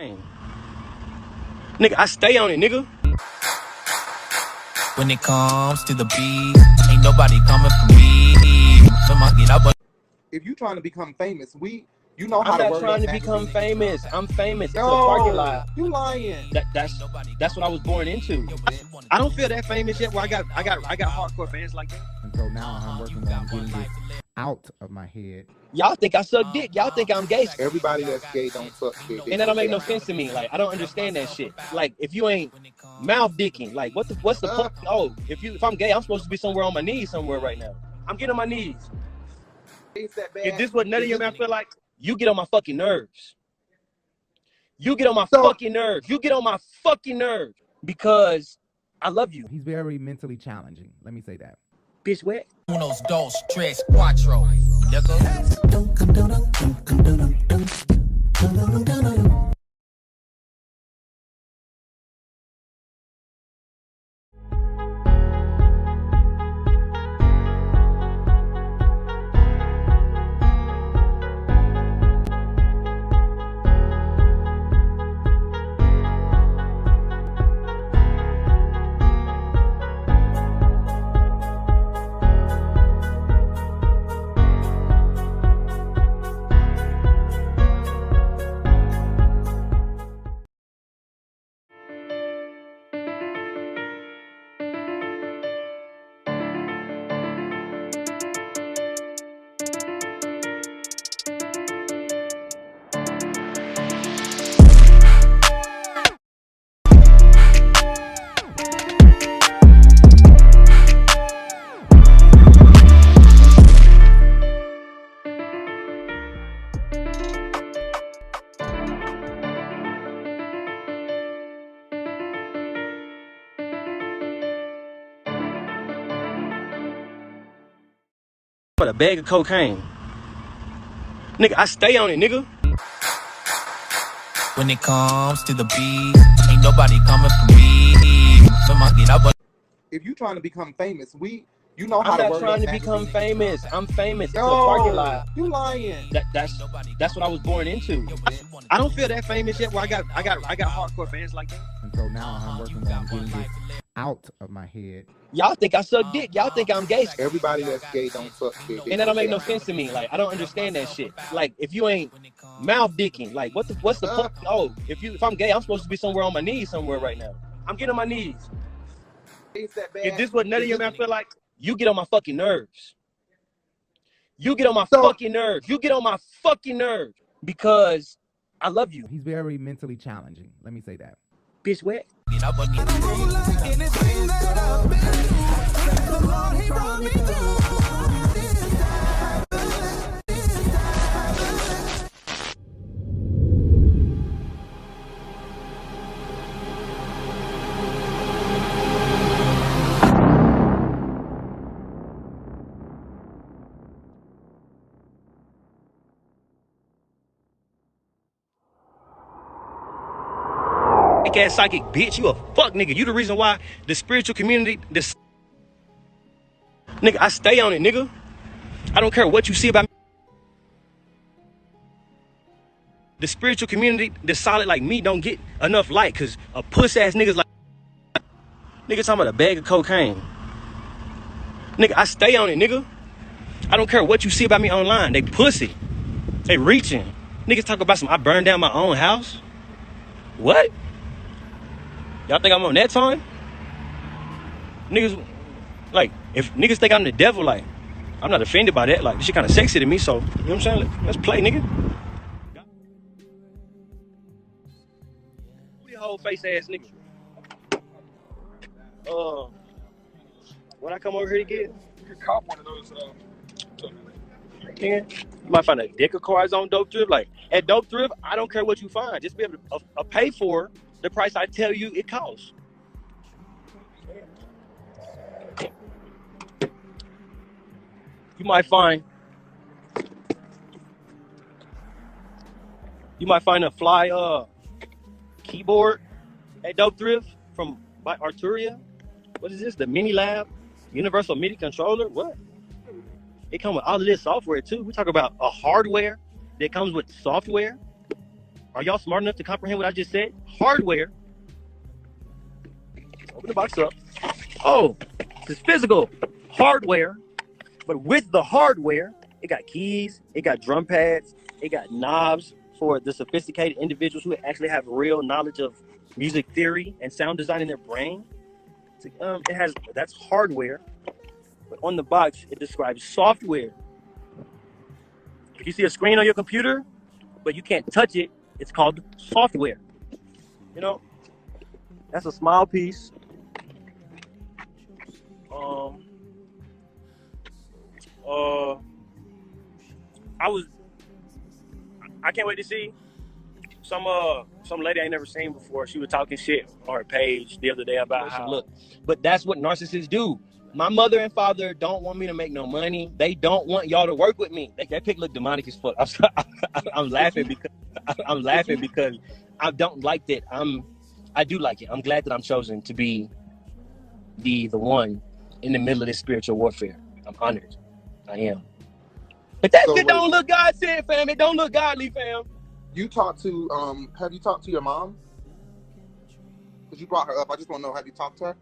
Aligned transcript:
cocaine. 0.00 0.22
Nigga, 1.78 1.94
I 1.96 2.06
stay 2.06 2.36
on 2.36 2.50
it, 2.50 2.58
nigga. 2.58 2.86
When 4.96 5.10
it 5.10 5.22
comes 5.22 5.84
to 5.84 5.94
the 5.94 6.04
beat, 6.04 6.90
ain't 6.90 7.02
nobody 7.02 7.38
coming 7.46 7.70
for 7.70 7.94
me. 7.94 8.34
I'ma 9.08 9.30
get 9.32 9.50
up, 9.50 9.72
if 10.30 10.44
you 10.46 10.54
trying 10.54 10.76
to 10.76 10.80
become 10.80 11.14
famous, 11.14 11.54
we 11.58 11.84
you 12.16 12.28
know 12.28 12.42
how 12.42 12.52
I'm 12.52 12.70
not 12.70 12.80
trying 12.80 13.02
to 13.06 13.12
become 13.12 13.46
famous. 13.46 14.04
I'm 14.12 14.26
famous. 14.26 14.70
It's 14.70 14.78
a 14.78 14.82
parking 14.82 15.28
No, 15.28 15.34
lot. 15.34 15.68
you 15.76 15.88
lying. 15.88 16.50
That, 16.52 16.64
that's 16.74 16.92
that's 17.38 17.56
what 17.56 17.64
I 17.64 17.68
was 17.68 17.80
born 17.80 18.06
into. 18.06 18.46
I 19.10 19.18
don't 19.18 19.34
feel 19.34 19.48
that 19.48 19.64
famous 19.64 19.98
yet. 19.98 20.12
Where 20.12 20.22
I 20.22 20.26
got 20.26 20.44
I 20.54 20.62
got 20.62 20.78
I 20.86 20.96
got 20.96 21.08
hardcore 21.08 21.50
fans 21.50 21.74
like 21.74 21.88
that. 21.88 22.00
And 22.22 22.36
so 22.36 22.48
now 22.48 22.78
I'm 22.82 23.00
working 23.00 23.26
on 23.26 23.46
getting 23.46 23.68
it 23.68 24.20
out 24.40 24.70
of 24.80 24.90
my 24.90 25.06
head. 25.06 25.46
Y'all 25.72 25.94
think 25.94 26.14
I 26.14 26.22
suck 26.22 26.46
um, 26.46 26.52
dick. 26.52 26.74
Y'all 26.74 26.90
think 26.90 27.14
I'm 27.14 27.26
gay. 27.26 27.46
Everybody 27.58 28.04
that's 28.04 28.24
gay 28.32 28.48
don't 28.48 28.72
suck 28.74 28.94
dick. 29.06 29.22
And 29.30 29.40
that 29.40 29.46
don't 29.46 29.56
make 29.56 29.70
no 29.70 29.78
sense 29.78 30.06
to 30.06 30.14
me. 30.14 30.32
Like 30.32 30.48
I 30.52 30.56
don't 30.56 30.72
understand 30.72 31.16
that 31.16 31.28
shit. 31.28 31.52
Like 31.72 31.92
if 31.98 32.14
you 32.14 32.28
ain't 32.28 32.52
mouth 33.02 33.36
dicking, 33.36 33.74
like 33.74 33.94
what 33.94 34.08
the 34.08 34.14
what's 34.16 34.40
the 34.40 34.48
fuck? 34.48 34.72
Uh. 34.86 34.88
Oh, 34.88 35.16
if 35.28 35.42
you 35.42 35.54
if 35.54 35.62
I'm 35.62 35.74
gay, 35.74 35.92
I'm 35.92 36.02
supposed 36.02 36.24
to 36.24 36.30
be 36.30 36.36
somewhere 36.38 36.64
on 36.64 36.72
my 36.72 36.80
knees 36.80 37.10
somewhere 37.10 37.38
right 37.38 37.58
now. 37.58 37.74
I'm 38.08 38.16
getting 38.16 38.30
on 38.30 38.36
my 38.36 38.46
knees. 38.46 38.90
It's 39.94 40.14
that 40.14 40.32
bad. 40.32 40.46
If 40.46 40.58
this 40.58 40.72
what 40.72 40.86
none 40.86 41.02
of 41.02 41.08
your 41.08 41.18
man 41.18 41.34
feel 41.34 41.48
like, 41.48 41.68
you 41.98 42.16
get 42.16 42.28
on 42.28 42.36
my 42.36 42.46
fucking 42.46 42.76
nerves. 42.76 43.36
You 44.78 44.96
get 44.96 45.06
on 45.06 45.14
my 45.14 45.26
So- 45.26 45.42
fucking 45.42 45.72
nerves. 45.72 46.08
You 46.08 46.18
get 46.18 46.32
on 46.32 46.42
my 46.42 46.58
fucking 46.82 47.18
nerves 47.18 47.54
because 47.84 48.58
I 49.02 49.10
love 49.10 49.34
you. 49.34 49.46
He's 49.50 49.62
very 49.62 49.98
mentally 49.98 50.36
challenging. 50.36 50.92
Let 51.04 51.12
me 51.12 51.20
say 51.20 51.36
that. 51.36 51.58
Bitch 52.02 52.24
wet. 52.24 52.46
unos, 52.68 53.02
dos, 53.08 53.34
tres, 53.52 53.84
cuatro, 53.88 54.46
nigga. 54.90 55.02
But 128.80 128.88
a 128.88 128.94
bag 128.94 129.18
of 129.18 129.26
cocaine. 129.26 129.82
Nigga, 131.38 131.52
I 131.58 131.66
stay 131.66 131.98
on 131.98 132.08
it, 132.08 132.18
nigga. 132.18 132.46
When 134.56 134.70
it 134.70 134.80
comes 134.80 135.44
to 135.44 135.52
the 135.52 135.64
beat, 135.64 136.16
ain't 136.50 136.62
nobody 136.62 136.98
coming 137.06 137.28
for 137.28 137.54
me. 137.54 138.48
I'ma 138.70 138.90
get 138.92 139.10
up, 139.10 139.34
If 139.90 140.06
you 140.06 140.14
trying 140.14 140.36
to 140.36 140.40
become 140.40 140.72
famous, 140.78 141.14
we 141.14 141.44
you 141.76 141.88
know 141.88 142.00
how 142.00 142.12
I'm 142.12 142.18
not 142.20 142.30
word 142.30 142.40
trying 142.40 142.62
to 142.62 142.72
become 142.72 143.06
famous. 143.08 143.62
I'm 143.70 143.86
famous. 143.86 144.30
It's 144.30 144.38
a 144.38 144.40
parking 144.40 144.92
No, 144.92 144.94
lot. 144.94 145.26
you 145.36 145.50
lying. 145.50 146.08
That, 146.12 146.24
that's 146.32 146.58
that's 146.98 147.14
what 147.14 147.22
I 147.22 147.28
was 147.28 147.40
born 147.40 147.66
into. 147.66 148.08
I 148.70 148.78
don't 148.78 148.94
feel 148.94 149.08
that 149.08 149.26
famous 149.26 149.60
yet. 149.60 149.74
Where 149.74 149.84
I 149.84 149.88
got 149.88 150.04
I 150.16 150.22
got 150.22 150.38
I 150.48 150.56
got 150.56 150.68
hardcore 150.68 151.10
fans 151.10 151.34
like 151.34 151.50
that. 151.50 151.60
And 151.82 151.94
so 151.94 152.08
now 152.08 152.40
I'm 152.40 152.58
working 152.60 152.78
on 152.78 153.06
getting 153.08 153.42
it 153.42 153.79
out 154.00 154.30
of 154.40 154.48
my 154.50 154.66
head. 154.66 155.04
Y'all 155.32 155.54
think 155.54 155.74
I 155.74 155.82
suck 155.82 156.12
dick. 156.12 156.34
Y'all 156.34 156.50
think 156.50 156.70
I'm 156.74 156.86
gay. 156.86 157.06
Everybody 157.18 157.62
that's 157.62 157.88
gay 157.92 158.08
don't 158.08 158.32
suck 158.32 158.54
dick. 158.66 158.80
And 158.90 158.98
that 158.98 159.04
don't 159.04 159.14
make 159.16 159.30
no 159.30 159.38
sense 159.38 159.64
to 159.66 159.72
me. 159.72 159.90
Like 159.90 160.08
I 160.10 160.16
don't 160.16 160.32
understand 160.32 160.76
that 160.76 160.88
shit. 160.88 161.12
Like 161.32 161.52
if 161.58 161.74
you 161.74 161.88
ain't 161.88 162.12
mouth 162.60 162.92
dicking, 162.96 163.34
like 163.34 163.54
what 163.54 163.68
the 163.68 163.74
what's 163.74 164.00
the 164.00 164.08
fuck? 164.08 164.32
Uh. 164.44 164.48
Oh, 164.48 164.74
if 164.88 165.02
you 165.02 165.12
if 165.14 165.22
I'm 165.22 165.34
gay, 165.34 165.52
I'm 165.52 165.60
supposed 165.60 165.82
to 165.84 165.88
be 165.88 165.96
somewhere 165.96 166.24
on 166.24 166.32
my 166.32 166.40
knees 166.40 166.70
somewhere 166.70 166.98
right 166.98 167.18
now. 167.18 167.32
I'm 167.66 167.76
getting 167.76 167.90
on 167.90 167.96
my 167.96 168.04
knees. 168.06 168.50
It's 169.54 169.74
that. 169.74 169.90
If 169.94 170.16
this 170.16 170.32
what 170.32 170.46
none 170.46 170.62
of 170.62 170.68
your 170.68 170.78
man 170.78 170.94
feel 170.94 171.08
like, 171.08 171.28
you 171.58 171.76
get 171.76 171.88
on 171.88 171.96
my 171.96 172.04
fucking 172.06 172.36
nerves. 172.36 172.94
You 174.38 174.56
get 174.56 174.66
on 174.66 174.74
my 174.74 174.86
So- 174.86 175.02
fucking 175.02 175.32
nerves. 175.32 175.68
You 175.68 175.78
get 175.78 175.92
on 175.92 176.02
my 176.02 176.16
fucking 176.42 176.78
nerves 176.78 177.14
because 177.44 178.16
I 178.60 178.68
love 178.68 178.92
you. 178.92 179.06
He's 179.10 179.20
very 179.22 179.58
mentally 179.58 179.96
challenging. 179.96 180.50
Let 180.62 180.72
me 180.72 180.80
say 180.80 180.96
that. 180.96 181.16
Bitch 181.62 181.82
wet. 181.82 182.06
Ass 211.40 211.54
psychic 211.54 211.82
bitch. 211.84 212.18
You 212.18 212.28
a 212.28 212.34
fuck 212.54 212.74
nigga. 212.74 212.94
You 212.94 213.04
the 213.04 213.12
reason 213.12 213.36
why 213.36 213.58
the 213.86 213.94
spiritual 213.94 214.34
community, 214.34 214.78
this 214.90 215.14
nigga, 216.96 217.16
I 217.20 217.28
stay 217.28 217.60
on 217.60 217.72
it, 217.72 217.80
nigga. 217.80 218.08
I 218.94 219.00
don't 219.00 219.12
care 219.12 219.26
what 219.26 219.48
you 219.48 219.54
see 219.54 219.68
about 219.68 219.84
me. 219.84 219.88
The 223.20 223.26
spiritual 223.26 223.68
community, 223.68 224.12
the 224.24 224.34
solid 224.34 224.66
like 224.66 224.82
me, 224.82 225.00
don't 225.00 225.20
get 225.20 225.38
enough 225.60 225.90
light 225.90 226.14
because 226.14 226.38
a 226.54 226.62
puss 226.62 226.96
ass 226.96 227.14
niggas 227.14 227.36
like 227.36 227.46
nigga 228.88 229.04
talking 229.04 229.20
about 229.20 229.28
a 229.28 229.32
bag 229.32 229.58
of 229.58 229.64
cocaine. 229.64 230.20
Nigga, 231.76 231.92
I 231.96 232.04
stay 232.04 232.36
on 232.36 232.48
it, 232.48 232.58
nigga. 232.58 232.84
I 233.70 233.76
don't 233.76 233.88
care 233.88 234.02
what 234.02 234.24
you 234.24 234.30
see 234.30 234.44
about 234.44 234.60
me 234.60 234.70
online. 234.70 235.12
They 235.12 235.22
pussy. 235.22 235.74
They 236.44 236.56
reaching. 236.56 237.14
Niggas 237.46 237.64
talk 237.64 237.80
about 237.80 237.98
some 237.98 238.08
I 238.08 238.16
burned 238.16 238.46
down 238.46 238.60
my 238.60 238.72
own 238.72 238.96
house. 238.96 239.38
What? 240.38 240.70
Y'all 242.30 242.38
think 242.38 242.54
I'm 242.54 242.64
on 242.64 242.74
that 242.74 242.90
time? 242.90 243.20
Niggas, 244.88 245.20
like, 245.92 246.12
if 246.32 246.54
niggas 246.54 246.78
think 246.78 246.92
I'm 246.92 247.02
the 247.02 247.10
devil, 247.10 247.42
like, 247.42 247.64
I'm 248.22 248.30
not 248.30 248.40
offended 248.40 248.72
by 248.72 248.86
that. 248.86 249.02
Like, 249.02 249.16
this 249.16 249.26
shit 249.26 249.34
kind 249.34 249.44
of 249.44 249.50
sexy 249.50 249.80
to 249.80 249.86
me, 249.86 249.98
so, 249.98 250.14
you 250.14 250.20
know 250.20 250.26
what 250.26 250.52
I'm 250.52 250.60
saying? 250.60 250.78
Let- 250.78 251.04
Let's 251.06 251.16
play, 251.16 251.40
nigga. 251.40 251.60
Who 255.82 255.90
the 255.90 255.98
whole 255.98 256.18
face 256.18 256.44
ass 256.44 256.68
nigga? 256.68 256.92
Uh, 259.10 259.48
when 260.78 260.92
I 260.92 260.98
come 260.98 261.16
over 261.16 261.28
here 261.28 261.38
to 261.38 261.44
get, 261.44 261.74
You 262.08 262.14
cop 262.14 262.46
one 262.46 262.60
of 262.60 262.64
those. 262.64 262.92
Uh, 262.92 263.88
nigga, 264.76 265.10
you 265.10 265.50
might 265.50 265.64
find 265.64 265.80
a 265.80 265.88
deck 265.88 266.14
of 266.14 266.22
cards 266.22 266.52
on 266.52 266.68
Dope 266.68 266.92
Thrift. 266.92 267.10
Like, 267.10 267.26
at 267.50 267.66
Dope 267.66 267.88
Thrift, 267.90 268.14
I 268.22 268.36
don't 268.36 268.52
care 268.52 268.64
what 268.64 268.80
you 268.80 268.88
find. 268.88 269.20
Just 269.20 269.36
be 269.36 269.42
able 269.42 269.54
to 269.54 269.60
uh, 269.72 269.78
uh, 269.96 270.02
pay 270.04 270.30
for 270.30 270.70
the 271.02 271.10
price 271.10 271.36
I 271.36 271.46
tell 271.46 271.72
you 271.72 271.90
it 271.94 272.08
costs. 272.08 272.52
You 278.38 278.44
might 278.44 278.66
find 278.66 279.02
you 283.18 283.26
might 283.26 283.42
find 283.42 283.64
a 283.64 283.70
fly 283.70 284.08
uh 284.08 284.46
keyboard 285.42 286.00
at 286.64 286.76
Dope 286.76 286.96
Thrift 286.96 287.28
from 287.54 287.78
by 288.02 288.16
Arturia. 288.16 288.78
What 289.40 289.52
is 289.52 289.60
this? 289.60 289.74
The 289.74 289.86
Mini 289.86 290.12
Lab 290.12 290.48
Universal 290.92 291.36
MIDI 291.36 291.56
controller? 291.56 292.08
What? 292.08 292.34
It 293.50 293.58
comes 293.58 293.76
with 293.76 293.84
all 293.84 293.96
of 293.96 294.06
this 294.06 294.22
software 294.22 294.60
too. 294.60 294.82
We 294.82 294.92
talk 294.92 295.08
about 295.08 295.34
a 295.40 295.50
hardware 295.50 296.18
that 296.58 296.72
comes 296.72 296.92
with 296.92 297.10
software. 297.10 297.78
Are 298.74 298.82
y'all 298.82 298.98
smart 298.98 299.22
enough 299.22 299.36
to 299.36 299.44
comprehend 299.44 299.78
what 299.78 299.86
I 299.86 299.90
just 299.90 300.10
said? 300.10 300.32
Hardware. 300.46 301.10
Open 303.34 303.48
the 303.48 303.54
box 303.54 303.76
up. 303.78 303.92
Oh, 304.64 304.96
this 305.46 305.56
is 305.56 305.62
physical 305.64 306.08
hardware. 306.50 307.16
But 307.86 308.02
with 308.02 308.30
the 308.30 308.42
hardware, 308.42 309.12
it 309.42 309.48
got 309.48 309.66
keys, 309.66 310.20
it 310.34 310.42
got 310.42 310.60
drum 310.60 310.84
pads, 310.84 311.34
it 311.60 311.70
got 311.70 311.90
knobs 311.90 312.54
for 312.78 313.00
the 313.00 313.12
sophisticated 313.12 313.78
individuals 313.78 314.24
who 314.24 314.36
actually 314.44 314.68
have 314.68 314.86
real 314.86 315.22
knowledge 315.22 315.58
of 315.58 315.74
music 316.16 316.46
theory 316.54 316.94
and 317.00 317.12
sound 317.12 317.38
design 317.38 317.62
in 317.62 317.68
their 317.68 317.76
brain. 317.76 318.24
Um, 319.20 319.42
it 319.48 319.56
has 319.56 319.72
that's 319.94 320.12
hardware, 320.12 320.80
but 321.68 321.78
on 321.82 321.96
the 321.96 322.02
box 322.02 322.46
it 322.50 322.58
describes 322.58 323.02
software. 323.02 323.70
If 325.58 325.66
you 325.66 325.72
see 325.72 325.84
a 325.84 325.90
screen 325.90 326.18
on 326.18 326.24
your 326.24 326.34
computer, 326.34 326.84
but 327.44 327.54
you 327.54 327.62
can't 327.62 327.90
touch 327.90 328.16
it, 328.16 328.30
it's 328.60 328.70
called 328.70 329.00
software. 329.16 329.78
You 330.74 330.80
know, 330.80 331.00
that's 332.12 332.26
a 332.26 332.32
small 332.32 332.66
piece. 332.66 333.12
Um, 335.52 336.04
uh, 338.26 338.74
I 340.38 340.48
was, 340.48 340.66
I 342.22 342.32
can't 342.32 342.46
wait 342.46 342.56
to 342.56 342.64
see 342.64 342.92
some 343.82 344.06
uh 344.06 344.44
some 344.62 344.80
lady 344.80 345.00
I 345.00 345.04
ain't 345.04 345.10
never 345.12 345.26
seen 345.26 345.52
before. 345.52 345.86
She 345.86 345.98
was 345.98 346.08
talking 346.10 346.38
shit 346.38 346.70
on 346.86 346.94
her 346.94 347.04
page 347.04 347.58
the 347.58 347.70
other 347.70 347.84
day 347.84 347.96
about 347.96 348.30
how 348.30 348.48
look, 348.48 348.68
but 349.04 349.22
that's 349.22 349.44
what 349.44 349.58
narcissists 349.58 350.08
do. 350.08 350.38
My 350.74 350.88
mother 350.88 351.18
and 351.20 351.32
father 351.32 351.74
don't 351.74 352.02
want 352.02 352.18
me 352.18 352.26
to 352.28 352.34
make 352.34 352.52
no 352.52 352.66
money. 352.66 353.10
They 353.16 353.34
don't 353.34 353.66
want 353.66 353.88
y'all 353.88 354.06
to 354.06 354.14
work 354.14 354.38
with 354.38 354.52
me. 354.52 354.72
That, 354.78 354.90
that 354.90 355.04
pic 355.04 355.18
look 355.18 355.32
demonic 355.32 355.66
as 355.68 355.76
fuck. 355.76 355.94
I'm, 355.98 356.06
sorry, 356.06 356.30
I'm 356.94 357.10
laughing 357.10 357.48
because 357.48 357.72
I'm 358.26 358.42
laughing 358.42 358.80
because 358.80 359.18
I 359.60 359.72
don't 359.72 360.04
like 360.04 360.26
that. 360.28 360.44
I'm 360.50 360.84
I 361.34 361.44
do 361.44 361.58
like 361.58 361.82
it. 361.82 361.88
I'm 361.90 362.00
glad 362.02 362.24
that 362.24 362.32
I'm 362.32 362.42
chosen 362.42 362.82
to 362.82 362.94
be 362.94 363.30
the 364.38 364.68
the 364.68 364.78
one 364.78 365.22
in 365.62 365.72
the 365.72 365.78
middle 365.78 366.02
of 366.02 366.06
this 366.06 366.18
spiritual 366.18 366.56
warfare. 366.56 366.98
I'm 367.26 367.36
honored. 367.40 367.76
I 368.28 368.38
am. 368.38 368.64
But 369.62 369.72
that 369.72 369.88
So 369.88 369.96
shit 369.96 370.06
wait, 370.06 370.08
don't 370.08 370.30
look 370.30 370.48
God 370.48 370.76
said, 370.76 371.06
fam. 371.06 371.28
It 371.28 371.38
don't 371.38 371.56
look 371.56 371.72
godly, 371.72 372.10
fam. 372.10 372.44
you 372.94 373.08
talked 373.08 373.42
to 373.42 373.70
um 373.70 374.10
have 374.18 374.32
you 374.32 374.40
talked 374.40 374.64
to 374.64 374.70
your 374.70 374.82
mom? 374.82 375.18
Because 376.86 377.00
you 377.00 377.06
brought 377.06 377.28
her 377.28 377.38
up. 377.40 377.50
I 377.50 377.56
just 377.56 377.68
want 377.70 377.82
to 377.82 377.88
know 377.88 377.94
have 377.94 378.06
you 378.06 378.12
talked 378.12 378.38
to 378.38 378.44
her? 378.46 378.56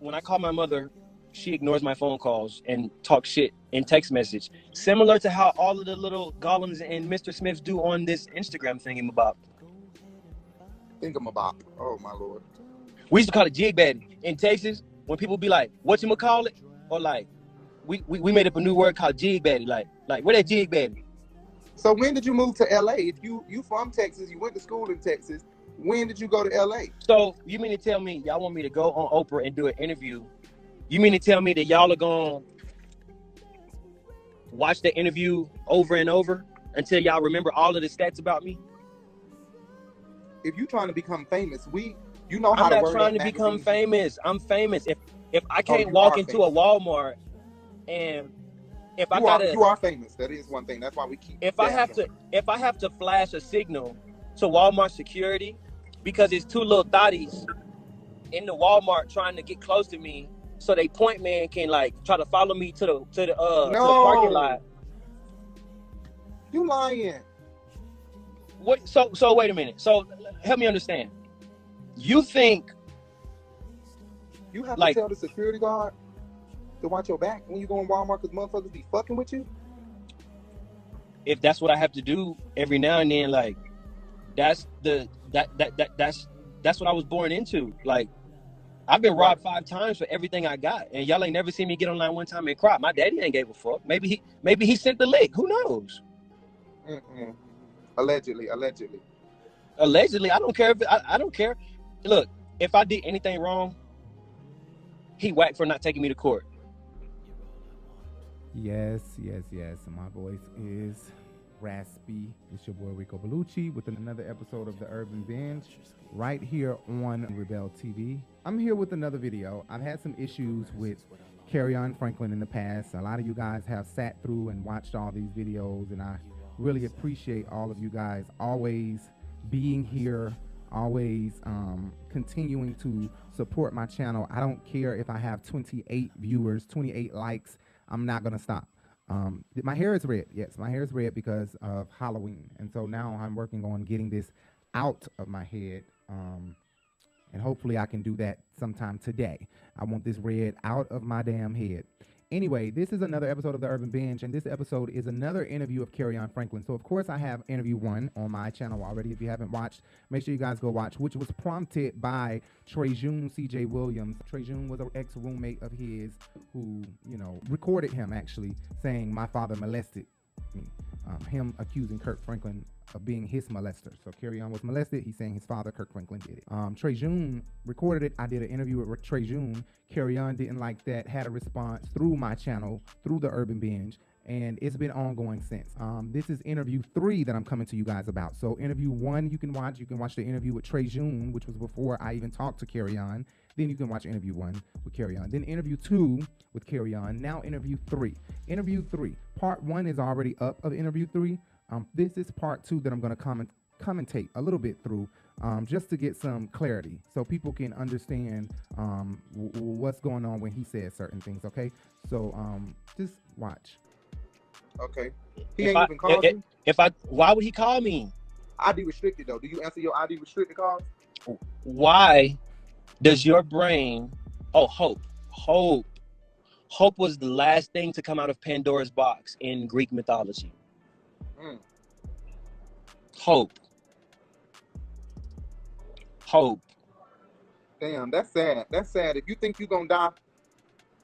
When 0.00 0.14
I 0.14 0.20
call 0.22 0.38
my 0.38 0.50
mother, 0.50 0.90
she 1.32 1.52
ignores 1.52 1.82
my 1.82 1.92
phone 1.92 2.16
calls 2.16 2.62
and 2.66 2.90
talks 3.02 3.28
shit 3.28 3.52
in 3.72 3.84
text 3.84 4.10
message. 4.10 4.50
Similar 4.72 5.18
to 5.18 5.28
how 5.28 5.52
all 5.58 5.78
of 5.78 5.84
the 5.84 5.94
little 5.94 6.32
golems 6.40 6.80
and 6.80 7.06
Mr. 7.08 7.34
Smiths 7.34 7.60
do 7.60 7.80
on 7.80 8.06
this 8.06 8.26
Instagram 8.28 8.82
thingamabob. 8.82 9.34
Think 11.02 11.16
I'm 11.18 11.26
about. 11.26 11.56
Oh 11.78 11.98
my 12.02 12.12
lord. 12.12 12.42
We 13.10 13.20
used 13.20 13.28
to 13.28 13.32
call 13.32 13.46
it 13.46 13.52
jig 13.52 13.76
baddie. 13.76 14.16
In 14.22 14.36
Texas, 14.36 14.82
when 15.04 15.18
people 15.18 15.36
be 15.36 15.50
like, 15.50 15.70
what 15.82 16.02
you 16.02 16.16
call 16.16 16.46
it? 16.46 16.58
Or 16.88 16.98
like, 16.98 17.26
we, 17.84 18.02
we, 18.06 18.20
we 18.20 18.32
made 18.32 18.46
up 18.46 18.56
a 18.56 18.60
new 18.60 18.74
word 18.74 18.96
called 18.96 19.18
jig 19.18 19.44
baddie. 19.44 19.66
Like, 19.66 19.86
like, 20.08 20.24
where 20.24 20.34
that 20.34 20.46
jig 20.46 20.70
baddie? 20.70 21.04
So 21.74 21.92
when 21.92 22.14
did 22.14 22.24
you 22.24 22.32
move 22.32 22.54
to 22.56 22.64
LA? 22.70 22.94
If 22.94 23.16
you 23.22 23.44
you 23.48 23.62
from 23.62 23.90
Texas, 23.90 24.30
you 24.30 24.38
went 24.38 24.54
to 24.54 24.60
school 24.60 24.90
in 24.90 24.98
Texas. 24.98 25.44
When 25.82 26.08
did 26.08 26.20
you 26.20 26.28
go 26.28 26.44
to 26.44 26.64
LA? 26.64 26.82
So 26.98 27.36
you 27.46 27.58
mean 27.58 27.70
to 27.70 27.78
tell 27.78 28.00
me 28.00 28.22
y'all 28.24 28.40
want 28.40 28.54
me 28.54 28.62
to 28.62 28.70
go 28.70 28.90
on 28.92 29.24
Oprah 29.24 29.46
and 29.46 29.56
do 29.56 29.66
an 29.66 29.74
interview? 29.78 30.24
You 30.88 31.00
mean 31.00 31.12
to 31.12 31.18
tell 31.18 31.40
me 31.40 31.54
that 31.54 31.64
y'all 31.64 31.90
are 31.92 31.96
gonna 31.96 32.40
watch 34.50 34.82
the 34.82 34.94
interview 34.96 35.48
over 35.66 35.94
and 35.96 36.10
over 36.10 36.44
until 36.74 37.00
y'all 37.02 37.22
remember 37.22 37.52
all 37.54 37.74
of 37.74 37.82
the 37.82 37.88
stats 37.88 38.18
about 38.18 38.44
me? 38.44 38.58
If 40.44 40.56
you 40.58 40.66
trying 40.66 40.88
to 40.88 40.94
become 40.94 41.26
famous, 41.26 41.66
we 41.70 41.96
you 42.28 42.40
know 42.40 42.54
how 42.54 42.64
I'm 42.64 42.70
not 42.70 42.92
trying 42.92 43.14
to 43.14 43.24
become 43.24 43.58
famous. 43.58 44.18
I'm 44.24 44.38
famous. 44.38 44.86
If 44.86 44.98
if 45.32 45.44
I 45.48 45.60
Oh, 45.60 45.62
can't 45.76 45.88
you 45.88 45.94
walk 45.94 46.18
into 46.18 46.42
a. 46.42 46.50
Walmart 46.50 47.14
and 47.88 48.30
if 48.98 49.10
I 49.10 49.18
You 49.18 49.26
are 49.26 49.38
gotta 49.38 49.52
you 49.52 49.62
are 49.62 49.76
famous. 49.76 50.14
That 50.16 50.30
is 50.30 50.48
one 50.48 50.66
thing. 50.66 50.80
That's 50.80 50.96
why 50.96 51.06
we 51.06 51.16
keep. 51.16 51.38
if 51.40 51.58
I 51.58 51.70
have 51.70 51.90
to 51.92 52.06
if 52.32 52.48
I 52.50 52.58
have 52.58 52.76
to 52.78 52.90
flash 52.90 53.32
a 53.32 53.40
signal 53.40 53.96
to 54.36 54.46
Walmart 54.46 54.90
security 54.90 55.56
because 56.02 56.32
it's 56.32 56.44
two 56.44 56.60
little 56.60 56.84
thotties 56.84 57.46
in 58.32 58.46
the 58.46 58.54
Walmart 58.54 59.12
trying 59.12 59.36
to 59.36 59.42
get 59.42 59.60
close 59.60 59.86
to 59.88 59.98
me 59.98 60.28
so 60.58 60.74
they 60.74 60.88
point 60.88 61.22
man 61.22 61.48
can 61.48 61.68
like 61.68 61.94
try 62.04 62.16
to 62.16 62.26
follow 62.26 62.54
me 62.54 62.72
to 62.72 62.86
the 62.86 63.04
to 63.12 63.26
the 63.26 63.36
uh 63.38 63.66
to 63.66 63.72
the 63.72 64.00
parking 64.02 64.30
lot. 64.30 64.62
You 66.52 66.66
lying. 66.66 67.20
What 68.58 68.86
so 68.88 69.10
so 69.14 69.34
wait 69.34 69.50
a 69.50 69.54
minute. 69.54 69.80
So 69.80 70.06
help 70.42 70.58
me 70.58 70.66
understand. 70.66 71.10
You 71.96 72.22
think 72.22 72.72
You 74.52 74.62
have 74.64 74.78
like 74.78 74.94
to 74.94 75.00
tell 75.00 75.08
the 75.08 75.16
security 75.16 75.58
guard 75.58 75.94
to 76.82 76.88
watch 76.88 77.08
your 77.08 77.18
back 77.18 77.42
when 77.46 77.60
you 77.60 77.66
go 77.66 77.80
in 77.80 77.88
Walmart 77.88 78.22
because 78.22 78.34
motherfuckers 78.36 78.72
be 78.72 78.84
fucking 78.90 79.16
with 79.16 79.32
you. 79.32 79.46
if 81.26 81.40
that's 81.40 81.60
what 81.60 81.70
I 81.70 81.76
have 81.76 81.92
to 81.92 82.02
do 82.02 82.36
every 82.56 82.78
now 82.78 83.00
and 83.00 83.10
then, 83.10 83.30
like 83.30 83.56
that's 84.36 84.66
the 84.82 85.08
that 85.32 85.56
that, 85.58 85.76
that 85.76 85.90
that's 85.96 86.28
that's 86.62 86.80
what 86.80 86.88
I 86.88 86.92
was 86.92 87.04
born 87.04 87.32
into. 87.32 87.74
Like 87.84 88.08
I've 88.88 89.02
been 89.02 89.14
robbed 89.14 89.42
five 89.42 89.64
times 89.64 89.98
for 89.98 90.06
everything 90.10 90.46
I 90.46 90.56
got, 90.56 90.88
and 90.92 91.06
y'all 91.06 91.22
ain't 91.22 91.32
never 91.32 91.50
seen 91.52 91.68
me 91.68 91.76
get 91.76 91.88
online 91.88 92.14
one 92.14 92.26
time 92.26 92.48
and 92.48 92.58
cry. 92.58 92.76
My 92.78 92.92
daddy 92.92 93.20
ain't 93.20 93.32
gave 93.32 93.48
a 93.48 93.54
fuck. 93.54 93.86
Maybe 93.86 94.08
he 94.08 94.22
maybe 94.42 94.66
he 94.66 94.76
sent 94.76 94.98
the 94.98 95.06
lick. 95.06 95.30
Who 95.34 95.46
knows? 95.48 96.02
Mm-mm. 96.88 97.34
Allegedly, 97.96 98.48
allegedly. 98.48 99.00
Allegedly, 99.78 100.30
I 100.30 100.38
don't 100.38 100.56
care 100.56 100.70
if 100.72 100.82
I, 100.88 101.00
I 101.06 101.18
don't 101.18 101.32
care. 101.32 101.56
Look, 102.04 102.28
if 102.58 102.74
I 102.74 102.84
did 102.84 103.04
anything 103.04 103.40
wrong, 103.40 103.76
he 105.18 105.32
whacked 105.32 105.56
for 105.56 105.66
not 105.66 105.82
taking 105.82 106.02
me 106.02 106.08
to 106.08 106.14
court. 106.14 106.44
Yes, 108.54 109.00
yes, 109.22 109.42
yes. 109.52 109.78
My 109.86 110.08
voice 110.08 110.50
is 110.58 111.12
raspy. 111.60 112.32
It's 112.54 112.66
your 112.66 112.74
boy 112.74 112.90
Rico 112.90 113.18
Beleuchi 113.18 113.72
with 113.72 113.88
another 113.88 114.28
episode 114.28 114.68
of 114.68 114.78
the 114.78 114.86
Urban 114.86 115.22
Binge 115.22 115.64
right 116.12 116.42
here 116.42 116.78
on 116.88 117.26
RiBelTV. 117.30 118.20
I'm 118.44 118.58
here 118.58 118.74
with 118.74 118.92
another 118.92 119.18
video. 119.18 119.64
I've 119.68 119.82
had 119.82 120.00
some 120.00 120.14
issues 120.18 120.72
with 120.74 121.04
Kerrion 121.50 121.98
Franklin 121.98 122.32
in 122.32 122.40
the 122.40 122.46
past. 122.46 122.94
A 122.94 123.02
lot 123.02 123.20
of 123.20 123.26
you 123.26 123.34
guys 123.34 123.66
have 123.66 123.86
sat 123.86 124.22
through 124.22 124.48
and 124.48 124.64
watched 124.64 124.94
all 124.94 125.12
these 125.12 125.30
videos, 125.30 125.90
and 125.90 126.00
I 126.00 126.16
really 126.58 126.86
appreciate 126.86 127.46
all 127.50 127.70
of 127.70 127.78
you 127.78 127.90
guys 127.90 128.24
always 128.38 129.10
being 129.50 129.84
here, 129.84 130.34
always 130.72 131.40
um, 131.44 131.92
continuing 132.10 132.74
to 132.76 133.10
support 133.36 133.74
my 133.74 133.86
channel. 133.86 134.26
I 134.30 134.40
don't 134.40 134.64
care 134.64 134.94
if 134.94 135.10
I 135.10 135.18
have 135.18 135.42
28 135.42 136.12
viewers, 136.18 136.66
28 136.66 137.14
likes. 137.14 137.58
I'm 137.88 138.06
not 138.06 138.22
gonna 138.22 138.38
stop. 138.38 138.66
Um, 139.10 139.44
my 139.62 139.74
hair 139.74 139.94
is 139.94 140.04
red. 140.04 140.26
Yes, 140.32 140.56
my 140.56 140.70
hair 140.70 140.84
is 140.84 140.92
red 140.92 141.14
because 141.14 141.56
of 141.60 141.88
Halloween, 141.98 142.48
and 142.58 142.70
so 142.72 142.86
now 142.86 143.18
I'm 143.20 143.34
working 143.34 143.64
on 143.64 143.82
getting 143.82 144.08
this 144.08 144.30
out 144.74 145.06
of 145.18 145.28
my 145.28 145.44
head. 145.44 145.82
Um, 146.08 146.54
and 147.32 147.42
hopefully 147.42 147.76
I 147.78 147.86
can 147.86 148.02
do 148.02 148.16
that 148.16 148.38
sometime 148.58 148.98
today. 148.98 149.48
I 149.78 149.84
want 149.84 150.04
this 150.04 150.18
red 150.18 150.54
out 150.64 150.88
of 150.90 151.02
my 151.02 151.22
damn 151.22 151.54
head. 151.54 151.84
Anyway, 152.32 152.70
this 152.70 152.92
is 152.92 153.02
another 153.02 153.28
episode 153.28 153.56
of 153.56 153.60
the 153.60 153.66
Urban 153.66 153.90
Binge, 153.90 154.22
and 154.22 154.32
this 154.32 154.46
episode 154.46 154.88
is 154.90 155.08
another 155.08 155.44
interview 155.46 155.82
of 155.82 155.90
Kerrion 155.90 156.32
Franklin. 156.32 156.62
So, 156.64 156.74
of 156.74 156.84
course, 156.84 157.08
I 157.08 157.18
have 157.18 157.42
interview 157.48 157.76
one 157.76 158.08
on 158.14 158.30
my 158.30 158.50
channel 158.50 158.84
already. 158.84 159.10
If 159.10 159.20
you 159.20 159.28
haven't 159.28 159.50
watched, 159.50 159.82
make 160.10 160.24
sure 160.24 160.30
you 160.30 160.38
guys 160.38 160.60
go 160.60 160.70
watch, 160.70 161.00
which 161.00 161.16
was 161.16 161.28
prompted 161.32 162.00
by 162.00 162.40
Trey 162.68 162.90
Trejune 162.90 163.32
CJ 163.34 163.66
Williams. 163.66 164.16
Trey 164.30 164.42
Trejune 164.42 164.68
was 164.68 164.78
an 164.78 164.92
ex 164.94 165.16
roommate 165.16 165.60
of 165.60 165.72
his 165.72 166.12
who, 166.52 166.84
you 167.04 167.18
know, 167.18 167.40
recorded 167.48 167.92
him 167.92 168.12
actually 168.12 168.54
saying, 168.80 169.12
My 169.12 169.26
father 169.26 169.56
molested 169.56 170.06
me. 170.54 170.62
Um, 171.08 171.24
him 171.26 171.54
accusing 171.58 171.98
Kirk 171.98 172.24
Franklin 172.24 172.64
of 172.94 173.04
being 173.04 173.26
his 173.26 173.48
molester. 173.48 173.92
So 174.04 174.10
Kerrion 174.10 174.50
was 174.50 174.64
molested. 174.64 175.04
He's 175.04 175.16
saying 175.16 175.34
his 175.34 175.44
father, 175.44 175.70
Kirk 175.70 175.92
Franklin, 175.92 176.20
did 176.20 176.38
it. 176.38 176.44
Um, 176.50 176.74
Trey 176.74 176.94
June 176.94 177.42
recorded 177.64 178.02
it. 178.02 178.12
I 178.18 178.26
did 178.26 178.42
an 178.42 178.48
interview 178.48 178.78
with 178.78 179.02
Trey 179.02 179.24
June. 179.24 179.64
Kerrion 179.92 180.36
didn't 180.36 180.58
like 180.58 180.84
that, 180.84 181.08
had 181.08 181.26
a 181.26 181.30
response 181.30 181.88
through 181.92 182.16
my 182.16 182.34
channel, 182.34 182.80
through 183.02 183.20
the 183.20 183.28
Urban 183.28 183.58
Binge. 183.58 183.98
And 184.26 184.58
it's 184.62 184.76
been 184.76 184.92
ongoing 184.92 185.40
since. 185.40 185.74
Um, 185.80 186.10
this 186.12 186.30
is 186.30 186.40
interview 186.42 186.82
three 186.94 187.24
that 187.24 187.34
I'm 187.34 187.44
coming 187.44 187.66
to 187.66 187.76
you 187.76 187.84
guys 187.84 188.06
about. 188.06 188.36
So 188.36 188.56
interview 188.60 188.90
one 188.90 189.28
you 189.30 189.38
can 189.38 189.52
watch. 189.52 189.78
You 189.78 189.86
can 189.86 189.98
watch 189.98 190.14
the 190.14 190.22
interview 190.22 190.52
with 190.52 190.64
Trey 190.64 190.84
June, 190.84 191.32
which 191.32 191.46
was 191.46 191.56
before 191.56 192.00
I 192.00 192.14
even 192.14 192.30
talked 192.30 192.60
to 192.60 192.66
Kerrion. 192.66 193.24
Then 193.56 193.68
you 193.68 193.74
can 193.74 193.88
watch 193.88 194.06
interview 194.06 194.34
one 194.34 194.62
with 194.84 194.94
Kerrion. 194.94 195.30
Then 195.30 195.42
interview 195.44 195.76
two 195.76 196.20
with 196.52 196.64
Kerrion. 196.66 197.20
Now 197.20 197.42
interview 197.42 197.76
three. 197.88 198.14
Interview 198.46 198.84
three. 198.90 199.16
Part 199.38 199.62
one 199.62 199.86
is 199.86 199.98
already 199.98 200.36
up 200.40 200.64
of 200.64 200.72
interview 200.72 201.06
three. 201.06 201.38
Um, 201.70 201.86
this 201.94 202.16
is 202.16 202.30
part 202.30 202.64
two 202.64 202.80
that 202.80 202.92
I'm 202.92 203.00
going 203.00 203.14
to 203.14 203.22
comment 203.22 203.50
commentate 203.82 204.28
a 204.34 204.42
little 204.42 204.58
bit 204.58 204.76
through, 204.82 205.08
um, 205.42 205.64
just 205.66 205.88
to 205.90 205.96
get 205.96 206.14
some 206.14 206.48
clarity, 206.48 206.98
so 207.14 207.24
people 207.24 207.50
can 207.52 207.72
understand 207.72 208.50
um, 208.76 209.22
w- 209.32 209.50
w- 209.52 209.72
what's 209.72 210.00
going 210.00 210.26
on 210.26 210.38
when 210.40 210.52
he 210.52 210.62
says 210.62 210.92
certain 210.94 211.20
things. 211.20 211.44
Okay, 211.46 211.72
so 212.08 212.34
um, 212.36 212.74
just 212.96 213.14
watch. 213.36 213.78
Okay. 214.80 215.10
He 215.56 215.64
If 215.64 215.68
ain't 215.68 215.78
I 215.78 215.84
even 215.84 215.98
called 215.98 216.24
if, 216.24 216.34
you. 216.34 216.42
if 216.66 216.80
I 216.80 216.90
why 217.08 217.32
would 217.32 217.44
he 217.44 217.50
call 217.50 217.80
me? 217.80 218.12
ID 218.58 218.84
restricted 218.84 219.26
though. 219.26 219.38
Do 219.38 219.48
you 219.48 219.62
answer 219.62 219.80
your 219.80 219.96
ID 219.96 220.18
restricted 220.18 220.56
calls? 220.56 220.82
Why 221.64 222.36
does 223.02 223.24
your 223.24 223.42
brain 223.42 224.12
oh 224.54 224.66
hope 224.66 225.00
hope 225.30 225.86
hope 226.68 226.98
was 226.98 227.18
the 227.18 227.26
last 227.26 227.72
thing 227.72 227.92
to 227.92 228.02
come 228.02 228.18
out 228.18 228.30
of 228.30 228.40
Pandora's 228.40 228.90
box 228.90 229.36
in 229.40 229.66
Greek 229.66 229.92
mythology. 229.92 230.52
Mm. 231.40 231.58
Hope. 233.18 233.52
Hope. 236.24 236.60
Damn, 237.80 238.10
that's 238.10 238.30
sad. 238.32 238.66
That's 238.70 238.90
sad. 238.90 239.16
If 239.16 239.24
you 239.26 239.34
think 239.34 239.58
you're 239.58 239.68
gonna 239.68 239.88
die, 239.88 240.10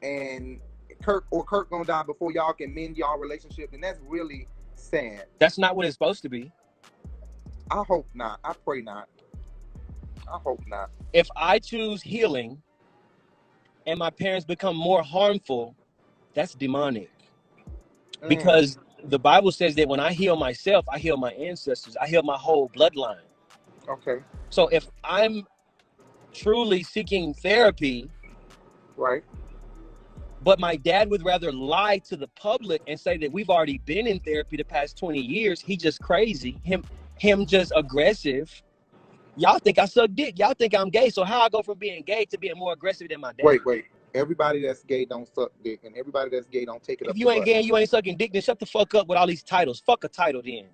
and 0.03 0.61
Kirk 1.03 1.25
or 1.31 1.45
Kirk 1.45 1.71
gonna 1.71 1.85
die 1.85 2.03
before 2.03 2.33
y'all 2.33 2.53
can 2.53 2.75
mend 2.75 2.97
y'all 2.97 3.19
relationship, 3.19 3.71
then 3.71 3.81
that's 3.81 3.99
really 4.07 4.47
sad. 4.75 5.27
That's 5.39 5.59
not 5.59 5.75
what 5.75 5.87
it's 5.87 5.95
supposed 5.95 6.23
to 6.23 6.29
be. 6.29 6.53
I 7.71 7.83
hope 7.87 8.07
not. 8.15 8.41
I 8.45 8.53
pray 8.65 8.83
not. 8.83 9.09
I 10.33 10.39
hope 10.39 10.63
not. 10.67 10.91
If 11.13 11.29
I 11.35 11.59
choose 11.59 12.03
healing 12.03 12.61
and 13.87 13.99
my 13.99 14.11
parents 14.11 14.45
become 14.45 14.77
more 14.77 15.03
harmful, 15.03 15.75
that's 16.35 16.55
demonic. 16.55 17.11
Mm. 18.23 18.29
Because 18.29 18.79
the 19.05 19.19
Bible 19.19 19.53
says 19.53 19.75
that 19.77 19.89
when 19.89 20.01
I 20.01 20.13
heal 20.13 20.37
myself, 20.37 20.85
I 20.91 20.99
heal 20.99 21.17
my 21.17 21.33
ancestors, 21.33 21.97
I 22.01 22.07
heal 22.07 22.23
my 22.23 22.37
whole 22.37 22.71
bloodline. 22.71 23.21
Okay. 23.89 24.23
So 24.51 24.69
if 24.69 24.89
I'm 25.05 25.47
truly 26.33 26.83
seeking 26.83 27.35
therapy, 27.35 28.11
Right. 28.97 29.23
but 30.43 30.59
my 30.61 30.77
dad 30.77 31.11
would 31.11 31.25
rather 31.25 31.53
lie 31.53 31.99
to 31.99 32.17
the 32.17 32.29
public 32.29 32.83
and 32.87 32.99
say 32.99 33.17
that 33.19 33.33
we've 33.33 33.51
already 33.51 33.79
been 33.79 34.07
in 34.07 34.21
therapy 34.21 34.57
the 34.57 34.65
past 34.65 34.99
20 34.99 35.21
years, 35.21 35.61
he 35.61 35.77
just 35.77 36.01
crazy, 36.01 36.59
him 36.63 36.85
him 37.19 37.47
just 37.47 37.73
aggressive. 37.77 38.63
Y'all 39.37 39.59
think 39.59 39.79
I 39.79 39.87
suck 39.87 40.11
dick. 40.15 40.39
Y'all 40.39 40.55
think 40.55 40.75
I'm 40.75 40.91
gay. 40.91 41.11
So 41.11 41.25
how 41.25 41.43
I 41.43 41.49
go 41.49 41.63
from 41.63 41.79
being 41.79 42.03
gay 42.03 42.25
to 42.27 42.39
being 42.39 42.57
more 42.57 42.73
aggressive 42.73 43.09
than 43.09 43.21
my 43.21 43.33
dad? 43.33 43.45
Wait, 43.45 43.65
wait. 43.67 43.87
Everybody 44.17 44.63
that's 44.63 44.83
gay 44.83 45.05
don't 45.05 45.29
suck 45.29 45.53
dick, 45.63 45.81
and 45.85 45.95
everybody 45.97 46.31
that's 46.31 46.47
gay 46.47 46.65
don't 46.65 46.83
take 46.83 47.03
it 47.03 47.09
If 47.09 47.19
you 47.19 47.31
ain't 47.31 47.41
butt. 47.41 47.47
gay 47.47 47.61
you 47.61 47.77
ain't 47.77 47.91
sucking 47.91 48.17
dick, 48.17 48.33
then 48.33 48.41
shut 48.41 48.59
the 48.59 48.67
fuck 48.67 48.95
up 48.95 49.07
with 49.07 49.19
all 49.19 49.27
these 49.27 49.43
titles. 49.43 49.81
Fuck 49.81 50.05
a 50.05 50.09
title 50.09 50.41
then. 50.43 50.67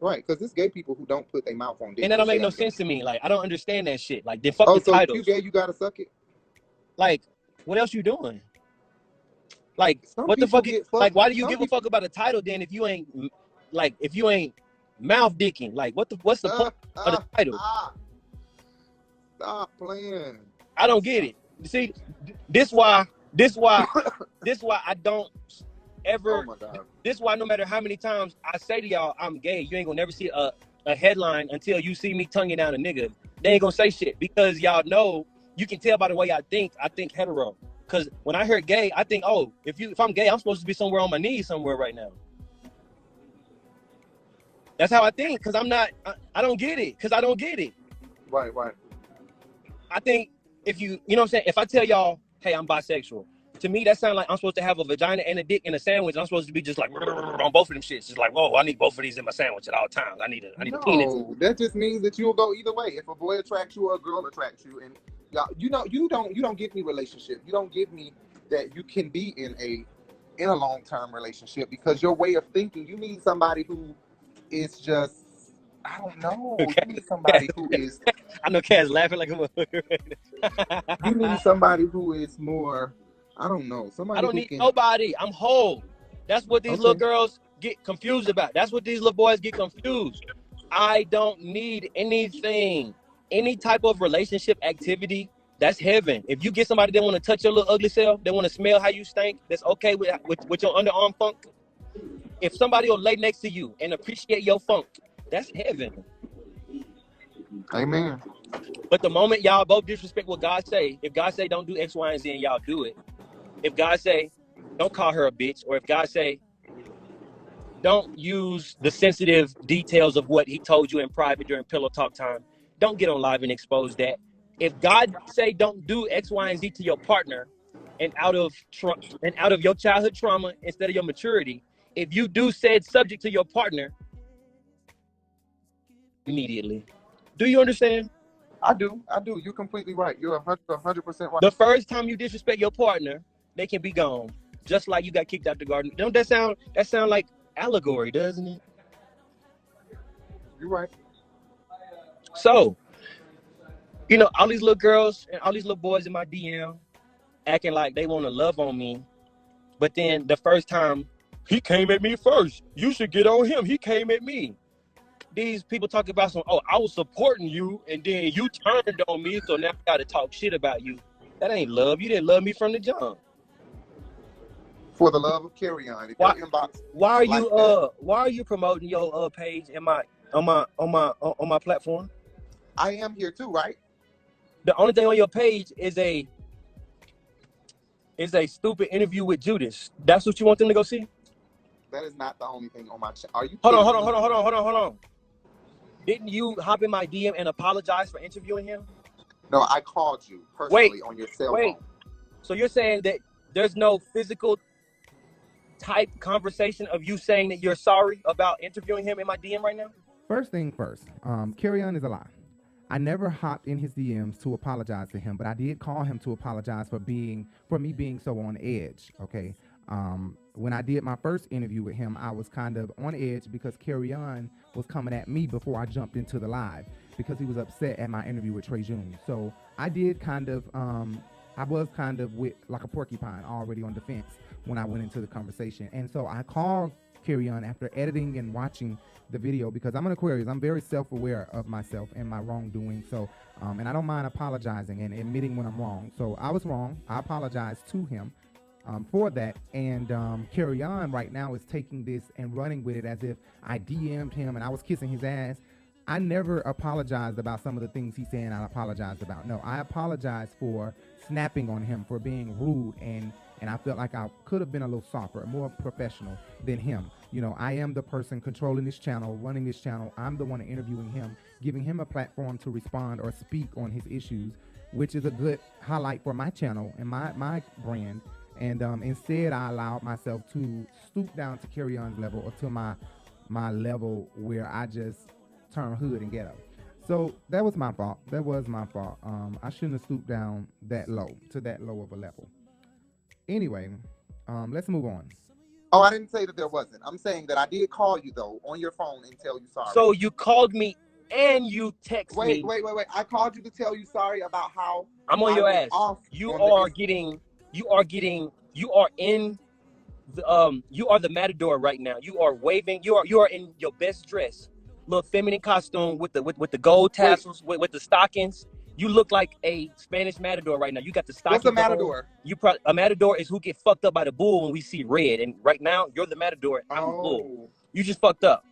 Right, 0.00 0.24
because 0.26 0.42
it's 0.42 0.52
gay 0.54 0.68
people 0.70 0.94
who 0.94 1.04
don't 1.04 1.30
put 1.30 1.44
their 1.44 1.54
mouth 1.54 1.80
on 1.80 1.94
dick. 1.94 2.04
And 2.04 2.12
that 2.12 2.16
don't 2.16 2.26
make 2.26 2.40
no 2.40 2.50
sense 2.50 2.76
to 2.76 2.84
me. 2.84 3.02
Like 3.02 3.20
I 3.22 3.28
don't 3.28 3.42
understand 3.42 3.86
that 3.86 4.00
shit. 4.00 4.24
Like 4.24 4.42
then 4.42 4.52
fuck 4.52 4.68
Oh, 4.68 4.74
the 4.74 4.80
so 4.80 4.92
if 4.92 5.00
titles. 5.00 5.18
you 5.18 5.34
gay, 5.34 5.40
you 5.40 5.50
gotta 5.50 5.74
suck 5.74 5.98
it. 5.98 6.08
Like 6.96 7.22
what 7.66 7.78
else 7.78 7.92
you 7.92 8.02
doing? 8.02 8.40
Like 9.76 10.00
Some 10.06 10.26
what 10.26 10.40
the 10.40 10.46
fuck? 10.46 10.64
fucked. 10.66 10.92
Like 10.94 11.14
why 11.14 11.28
do 11.28 11.34
you 11.34 11.42
some 11.42 11.50
give 11.50 11.60
a 11.60 11.66
fuck 11.66 11.84
about 11.86 12.04
a 12.04 12.08
title 12.08 12.40
then 12.42 12.62
if 12.62 12.72
you 12.72 12.86
ain't 12.86 13.08
like 13.72 13.94
if 14.00 14.14
you 14.14 14.30
ain't 14.30 14.54
mouth 14.98 15.36
dicking? 15.36 15.74
Like 15.74 15.94
what 15.94 16.08
the 16.08 16.16
what's 16.22 16.40
the 16.40 16.48
uh, 16.48 16.56
point 16.56 16.74
of 17.04 17.12
the 17.12 17.18
uh, 17.18 17.20
title? 17.36 17.54
ah, 17.58 17.92
stop 19.36 19.70
playing. 19.78 20.38
I 20.76 20.86
don't 20.86 21.04
get 21.04 21.24
it. 21.24 21.36
See, 21.64 21.94
this 22.48 22.72
why 22.72 23.06
this 23.32 23.56
why 23.56 23.86
this 24.44 24.62
why 24.62 24.80
I 24.86 24.94
don't 24.94 25.30
Oh 26.30 26.42
ever 26.42 26.46
god. 26.56 26.80
this 27.04 27.20
why 27.20 27.34
no 27.36 27.46
matter 27.46 27.66
how 27.66 27.80
many 27.80 27.96
times 27.96 28.36
I 28.44 28.58
say 28.58 28.80
to 28.80 28.88
y'all 28.88 29.14
I'm 29.18 29.38
gay, 29.38 29.60
you 29.62 29.76
ain't 29.76 29.86
gonna 29.86 29.96
never 29.96 30.12
see 30.12 30.30
a, 30.34 30.52
a 30.86 30.94
headline 30.94 31.48
until 31.50 31.80
you 31.80 31.94
see 31.94 32.14
me 32.14 32.26
tonguing 32.26 32.56
down 32.58 32.74
a 32.74 32.78
nigga. 32.78 33.12
They 33.42 33.50
ain't 33.50 33.60
gonna 33.60 33.72
say 33.72 33.90
shit 33.90 34.18
because 34.18 34.60
y'all 34.60 34.82
know 34.86 35.26
you 35.56 35.66
can 35.66 35.80
tell 35.80 35.98
by 35.98 36.08
the 36.08 36.14
way 36.16 36.30
I 36.30 36.40
think. 36.50 36.72
I 36.82 36.88
think 36.88 37.12
hetero. 37.12 37.56
Cause 37.88 38.08
when 38.24 38.34
I 38.36 38.44
hear 38.46 38.60
gay, 38.60 38.90
I 38.96 39.04
think, 39.04 39.24
oh, 39.26 39.52
if 39.64 39.78
you 39.78 39.90
if 39.90 40.00
I'm 40.00 40.12
gay, 40.12 40.28
I'm 40.28 40.38
supposed 40.38 40.60
to 40.60 40.66
be 40.66 40.72
somewhere 40.72 41.00
on 41.02 41.10
my 41.10 41.18
knees 41.18 41.46
somewhere 41.46 41.76
right 41.76 41.94
now. 41.94 42.10
That's 44.78 44.92
how 44.92 45.04
I 45.04 45.10
think. 45.10 45.42
Cause 45.42 45.54
I'm 45.54 45.68
not. 45.68 45.90
I, 46.06 46.14
I 46.34 46.42
don't 46.42 46.58
get 46.58 46.78
it. 46.78 46.98
Cause 46.98 47.12
I 47.12 47.20
don't 47.20 47.38
get 47.38 47.58
it. 47.60 47.74
Right, 48.30 48.54
right. 48.54 48.74
I 49.90 50.00
think 50.00 50.30
if 50.66 50.80
you, 50.80 51.00
you 51.06 51.16
know 51.16 51.22
what 51.22 51.26
I'm 51.26 51.28
saying? 51.28 51.44
If 51.46 51.58
I 51.58 51.64
tell 51.64 51.84
y'all, 51.84 52.20
hey, 52.40 52.52
I'm 52.52 52.66
bisexual, 52.66 53.24
to 53.60 53.68
me, 53.68 53.84
that 53.84 53.98
sounds 53.98 54.16
like 54.16 54.26
I'm 54.28 54.36
supposed 54.36 54.56
to 54.56 54.62
have 54.62 54.78
a 54.78 54.84
vagina 54.84 55.22
and 55.22 55.38
a 55.38 55.44
dick 55.44 55.62
in 55.64 55.74
a 55.74 55.78
sandwich. 55.78 56.16
I'm 56.16 56.26
supposed 56.26 56.48
to 56.48 56.52
be 56.52 56.60
just 56.60 56.78
like 56.78 56.90
on 56.92 57.52
both 57.52 57.70
of 57.70 57.74
them 57.74 57.82
shits. 57.82 58.06
Just 58.06 58.18
like, 58.18 58.32
whoa, 58.32 58.54
I 58.56 58.62
need 58.62 58.78
both 58.78 58.98
of 58.98 59.02
these 59.02 59.16
in 59.16 59.24
my 59.24 59.30
sandwich 59.30 59.68
at 59.68 59.74
all 59.74 59.88
times. 59.88 60.20
I 60.22 60.28
need 60.28 60.44
a, 60.44 60.50
I 60.58 60.64
need 60.64 60.74
a 60.74 60.78
penis. 60.78 61.06
No, 61.06 61.36
that 61.38 61.58
just 61.58 61.74
means 61.74 62.02
that 62.02 62.18
you'll 62.18 62.34
go 62.34 62.52
either 62.52 62.74
way. 62.74 62.88
If 62.96 63.08
a 63.08 63.14
boy 63.14 63.38
attracts 63.38 63.76
you 63.76 63.90
or 63.90 63.94
a 63.94 63.98
girl 63.98 64.26
attracts 64.26 64.64
you, 64.64 64.80
and 64.80 64.96
y'all, 65.30 65.46
you 65.56 65.70
know, 65.70 65.84
you 65.88 66.08
don't, 66.08 66.34
you 66.34 66.42
don't 66.42 66.58
give 66.58 66.74
me 66.74 66.82
relationship. 66.82 67.42
You 67.46 67.52
don't 67.52 67.72
give 67.72 67.92
me 67.92 68.12
that 68.50 68.74
you 68.74 68.82
can 68.82 69.08
be 69.08 69.34
in 69.36 69.54
a 69.60 69.84
in 70.42 70.48
a 70.48 70.54
long 70.54 70.82
term 70.82 71.14
relationship 71.14 71.70
because 71.70 72.02
your 72.02 72.14
way 72.14 72.34
of 72.34 72.44
thinking. 72.52 72.86
You 72.86 72.96
need 72.96 73.22
somebody 73.22 73.62
who 73.62 73.94
is 74.50 74.78
just. 74.78 75.23
I 75.84 75.98
don't 75.98 76.18
know. 76.20 76.74
Okay. 76.78 76.82
You 76.82 76.86
need 76.94 77.04
somebody 77.04 77.50
who 77.54 77.68
is. 77.72 78.00
I 78.44 78.50
know 78.50 78.60
Kaz 78.62 78.90
laughing 78.90 79.18
like 79.18 79.30
a 79.30 79.34
motherfucker. 79.34 79.82
You 81.04 81.14
need 81.14 81.38
somebody 81.40 81.86
who 81.86 82.14
is 82.14 82.38
more. 82.38 82.94
I 83.36 83.48
don't 83.48 83.68
know. 83.68 83.90
Somebody 83.94 84.18
I 84.18 84.22
don't 84.22 84.34
need 84.34 84.48
can. 84.48 84.58
nobody. 84.58 85.14
I'm 85.18 85.32
whole. 85.32 85.84
That's 86.28 86.46
what 86.46 86.62
these 86.62 86.78
Okay. 86.78 86.80
little 86.80 86.94
girls 86.94 87.40
get 87.60 87.82
confused 87.84 88.28
about. 88.28 88.54
That's 88.54 88.72
what 88.72 88.84
these 88.84 89.00
little 89.00 89.14
boys 89.14 89.40
get 89.40 89.56
confused. 89.56 90.24
I 90.70 91.04
don't 91.04 91.40
need 91.42 91.90
anything. 91.96 92.94
Any 93.30 93.56
type 93.56 93.82
of 93.84 94.00
relationship 94.00 94.58
activity, 94.62 95.30
that's 95.60 95.78
heaven. 95.80 96.24
If 96.28 96.44
you 96.44 96.52
get 96.52 96.68
somebody 96.68 96.92
that 96.92 97.02
want 97.02 97.14
to 97.16 97.20
touch 97.20 97.44
your 97.44 97.52
little 97.54 97.72
ugly 97.72 97.88
self, 97.88 98.22
they 98.24 98.30
want 98.30 98.46
to 98.46 98.52
smell 98.52 98.80
how 98.80 98.88
you 98.88 99.04
stink, 99.04 99.40
that's 99.48 99.64
okay 99.64 99.96
with, 99.96 100.10
with, 100.26 100.40
with 100.48 100.62
your 100.62 100.74
underarm 100.74 101.16
funk. 101.18 101.46
If 102.40 102.54
somebody 102.56 102.90
will 102.90 103.00
lay 103.00 103.16
next 103.16 103.40
to 103.40 103.50
you 103.50 103.74
and 103.80 103.92
appreciate 103.94 104.44
your 104.44 104.60
funk, 104.60 104.86
that's 105.30 105.50
heaven. 105.54 105.92
Amen. 107.74 108.22
But 108.90 109.02
the 109.02 109.10
moment 109.10 109.42
y'all 109.42 109.64
both 109.64 109.86
disrespect 109.86 110.28
what 110.28 110.40
God 110.40 110.66
say, 110.66 110.98
if 111.02 111.12
God 111.12 111.34
say 111.34 111.48
don't 111.48 111.66
do 111.66 111.76
X, 111.78 111.94
Y, 111.94 112.12
and 112.12 112.20
Z, 112.20 112.30
and 112.30 112.40
y'all 112.40 112.60
do 112.66 112.84
it. 112.84 112.96
If 113.62 113.74
God 113.74 114.00
say 114.00 114.30
don't 114.78 114.92
call 114.92 115.12
her 115.12 115.26
a 115.26 115.32
bitch, 115.32 115.64
or 115.66 115.76
if 115.76 115.86
God 115.86 116.08
say 116.08 116.40
don't 117.82 118.08
use 118.14 118.76
the 118.80 118.90
sensitive 118.90 119.54
details 119.66 120.16
of 120.16 120.28
what 120.28 120.48
He 120.48 120.58
told 120.58 120.92
you 120.92 121.00
in 121.00 121.08
private 121.10 121.48
during 121.48 121.64
pillow 121.64 121.88
talk 121.88 122.14
time, 122.14 122.40
don't 122.80 122.98
get 122.98 123.08
on 123.08 123.20
live 123.20 123.42
and 123.42 123.52
expose 123.52 123.96
that. 123.96 124.16
If 124.60 124.78
God 124.80 125.16
say 125.26 125.52
don't 125.52 125.86
do 125.86 126.08
X, 126.10 126.30
Y, 126.30 126.50
and 126.50 126.58
Z 126.58 126.70
to 126.70 126.84
your 126.84 126.98
partner, 126.98 127.48
and 128.00 128.12
out 128.18 128.36
of 128.36 128.54
tra- 128.72 128.94
and 129.22 129.34
out 129.38 129.52
of 129.52 129.62
your 129.62 129.74
childhood 129.74 130.14
trauma 130.14 130.52
instead 130.62 130.90
of 130.90 130.94
your 130.94 131.04
maturity, 131.04 131.62
if 131.96 132.14
you 132.14 132.28
do 132.28 132.52
said 132.52 132.84
subject 132.84 133.22
to 133.22 133.30
your 133.30 133.44
partner 133.44 133.92
immediately, 136.26 136.84
do 137.36 137.46
you 137.46 137.60
understand? 137.60 138.10
I 138.62 138.74
do. 138.74 139.00
I 139.08 139.20
do. 139.20 139.40
You're 139.44 139.52
completely 139.52 139.94
right. 139.94 140.18
You're 140.18 140.36
a 140.36 140.78
hundred 140.78 141.02
percent 141.02 141.32
right. 141.32 141.40
The 141.42 141.50
first 141.50 141.88
time 141.88 142.08
you 142.08 142.16
disrespect 142.16 142.58
your 142.58 142.70
partner, 142.70 143.22
they 143.56 143.66
can 143.66 143.82
be 143.82 143.92
gone. 143.92 144.30
Just 144.64 144.88
like 144.88 145.04
you 145.04 145.10
got 145.10 145.28
kicked 145.28 145.46
out 145.46 145.58
the 145.58 145.66
garden. 145.66 145.92
Don't 145.96 146.14
that 146.14 146.26
sound 146.26 146.56
that 146.74 146.86
sound 146.86 147.10
like 147.10 147.26
allegory, 147.56 148.10
doesn't 148.10 148.46
it? 148.46 148.62
You're 150.58 150.70
right. 150.70 150.88
So, 152.34 152.76
you 154.08 154.16
know, 154.16 154.30
all 154.36 154.48
these 154.48 154.62
little 154.62 154.74
girls 154.74 155.26
and 155.30 155.40
all 155.42 155.52
these 155.52 155.64
little 155.64 155.76
boys 155.76 156.06
in 156.06 156.12
my 156.12 156.24
DM 156.24 156.76
acting 157.46 157.72
like 157.72 157.94
they 157.94 158.06
want 158.06 158.24
to 158.24 158.30
love 158.30 158.58
on 158.58 158.78
me. 158.78 159.04
But 159.78 159.94
then 159.94 160.26
the 160.26 160.36
first 160.38 160.68
time 160.68 161.06
he 161.46 161.60
came 161.60 161.90
at 161.90 162.00
me 162.00 162.16
first. 162.16 162.62
You 162.74 162.92
should 162.92 163.10
get 163.10 163.26
on 163.26 163.46
him. 163.46 163.64
He 163.64 163.76
came 163.76 164.10
at 164.10 164.22
me. 164.22 164.56
These 165.34 165.64
people 165.64 165.88
talk 165.88 166.08
about 166.08 166.32
some, 166.32 166.42
oh, 166.48 166.60
I 166.70 166.78
was 166.78 166.94
supporting 166.94 167.48
you, 167.48 167.80
and 167.88 168.04
then 168.04 168.26
you 168.32 168.48
turned 168.48 169.02
on 169.08 169.22
me, 169.22 169.40
so 169.46 169.56
now 169.56 169.70
I 169.70 169.72
gotta 169.86 170.04
talk 170.04 170.32
shit 170.32 170.54
about 170.54 170.82
you. 170.82 170.98
That 171.40 171.50
ain't 171.50 171.70
love. 171.70 172.00
You 172.00 172.08
didn't 172.08 172.26
love 172.26 172.44
me 172.44 172.52
from 172.52 172.72
the 172.72 172.78
jump. 172.78 173.18
For 174.92 175.10
the 175.10 175.18
love 175.18 175.44
of 175.44 175.54
Kerrion. 175.54 176.10
If 176.10 176.18
Why- 176.18 176.34
inbox 176.34 176.82
Why 176.92 177.12
are 177.14 177.24
like 177.24 177.42
you 177.42 177.50
that. 177.50 177.56
uh 177.56 177.88
why 177.98 178.20
are 178.20 178.28
you 178.28 178.44
promoting 178.44 178.88
your 178.88 179.10
uh 179.14 179.28
page 179.28 179.68
in 179.70 179.82
my 179.82 180.02
on 180.32 180.44
my 180.44 180.64
on 180.78 180.90
my 180.92 181.12
on 181.20 181.34
on 181.38 181.48
my 181.48 181.58
platform? 181.58 182.10
I 182.76 182.92
am 182.92 183.14
here 183.16 183.32
too, 183.32 183.50
right? 183.50 183.76
The 184.64 184.74
only 184.76 184.92
thing 184.92 185.06
on 185.06 185.16
your 185.16 185.28
page 185.28 185.72
is 185.76 185.98
a 185.98 186.28
is 188.16 188.34
a 188.34 188.46
stupid 188.46 188.88
interview 188.94 189.24
with 189.24 189.40
Judas. 189.40 189.90
That's 190.04 190.24
what 190.26 190.38
you 190.38 190.46
want 190.46 190.58
them 190.60 190.68
to 190.68 190.74
go 190.74 190.82
see? 190.84 191.06
That 191.90 192.04
is 192.04 192.16
not 192.16 192.38
the 192.38 192.46
only 192.46 192.68
thing 192.68 192.88
on 192.90 193.00
my 193.00 193.10
channel. 193.12 193.32
Are 193.34 193.44
you 193.44 193.58
Hold 193.62 193.74
on, 193.74 193.84
hold 193.84 193.96
on, 193.96 194.02
hold 194.04 194.14
on, 194.14 194.20
hold 194.22 194.32
on, 194.32 194.42
hold 194.42 194.54
on, 194.54 194.62
hold 194.64 194.76
on. 194.76 194.98
Didn't 196.06 196.28
you 196.28 196.54
hop 196.60 196.82
in 196.82 196.90
my 196.90 197.06
DM 197.06 197.32
and 197.36 197.48
apologize 197.48 198.10
for 198.10 198.18
interviewing 198.20 198.66
him? 198.66 198.84
No, 199.50 199.62
I 199.68 199.80
called 199.80 200.28
you 200.28 200.42
personally 200.56 201.00
on 201.02 201.16
your 201.16 201.28
cell 201.28 201.52
wait. 201.52 201.74
phone. 201.74 201.84
So 202.42 202.54
you're 202.54 202.68
saying 202.68 203.02
that 203.02 203.18
there's 203.54 203.76
no 203.76 203.98
physical 203.98 204.58
type 205.78 206.08
conversation 206.20 206.86
of 206.88 207.04
you 207.04 207.16
saying 207.16 207.48
that 207.50 207.62
you're 207.62 207.74
sorry 207.74 208.20
about 208.24 208.62
interviewing 208.62 209.04
him 209.04 209.18
in 209.18 209.26
my 209.26 209.36
DM 209.36 209.62
right 209.62 209.76
now? 209.76 209.90
First 210.28 210.50
thing 210.50 210.72
first, 210.72 211.04
um, 211.22 211.54
Kerrion 211.54 211.96
is 211.96 212.04
a 212.04 212.08
lie. 212.08 212.26
I 212.90 212.98
never 212.98 213.28
hopped 213.28 213.66
in 213.66 213.78
his 213.78 213.92
DMs 213.92 214.40
to 214.42 214.54
apologize 214.54 215.08
to 215.10 215.18
him, 215.18 215.36
but 215.36 215.46
I 215.46 215.54
did 215.54 215.78
call 215.78 216.04
him 216.04 216.18
to 216.20 216.32
apologize 216.32 216.88
for 216.88 216.98
being 216.98 217.46
for 217.68 217.78
me 217.78 217.92
being 217.92 218.18
so 218.18 218.38
on 218.38 218.56
edge. 218.60 219.12
Okay. 219.20 219.54
Um, 219.88 220.36
when 220.54 220.72
I 220.72 220.82
did 220.82 221.02
my 221.02 221.16
first 221.16 221.48
interview 221.50 221.82
with 221.82 221.96
him, 221.96 222.16
I 222.18 222.30
was 222.30 222.48
kind 222.48 222.76
of 222.76 222.92
on 222.98 223.14
edge 223.14 223.50
because 223.50 223.76
Kerrion 223.76 224.48
was 224.74 224.86
coming 224.86 225.12
at 225.12 225.26
me 225.26 225.46
before 225.46 225.80
I 225.80 225.86
jumped 225.86 226.16
into 226.16 226.38
the 226.38 226.46
live 226.46 226.86
because 227.16 227.38
he 227.38 227.44
was 227.44 227.56
upset 227.56 227.98
at 227.98 228.08
my 228.08 228.24
interview 228.26 228.52
with 228.52 228.66
Trey 228.66 228.82
June. 228.82 229.18
So 229.26 229.52
I 229.78 229.88
did 229.88 230.20
kind 230.20 230.48
of, 230.48 230.64
um, 230.72 231.20
I 231.56 231.64
was 231.64 231.88
kind 231.94 232.20
of 232.20 232.34
with 232.34 232.54
like 232.68 232.84
a 232.84 232.88
porcupine 232.88 233.44
already 233.44 233.82
on 233.82 233.94
defense 233.94 234.38
when 234.64 234.78
I 234.78 234.84
went 234.84 235.02
into 235.02 235.20
the 235.20 235.26
conversation. 235.26 235.88
And 235.92 236.08
so 236.08 236.26
I 236.26 236.44
called 236.44 236.92
Kerrion 237.26 237.68
after 237.68 237.90
editing 237.96 238.38
and 238.38 238.54
watching 238.54 238.96
the 239.30 239.38
video 239.38 239.72
because 239.72 239.96
I'm 239.96 240.06
an 240.06 240.12
Aquarius. 240.12 240.46
I'm 240.46 240.60
very 240.60 240.80
self-aware 240.80 241.48
of 241.52 241.66
myself 241.66 242.10
and 242.14 242.28
my 242.28 242.38
wrongdoing. 242.38 243.02
So, 243.10 243.28
um, 243.60 243.80
and 243.80 243.88
I 243.88 243.92
don't 243.92 244.06
mind 244.06 244.26
apologizing 244.28 245.02
and 245.02 245.14
admitting 245.14 245.56
when 245.56 245.66
I'm 245.66 245.80
wrong. 245.80 246.12
So 246.16 246.36
I 246.38 246.52
was 246.52 246.64
wrong. 246.64 247.00
I 247.08 247.18
apologized 247.18 247.88
to 247.88 248.04
him 248.04 248.32
um, 248.86 249.06
for 249.10 249.30
that. 249.30 249.56
And 249.72 250.10
um, 250.12 250.48
Kerrion 250.54 251.12
right 251.12 251.32
now 251.32 251.54
is 251.54 251.64
taking 251.64 252.04
this 252.04 252.22
and 252.36 252.54
running 252.56 252.84
with 252.84 252.96
it 252.96 253.04
as 253.04 253.22
if 253.22 253.36
I 253.62 253.78
DM'd 253.78 254.34
him 254.34 254.56
and 254.56 254.64
I 254.64 254.68
was 254.68 254.82
kissing 254.82 255.08
his 255.08 255.24
ass. 255.24 255.56
I 256.06 256.18
never 256.18 256.60
apologized 256.60 257.38
about 257.38 257.62
some 257.62 257.76
of 257.76 257.82
the 257.82 257.88
things 257.88 258.14
he's 258.14 258.30
saying 258.30 258.52
I 258.52 258.64
apologized 258.64 259.22
about. 259.22 259.46
No, 259.46 259.60
I 259.64 259.78
apologized 259.80 260.52
for 260.58 260.94
snapping 261.26 261.70
on 261.70 261.82
him, 261.82 262.04
for 262.06 262.18
being 262.18 262.58
rude 262.58 262.94
and 263.00 263.32
and 263.60 263.70
I 263.70 263.78
felt 263.78 263.96
like 263.96 264.14
I 264.14 264.28
could 264.44 264.60
have 264.60 264.70
been 264.70 264.82
a 264.82 264.86
little 264.86 265.04
softer, 265.10 265.46
more 265.46 265.70
professional 265.70 266.36
than 266.64 266.78
him. 266.78 267.10
You 267.32 267.40
know, 267.40 267.54
I 267.58 267.72
am 267.72 267.94
the 267.94 268.02
person 268.02 268.40
controlling 268.40 268.84
this 268.84 268.98
channel, 268.98 269.36
running 269.36 269.64
this 269.64 269.80
channel. 269.80 270.12
I'm 270.18 270.36
the 270.36 270.44
one 270.44 270.60
interviewing 270.60 271.10
him, 271.10 271.34
giving 271.62 271.82
him 271.82 272.00
a 272.00 272.04
platform 272.04 272.58
to 272.58 272.70
respond 272.70 273.22
or 273.22 273.32
speak 273.32 273.68
on 273.76 273.90
his 273.90 274.02
issues, 274.10 274.52
which 274.92 275.14
is 275.14 275.24
a 275.24 275.30
good 275.30 275.60
highlight 275.80 276.22
for 276.22 276.34
my 276.34 276.50
channel 276.50 276.92
and 276.98 277.08
my 277.08 277.32
my 277.32 277.62
brand. 277.84 278.20
And 278.60 278.82
um, 278.82 279.02
instead, 279.02 279.52
I 279.52 279.70
allowed 279.70 280.02
myself 280.02 280.42
to 280.52 280.86
stoop 281.06 281.34
down 281.36 281.58
to 281.58 281.66
Kerrion's 281.68 282.18
level 282.18 282.42
or 282.44 282.52
to 282.60 282.70
my 282.70 282.94
my 283.48 283.70
level 283.70 284.28
where 284.36 284.70
I 284.72 284.86
just 284.86 285.28
turn 285.72 285.94
hood 285.96 286.22
and 286.22 286.30
ghetto. 286.30 286.54
So 287.06 287.34
that 287.50 287.62
was 287.62 287.76
my 287.76 287.92
fault. 287.92 288.18
That 288.30 288.42
was 288.42 288.66
my 288.66 288.86
fault. 288.86 289.18
Um, 289.22 289.58
I 289.62 289.68
shouldn't 289.68 289.92
have 289.92 290.02
stooped 290.02 290.26
down 290.26 290.66
that 290.82 291.08
low 291.08 291.28
to 291.50 291.60
that 291.60 291.82
low 291.82 292.00
of 292.00 292.12
a 292.12 292.16
level. 292.16 292.48
Anyway, 293.48 293.90
um, 294.48 294.72
let's 294.72 294.88
move 294.88 295.04
on. 295.04 295.28
Oh, 295.92 296.00
I 296.00 296.10
didn't 296.10 296.30
say 296.30 296.46
that 296.46 296.56
there 296.56 296.68
wasn't. 296.68 297.02
I'm 297.04 297.18
saying 297.18 297.46
that 297.46 297.58
I 297.58 297.66
did 297.66 297.90
call 297.90 298.18
you 298.18 298.32
though 298.34 298.60
on 298.64 298.80
your 298.80 298.90
phone 298.90 299.22
and 299.24 299.38
tell 299.38 299.60
you 299.60 299.66
sorry. 299.68 299.90
So 299.92 300.12
you 300.12 300.30
called 300.30 300.72
me 300.72 300.96
and 301.30 301.66
you 301.66 301.94
text 302.02 302.36
wait, 302.36 302.56
me. 302.56 302.62
wait, 302.64 302.84
wait, 302.84 302.84
wait. 302.84 302.96
wait. 302.96 303.06
I 303.14 303.24
called 303.24 303.56
you 303.56 303.62
to 303.62 303.70
tell 303.70 303.94
you 303.94 304.04
sorry 304.06 304.40
about 304.40 304.70
how 304.74 305.06
I'm 305.28 305.42
on 305.42 305.52
I 305.52 305.56
your 305.56 305.68
ass. 305.68 305.88
off 305.92 306.18
You 306.30 306.52
on 306.52 306.60
are 306.60 306.88
getting, 306.88 307.40
you 307.74 307.88
are 307.88 308.04
getting, 308.04 308.50
you 308.72 308.92
are 308.92 309.08
in, 309.16 309.58
the, 310.34 310.48
um, 310.48 310.82
you 310.90 311.08
are 311.08 311.18
the 311.18 311.28
matador 311.28 311.78
right 311.78 312.00
now. 312.00 312.16
You 312.20 312.38
are 312.40 312.54
waving. 312.54 313.00
You 313.02 313.16
are, 313.16 313.26
you 313.26 313.40
are 313.40 313.48
in 313.48 313.74
your 313.78 313.92
best 313.92 314.26
dress, 314.26 314.68
little 315.06 315.22
feminine 315.22 315.60
costume 315.60 316.18
with 316.18 316.32
the 316.32 316.42
with, 316.42 316.56
with 316.56 316.70
the 316.70 316.78
gold 316.78 317.12
tassels, 317.12 317.62
with, 317.62 317.80
with 317.80 317.92
the 317.92 318.00
stockings. 318.00 318.66
You 318.96 319.08
look 319.08 319.32
like 319.32 319.56
a 319.64 319.90
Spanish 319.96 320.38
matador 320.38 320.78
right 320.78 320.94
now. 320.94 321.00
You 321.00 321.10
got 321.10 321.26
the 321.26 321.32
stockings. 321.32 321.64
What's 321.64 321.78
a 321.78 321.82
on. 321.82 321.90
matador? 321.90 322.28
You 322.44 322.54
pro- 322.54 322.76
a 322.86 322.94
matador 322.94 323.36
is 323.36 323.48
who 323.48 323.58
get 323.58 323.76
fucked 323.76 324.04
up 324.04 324.14
by 324.14 324.22
the 324.24 324.32
bull 324.32 324.62
when 324.62 324.72
we 324.72 324.80
see 324.80 325.02
red. 325.02 325.40
And 325.40 325.56
right 325.62 325.80
now, 325.80 326.06
you're 326.14 326.26
the 326.26 326.36
matador. 326.36 326.84
I'm 326.88 327.06
the 327.06 327.12
bull. 327.12 327.40
Oh, 327.44 327.70
You 327.92 328.04
just 328.04 328.20
fucked 328.20 328.44
up 328.44 328.64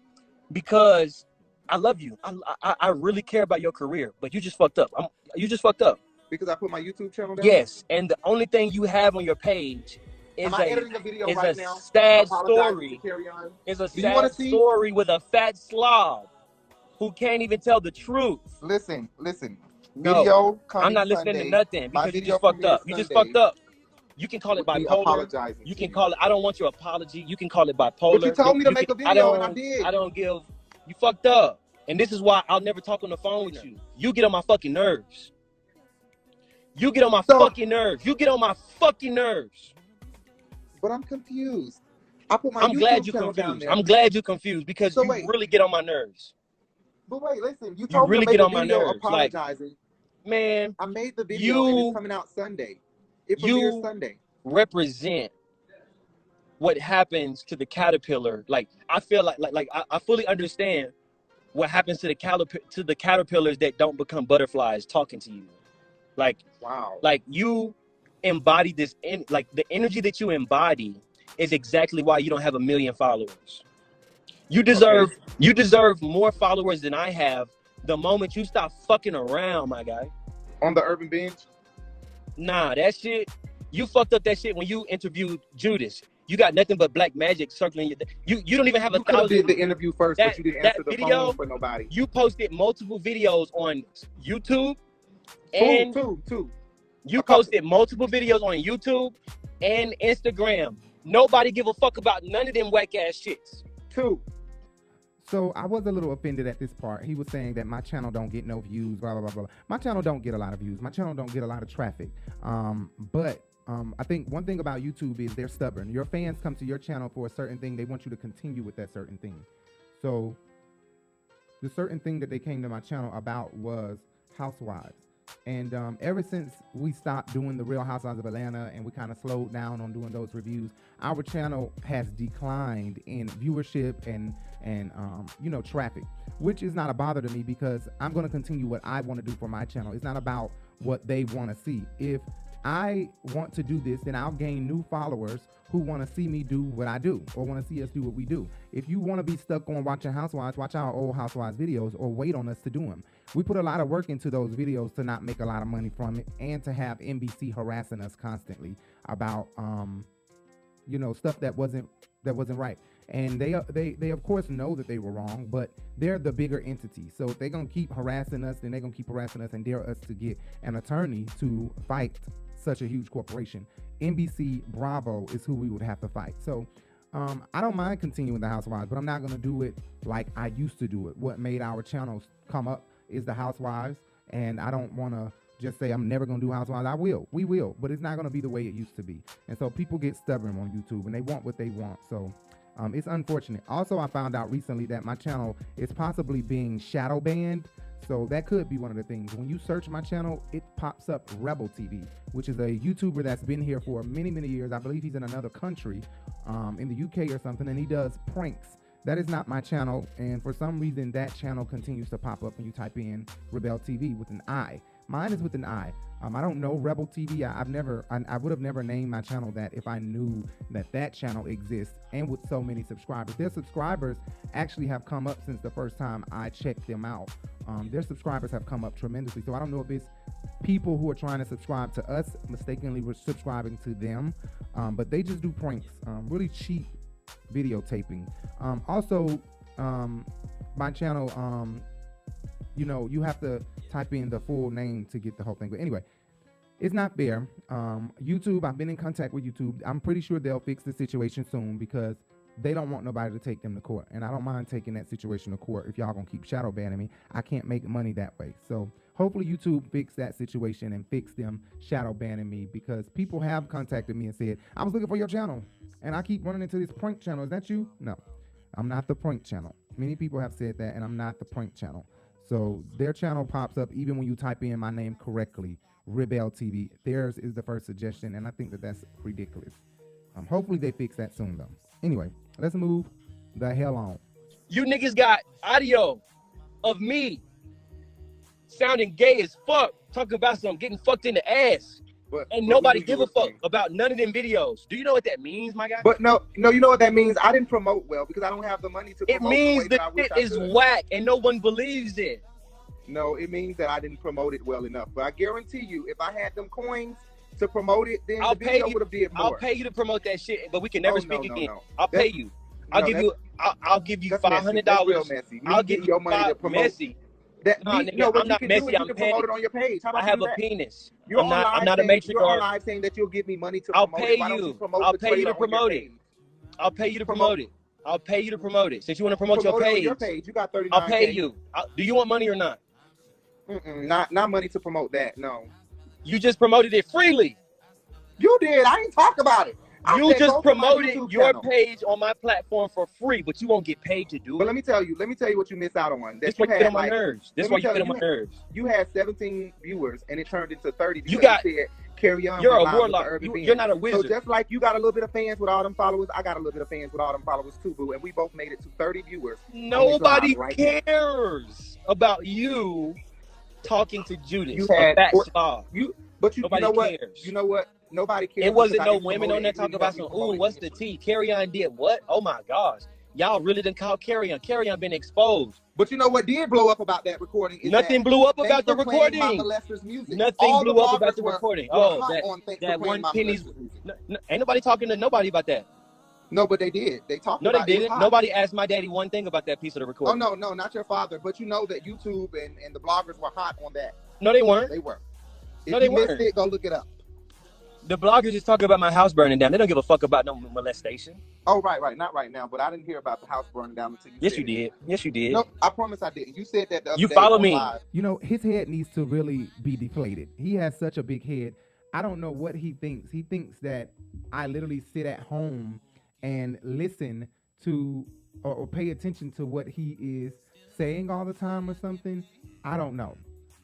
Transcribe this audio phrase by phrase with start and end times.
[0.53, 1.27] because
[1.69, 2.17] I love you.
[2.23, 4.91] I, I I really care about your career, but you just fucked up.
[4.97, 5.99] I'm, you just fucked up.
[6.33, 7.45] Because I put my YouTube channel down.
[7.45, 10.01] Yes, and the only thing you have on your page
[10.39, 10.63] is Am a
[10.97, 11.75] a video is right a now?
[11.75, 12.99] sad story.
[13.03, 13.51] to Kerrion.
[13.67, 14.49] Is a Do you wanna sad see?
[14.49, 16.29] story with a fat slob
[16.99, 18.41] who can't even tell the truth.
[18.63, 19.59] Listen, listen.
[19.95, 21.45] Video I'm not listening Sunday.
[21.45, 22.81] to nothing because you video just fucked up.
[22.87, 23.57] You just fucked up.
[24.17, 25.55] You can call it bipolar.
[25.67, 26.19] You can call it.
[26.19, 27.27] I don't want your apology.
[27.29, 28.21] You can call it bipolar.
[28.21, 29.85] But you told me to You make a can- I video and I don't- did.
[29.85, 30.41] I don't give.
[30.87, 33.77] You fucked up, and this is why I'll never talk on the phone with you.
[33.99, 35.33] You get on my fucking nerves.
[36.77, 38.05] You get on my So- fucking nerves.
[38.05, 39.75] You get on my fucking nerves.
[40.81, 41.81] But I'm confused.
[42.31, 43.67] I put my I'm YouTube glad you're confused.
[43.67, 45.27] I'm glad you're confused because So you wait.
[45.29, 46.35] really get on my nerves,
[47.09, 47.77] But wait, listen.
[47.77, 49.77] You told really me to get on my nerves, like- apologizing.
[50.25, 50.75] man.
[50.79, 52.81] I made the video and it's coming out Sunday.
[53.29, 54.17] It you- premieres Sunday.
[54.45, 55.31] represent
[56.59, 58.45] what happens to the caterpillar.
[58.49, 60.93] Like I feel like like like I, I fully understand
[61.53, 65.43] what happens to the caterp- to the caterpillars that don't become butterflies talking to you.
[66.17, 66.99] Like Wow.
[67.03, 67.75] like you
[68.23, 70.95] embody this in like the energy that you embody
[71.39, 73.65] is exactly why you don't have a million followers.
[74.49, 77.49] You deserve you deserve more followers than I have
[77.85, 80.09] the moment you stop fucking around, my guy.
[80.61, 81.35] On the Urban Binge.
[82.37, 83.29] Nah, that shit.
[83.71, 86.03] You fucked up that shit when you interviewed Judas.
[86.29, 87.97] You got nothing but black magic circling you.
[88.27, 90.45] You you don't even have a You have did the interview first, That- but you
[90.45, 91.87] didn't answer the video- phone for nobody.
[91.91, 93.83] You posted multiple videos on
[94.25, 94.77] YouTube,
[95.55, 96.51] and two, two.
[97.05, 99.13] you posted multiple videos on YouTube
[99.61, 100.77] and Instagram.
[101.05, 103.65] Nobody give a fuck about none of them whack ass shits.
[103.91, 104.21] Two.
[105.29, 107.05] So I was a little offended at this part.
[107.05, 109.47] He was saying that my channel don't get no views, blah blah blah blah.
[109.69, 110.81] My channel don't get a lot of views.
[110.81, 112.11] My channel don't get a lot of traffic.
[112.43, 115.89] Um, but um, I think one thing about YouTube is they're stubborn.
[115.89, 117.77] Your fans come to your channel for a certain thing.
[117.77, 119.37] They want you to continue with that certain thing.
[120.01, 120.37] So
[121.63, 123.99] the certain thing that they came to my channel about was
[124.37, 125.02] housewives.
[125.47, 129.11] And um, ever since we stopped doing the Real Housewives of Atlanta and we kind
[129.11, 134.93] of slowed down on doing those reviews, our channel has declined in viewership and and
[134.97, 136.05] um, you know traffic,
[136.39, 139.25] which is not a bother to me because I'm going to continue what I want
[139.25, 139.93] to do for my channel.
[139.93, 141.83] It's not about what they want to see.
[141.99, 142.21] If
[142.65, 145.41] I want to do this, then I'll gain new followers
[145.73, 148.03] who want to see me do what I do or want to see us do
[148.03, 148.47] what we do.
[148.73, 152.13] If you want to be stuck on watching Housewives, watch our old Housewives videos or
[152.13, 153.03] wait on us to do them.
[153.35, 155.69] We put a lot of work into those videos to not make a lot of
[155.69, 160.05] money from it and to have NBC harassing us constantly about um
[160.87, 161.89] you know stuff that wasn't
[162.25, 162.79] that wasn't right.
[163.09, 166.61] And they they they of course know that they were wrong, but they're the bigger
[166.61, 167.09] entity.
[167.17, 169.89] So if they're gonna keep harassing us, then they're gonna keep harassing us and dare
[169.89, 172.19] us to get an attorney to fight
[172.63, 173.67] such a huge corporation.
[174.01, 176.35] NBC Bravo is who we would have to fight.
[176.39, 176.67] So
[177.13, 180.49] um, I don't mind continuing the Housewives, but I'm not gonna do it like I
[180.49, 181.17] used to do it.
[181.17, 183.99] What made our channels come up is the Housewives,
[184.31, 186.87] and I don't want to just say I'm never gonna do housewives.
[186.87, 189.23] I will, we will, but it's not gonna be the way it used to be.
[189.49, 192.01] And so people get stubborn on YouTube and they want what they want.
[192.11, 192.35] So
[192.77, 193.63] um, it's unfortunate.
[193.69, 197.69] Also, I found out recently that my channel is possibly being shadow banned.
[198.09, 199.35] So that could be one of the things.
[199.35, 203.43] When you search my channel, it pops up Rebel TV, which is a YouTuber that's
[203.43, 204.73] been here for many, many years.
[204.73, 206.03] I believe he's in another country,
[206.47, 208.77] um, in the UK or something, and he does pranks.
[209.05, 212.57] That is not my channel, and for some reason, that channel continues to pop up
[212.57, 214.81] when you type in Rebel TV with an I.
[215.09, 215.93] Mine is with an I.
[216.23, 217.43] Um, I don't know Rebel TV.
[217.43, 220.47] I, have never, I, I would have never named my channel that if I knew
[220.71, 223.35] that that channel exists and with so many subscribers.
[223.35, 224.17] Their subscribers
[224.55, 227.31] actually have come up since the first time I checked them out.
[227.67, 229.43] Um, their subscribers have come up tremendously.
[229.45, 230.07] So I don't know if it's
[230.63, 234.35] people who are trying to subscribe to us mistakenly were subscribing to them,
[234.75, 236.87] um, but they just do pranks, um, really cheap
[237.53, 238.31] videotaping.
[238.61, 239.41] Um, also,
[239.79, 240.25] um,
[240.77, 241.33] my channel,
[242.77, 245.69] you know, you have to type in the full name to get the whole thing.
[245.71, 246.03] But anyway,
[246.81, 247.49] it's not fair.
[247.69, 249.81] Um, YouTube, I've been in contact with YouTube.
[249.85, 252.17] I'm pretty sure they'll fix the situation soon because
[252.59, 254.07] they don't want nobody to take them to court.
[254.11, 256.99] And I don't mind taking that situation to court if y'all gonna keep shadow banning
[256.99, 257.09] me.
[257.31, 258.55] I can't make money that way.
[258.67, 263.69] So hopefully YouTube fix that situation and fix them shadow banning me because people have
[263.69, 265.63] contacted me and said, I was looking for your channel
[266.03, 267.45] and I keep running into this prank channel.
[267.45, 267.89] Is that you?
[268.01, 268.17] No,
[268.75, 269.75] I'm not the prank channel.
[269.97, 272.07] Many people have said that and I'm not the prank channel.
[272.49, 275.79] So their channel pops up even when you type in my name correctly,
[276.09, 276.91] RiBelTV.
[277.05, 279.75] Theirs is the first suggestion, and I think that that's ridiculous.
[280.37, 281.71] Um, hopefully they fix that soon, though.
[282.03, 283.07] Anyway, let's move
[283.57, 284.19] the hell on.
[284.69, 286.21] You niggas got audio
[286.85, 287.41] of me
[288.67, 292.01] sounding gay as fuck, talking about some getting fucked in the ass.
[292.33, 293.59] But And but nobody give a fuck thing.
[293.63, 294.89] about none of them videos.
[294.89, 296.01] Do you know what that means, my guy?
[296.03, 297.37] But no, no, you know what that means?
[297.43, 299.83] I didn't promote well because I don't have the money to promote it the means
[299.83, 302.43] way that wish is whack and no one believes it.
[303.07, 305.11] No, it means that I didn't promote it well enough.
[305.15, 307.17] But I guarantee you, if I had them coins
[307.59, 309.45] to promote it, then I'll the pay video you- would have did more.
[309.47, 311.55] I'll pay you to promote that shit, but we can never Oh, speak no, no,
[311.55, 311.67] again.
[311.67, 311.83] no.
[311.99, 312.51] I'll That's- pay you.
[312.93, 313.33] I'll no, give you.
[313.59, 315.31] I'll, I'll give you five hundred dollars.
[315.67, 317.17] I'll give you your money to promote messy.
[317.65, 317.85] That.
[317.85, 319.39] Me- nigga, no, what I'm you not can messy, is you I'm can petty.
[319.39, 320.01] it on your page.
[320.05, 320.57] How about I have you a that?
[320.57, 321.11] penis.
[321.29, 321.67] You're I'm not.
[321.67, 322.61] I'm live not a saying, matrix You're on guard.
[322.61, 324.41] live saying that you'll give me money to I'll promote pay it.
[324.41, 324.67] Why don't you.
[324.69, 326.01] you promote I'll the pay you trailer to on your promote it.
[326.03, 326.11] page?
[326.79, 327.69] I'll pay you to Promote- promote it.
[328.05, 329.05] I'll pay you to promote it.
[329.05, 330.47] Since you want to promote, Promote your it on page, your page.
[330.49, 331.55] You got 39 I'll pay you.
[331.75, 332.81] i do you want money or not?
[333.69, 335.39] Mm-mm, not not money to promote that.
[335.39, 335.65] No,
[336.25, 337.57] You just promoted it freely.
[338.39, 338.85] you did.
[338.85, 339.77] I ain't talk about it.
[340.05, 341.63] I You said just go to my promoted YouTube your channel.
[341.63, 344.67] page on my platform for free, but you won't get paid to do But it.
[344.67, 346.39] let me tell you, let me tell you what you missed out on.
[346.41, 347.53] This That why you you get had on my like nerves.
[347.57, 348.57] This why you tell get on you, my you nerves.
[348.75, 351.87] you had 17 viewers and it turned into 30 because You got- said
[352.17, 352.63] Kerrion.
[352.63, 353.27] You're a live with the warlock.
[353.29, 354.29] Urban You, you're not a So wizard.
[354.29, 356.57] just like you got a little bit of fans with all them followers, I got
[356.57, 358.13] a little bit of fans with all them followers too, boo.
[358.13, 359.59] And we both made it to 30 viewers.
[359.73, 361.01] Nobody right now.
[361.05, 363.15] cares about you
[363.83, 364.75] talking to Judas.
[364.77, 365.17] You had
[365.53, 365.87] slob.
[365.93, 367.19] You, but you, you Nobody know what?
[367.21, 367.45] cares.
[367.47, 367.89] You know what?
[368.13, 368.67] Nobody cares.
[368.67, 371.19] It wasn't no women on there talking about some, ooh, what's the tea?
[371.25, 372.21] Kerrion did what?
[372.29, 373.03] Oh my gosh.
[373.35, 374.61] Y'all really didn't call Kerrion.
[374.63, 375.81] Carry on been exposed.
[375.97, 377.81] But you know what did blow up about that recording?
[377.81, 380.07] Is Nothing that blew up about the for playing my recording.
[380.07, 380.37] music.
[380.37, 381.89] Nothing All blew up about the were- recording.
[381.91, 383.65] were Oh, that, on that one penny's.
[384.05, 385.87] No, no, ain't nobody talking to nobody about that.
[386.51, 387.23] No, but they did.
[387.27, 387.93] They talked No, they about it.
[387.93, 388.11] It didn't.
[388.13, 388.21] hot.
[388.21, 390.43] Nobody asked my daddy one thing about that piece of the oh, recording.
[390.43, 391.39] Oh no, no, not your father.
[391.43, 394.15] But you know that YouTube and, and the bloggers were hot on that.
[394.43, 394.91] no, they weren't.
[394.91, 395.21] They were.
[395.87, 396.39] If No, they weren't.
[396.39, 397.07] it, go look it up.
[398.09, 399.71] The bloggers just talking about my house burning down.
[399.71, 401.37] They don't give a fuck about no molestation.
[401.67, 402.67] Oh, right, right, not right now.
[402.67, 404.39] But I didn't hear about the house burning down until you.
[404.41, 404.77] Yes, said you it.
[404.91, 404.93] did.
[405.07, 405.53] Yes, you did.
[405.53, 406.57] No, I promise I didn't.
[406.57, 407.75] You said that the You day follow on me.
[407.75, 408.01] live.
[408.11, 410.49] You know, his head needs to really be deflated.
[410.57, 411.75] He has such a big head.
[412.13, 413.31] I don't know what he thinks.
[413.31, 414.11] He thinks that
[414.53, 416.01] I literally sit at home
[416.43, 417.47] and listen
[417.85, 418.27] to
[418.65, 420.53] or, or pay attention to what he is
[420.97, 422.45] saying all the time or something.
[422.85, 423.39] I don't know.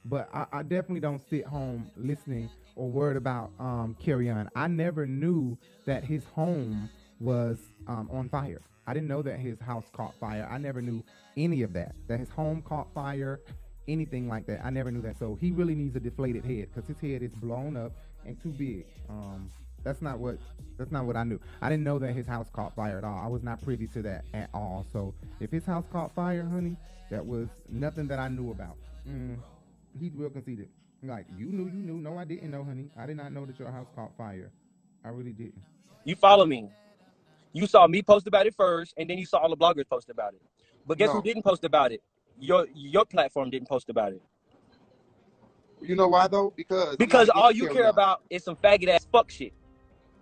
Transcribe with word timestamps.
But 0.04 0.28
I, 0.34 0.46
I 0.52 0.62
definitely 0.62 1.00
don't 1.00 1.20
sit 1.30 1.46
home 1.46 1.90
listening 1.96 2.50
or 2.78 2.88
worried 2.88 3.16
about 3.16 3.50
um, 3.58 3.96
Kerrion. 4.00 4.48
I 4.54 4.68
never 4.68 5.06
knew 5.06 5.58
that 5.84 6.04
his 6.04 6.24
home 6.24 6.88
was 7.20 7.58
um, 7.88 8.08
on 8.10 8.28
fire. 8.28 8.62
I 8.86 8.94
didn't 8.94 9.08
know 9.08 9.20
that 9.22 9.38
his 9.38 9.60
house 9.60 9.84
caught 9.92 10.14
fire. 10.18 10.48
I 10.50 10.56
never 10.56 10.80
knew 10.80 11.02
any 11.36 11.62
of 11.62 11.72
that. 11.74 11.94
That 12.06 12.20
his 12.20 12.30
home 12.30 12.62
caught 12.62 12.94
fire, 12.94 13.40
anything 13.88 14.28
like 14.28 14.46
that. 14.46 14.64
I 14.64 14.70
never 14.70 14.90
knew 14.90 15.02
that. 15.02 15.18
So 15.18 15.36
he 15.40 15.50
really 15.50 15.74
needs 15.74 15.96
a 15.96 16.00
deflated 16.00 16.44
head 16.44 16.68
because 16.72 16.88
his 16.88 16.98
head 17.00 17.22
is 17.22 17.34
blown 17.34 17.76
up 17.76 17.92
and 18.24 18.40
too 18.40 18.50
big. 18.50 18.86
Um, 19.10 19.50
that's 19.84 20.00
not 20.00 20.18
what 20.18 20.38
that's 20.78 20.90
not 20.90 21.04
what 21.04 21.16
I 21.16 21.24
knew. 21.24 21.40
I 21.60 21.68
didn't 21.68 21.84
know 21.84 21.98
that 21.98 22.12
his 22.12 22.26
house 22.26 22.48
caught 22.52 22.74
fire 22.76 22.98
at 22.98 23.04
all. 23.04 23.20
I 23.22 23.26
was 23.26 23.42
not 23.42 23.62
privy 23.62 23.88
to 23.88 24.02
that 24.02 24.24
at 24.34 24.50
all. 24.54 24.86
So 24.92 25.14
if 25.40 25.50
his 25.50 25.66
house 25.66 25.84
caught 25.92 26.14
fire, 26.14 26.44
honey, 26.44 26.76
that 27.10 27.24
was 27.24 27.48
nothing 27.68 28.06
that 28.08 28.18
I 28.18 28.28
knew 28.28 28.50
about. 28.52 28.76
Mm, 29.08 29.38
he 29.98 30.10
will. 30.10 30.30
Like 31.02 31.26
you 31.36 31.46
knew, 31.46 31.66
you 31.66 31.82
knew. 31.82 31.98
No, 31.98 32.18
I 32.18 32.24
didn't 32.24 32.50
know, 32.50 32.64
honey. 32.64 32.90
I 32.96 33.06
did 33.06 33.16
not 33.16 33.32
know 33.32 33.46
that 33.46 33.58
your 33.58 33.70
house 33.70 33.86
caught 33.94 34.16
fire. 34.16 34.50
I 35.04 35.08
really 35.10 35.32
didn't. 35.32 35.62
You 36.04 36.16
follow 36.16 36.44
me. 36.44 36.68
You 37.52 37.66
saw 37.66 37.86
me 37.86 38.02
post 38.02 38.26
about 38.26 38.46
it 38.46 38.54
first, 38.54 38.94
and 38.96 39.08
then 39.08 39.18
you 39.18 39.26
saw 39.26 39.38
all 39.38 39.50
the 39.50 39.56
bloggers 39.56 39.88
post 39.88 40.10
about 40.10 40.34
it. 40.34 40.42
But 40.86 40.98
guess 40.98 41.08
No. 41.08 41.14
who 41.14 41.22
didn't 41.22 41.42
post 41.44 41.64
about 41.64 41.92
it? 41.92 42.02
Your 42.40 42.66
your 42.74 43.04
platform 43.04 43.50
didn't 43.50 43.68
post 43.68 43.88
about 43.90 44.12
it. 44.12 44.22
You 45.80 45.94
know 45.94 46.08
why 46.08 46.26
though? 46.26 46.52
Because 46.56 46.96
Because 46.96 47.28
all 47.28 47.52
you 47.52 47.68
care 47.68 47.88
about 47.88 48.22
is 48.30 48.42
some 48.42 48.56
faggot 48.56 48.88
ass 48.88 49.06
fuck 49.12 49.30
shit. 49.30 49.52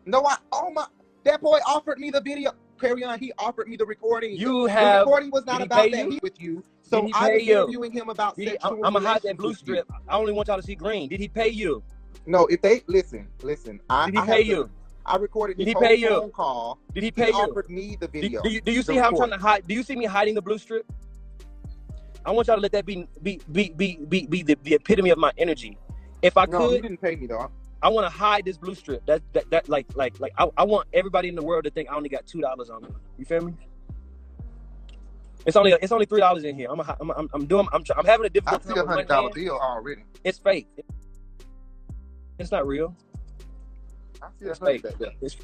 No, 0.04 0.24
I. 0.24 0.36
Oh 0.52 0.70
my. 0.70 0.86
That 1.24 1.40
boy 1.40 1.58
offered 1.66 1.98
me 1.98 2.10
the 2.10 2.20
video. 2.20 2.52
Kerrion. 2.78 3.18
He 3.18 3.32
offered 3.38 3.68
me 3.68 3.76
the 3.76 3.86
recording. 3.86 4.36
You 4.36 4.64
the 4.66 4.72
have 4.72 5.00
recording 5.00 5.30
was 5.30 5.46
not 5.46 5.62
about 5.62 5.90
that 5.90 6.04
you? 6.04 6.10
he 6.10 6.20
with 6.22 6.38
you. 6.40 6.62
So 6.88 7.00
Did 7.00 7.06
he 7.08 7.12
I 7.14 7.28
pay 7.28 7.34
was 7.34 7.42
you? 7.46 7.52
interviewing 7.62 7.92
him 7.92 8.08
about 8.08 8.36
Did 8.36 8.42
he, 8.44 8.50
sexual 8.50 8.84
I'm 8.84 8.92
gonna 8.92 9.06
hide 9.08 9.22
that 9.22 9.36
blue 9.36 9.54
strip. 9.54 9.90
I 10.08 10.16
only 10.16 10.32
want 10.32 10.48
y'all 10.48 10.56
to 10.56 10.62
see 10.62 10.74
green. 10.76 11.08
Did 11.08 11.20
he 11.20 11.28
pay 11.28 11.48
you? 11.48 11.82
No, 12.26 12.46
if 12.46 12.62
they 12.62 12.82
listen, 12.86 13.28
listen. 13.42 13.80
I, 13.90 14.06
Did 14.06 14.14
he 14.14 14.20
I 14.20 14.26
pay 14.26 14.32
have 14.38 14.46
the- 14.46 14.52
you? 14.52 14.70
I 15.08 15.16
recorded 15.16 15.56
Did 15.56 15.68
his 15.68 15.70
he 15.70 15.74
whole 15.74 15.82
pay 15.84 15.94
you? 15.94 16.08
phone 16.08 16.30
call. 16.32 16.78
Did 16.92 17.02
he 17.04 17.06
He 17.08 17.10
pay 17.12 17.28
you? 17.28 17.34
offered 17.34 17.70
me 17.70 17.96
the 18.00 18.08
Do, 18.08 18.20
video. 18.20 18.42
do 18.42 18.48
you, 18.50 18.60
do 18.60 18.72
you 18.72 18.82
see 18.82 18.96
how 18.96 19.08
I'm 19.08 19.16
trying 19.16 19.30
to 19.30 19.38
hide? 19.38 19.66
Do 19.66 19.74
you 19.74 19.82
see 19.84 19.94
me 19.94 20.04
hiding 20.04 20.34
the 20.34 20.42
blue 20.42 20.58
strip? 20.58 20.84
I 22.24 22.32
want 22.32 22.48
y'all 22.48 22.56
to 22.56 22.62
let 22.62 22.72
that 22.72 22.84
be 22.86 23.06
be 23.22 23.40
be 23.52 23.70
be 23.70 23.98
be, 24.08 24.26
be 24.26 24.42
the, 24.42 24.56
the 24.62 24.74
epitome 24.74 25.10
of 25.10 25.18
my 25.18 25.32
energy. 25.38 25.78
If 26.22 26.36
I 26.36 26.46
No, 26.46 26.58
you 26.62 26.68
could, 26.74 26.82
didn't 26.82 27.00
pay 27.00 27.14
me 27.14 27.26
though. 27.28 27.48
I 27.82 27.88
want 27.88 28.04
to 28.04 28.10
hide 28.10 28.44
this 28.44 28.56
blue 28.58 28.74
strip. 28.74 29.06
That 29.06 29.22
that, 29.32 29.48
that 29.50 29.68
like 29.68 29.86
like 29.94 30.18
like 30.18 30.32
I, 30.36 30.48
I 30.56 30.64
want 30.64 30.88
everybody 30.92 31.28
in 31.28 31.36
the 31.36 31.44
world 31.44 31.64
to 31.64 31.70
think 31.70 31.88
I 31.88 31.94
only 31.94 32.08
got 32.08 32.26
two 32.26 32.40
dollars 32.40 32.68
on 32.68 32.82
me. 32.82 32.88
You 33.16 33.24
feel 33.24 33.42
me? 33.42 33.54
It's 35.46 35.56
only 35.56 35.72
it's 35.80 35.92
only 35.92 36.06
three 36.06 36.20
dollars 36.20 36.42
in 36.44 36.56
here. 36.56 36.68
I'm, 36.70 36.80
a, 36.80 36.96
I'm 37.00 37.10
I'm 37.12 37.28
I'm 37.32 37.46
doing 37.46 37.68
I'm 37.72 37.84
I'm 37.96 38.04
having 38.04 38.26
a 38.26 38.30
difficult 38.30 38.62
I 38.68 38.74
see 38.74 38.80
a 38.80 38.84
hundred 38.84 39.06
dollar 39.06 39.30
bill 39.30 39.58
already. 39.58 40.02
It's 40.24 40.38
fake. 40.38 40.68
It's 42.38 42.50
not 42.50 42.66
real. 42.66 42.94
I 44.20 44.26
see 44.38 44.46
a 44.46 44.50
It's 44.50 44.58
fake. 44.58 44.84
It's 45.22 45.36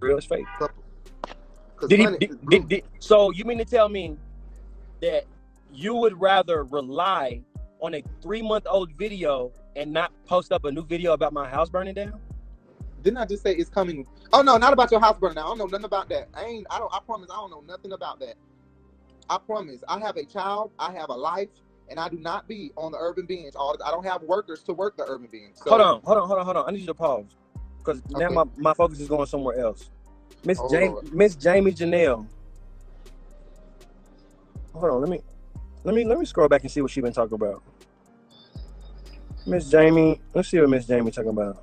real. 0.00 0.16
It's 0.16 0.26
fake. 0.26 0.46
Did 1.88 2.00
he? 2.00 2.06
Did, 2.06 2.48
did, 2.48 2.68
did, 2.68 2.84
so 3.00 3.30
you 3.32 3.44
mean 3.44 3.58
to 3.58 3.66
tell 3.66 3.88
me 3.88 4.16
that 5.02 5.24
you 5.70 5.94
would 5.94 6.18
rather 6.18 6.64
rely 6.64 7.42
on 7.80 7.94
a 7.94 8.02
three 8.22 8.40
month 8.40 8.66
old 8.68 8.92
video 8.92 9.52
and 9.76 9.92
not 9.92 10.10
post 10.24 10.52
up 10.52 10.64
a 10.64 10.72
new 10.72 10.86
video 10.86 11.12
about 11.12 11.34
my 11.34 11.46
house 11.46 11.68
burning 11.68 11.94
down? 11.94 12.18
Didn't 13.02 13.18
I 13.18 13.26
just 13.26 13.42
say 13.42 13.52
it's 13.52 13.68
coming? 13.68 14.06
Oh 14.32 14.40
no, 14.40 14.56
not 14.56 14.72
about 14.72 14.90
your 14.90 15.00
house 15.00 15.18
burning 15.18 15.34
down. 15.34 15.44
I 15.44 15.48
don't 15.48 15.58
know 15.58 15.66
nothing 15.66 15.84
about 15.84 16.08
that. 16.08 16.28
I 16.32 16.44
ain't. 16.44 16.66
I 16.70 16.78
don't. 16.78 16.92
I 16.94 17.00
promise. 17.04 17.28
I 17.30 17.36
don't 17.36 17.50
know 17.50 17.64
nothing 17.66 17.92
about 17.92 18.18
that. 18.20 18.36
I 19.28 19.38
promise. 19.38 19.82
I 19.88 19.98
have 20.00 20.16
a 20.16 20.24
child. 20.24 20.72
I 20.78 20.92
have 20.92 21.08
a 21.08 21.14
life, 21.14 21.48
and 21.88 21.98
I 21.98 22.08
do 22.08 22.18
not 22.18 22.48
be 22.48 22.72
on 22.76 22.92
the 22.92 22.98
Urban 22.98 23.26
Binge. 23.26 23.54
All. 23.54 23.76
I 23.84 23.90
don't 23.90 24.04
have 24.04 24.22
workers 24.22 24.62
to 24.64 24.72
work 24.72 24.96
the 24.96 25.04
Urban 25.04 25.28
Binge. 25.30 25.56
So, 25.56 25.70
hold 25.70 25.80
on, 25.80 26.00
hold 26.02 26.18
on, 26.18 26.26
hold 26.28 26.38
on, 26.40 26.44
hold 26.44 26.56
on. 26.58 26.68
I 26.68 26.72
need 26.72 26.80
you 26.80 26.86
to 26.86 26.94
pause 26.94 27.36
because 27.78 28.02
now 28.10 28.26
Okay. 28.26 28.34
my, 28.34 28.44
my 28.56 28.74
focus 28.74 29.00
is 29.00 29.08
going 29.08 29.26
somewhere 29.26 29.58
else. 29.58 29.90
Miss 30.44 30.58
Oh, 30.58 30.68
Jamie, 30.70 30.96
Miss 31.12 31.36
Jamie 31.36 31.72
Janelle. 31.72 32.26
Hold 34.74 34.90
on, 34.92 35.00
let 35.00 35.10
me 35.10 35.20
let 35.84 35.94
me 35.94 36.04
let 36.04 36.18
me 36.18 36.24
scroll 36.24 36.48
back 36.48 36.62
and 36.62 36.70
see 36.70 36.80
what 36.80 36.90
she 36.90 37.00
been 37.00 37.12
talking 37.12 37.34
about. 37.34 37.62
Miss 39.46 39.68
Jamie, 39.70 40.20
let's 40.34 40.48
see 40.48 40.60
what 40.60 40.70
Miss 40.70 40.86
Jamie 40.86 41.10
talking 41.10 41.30
about. 41.30 41.62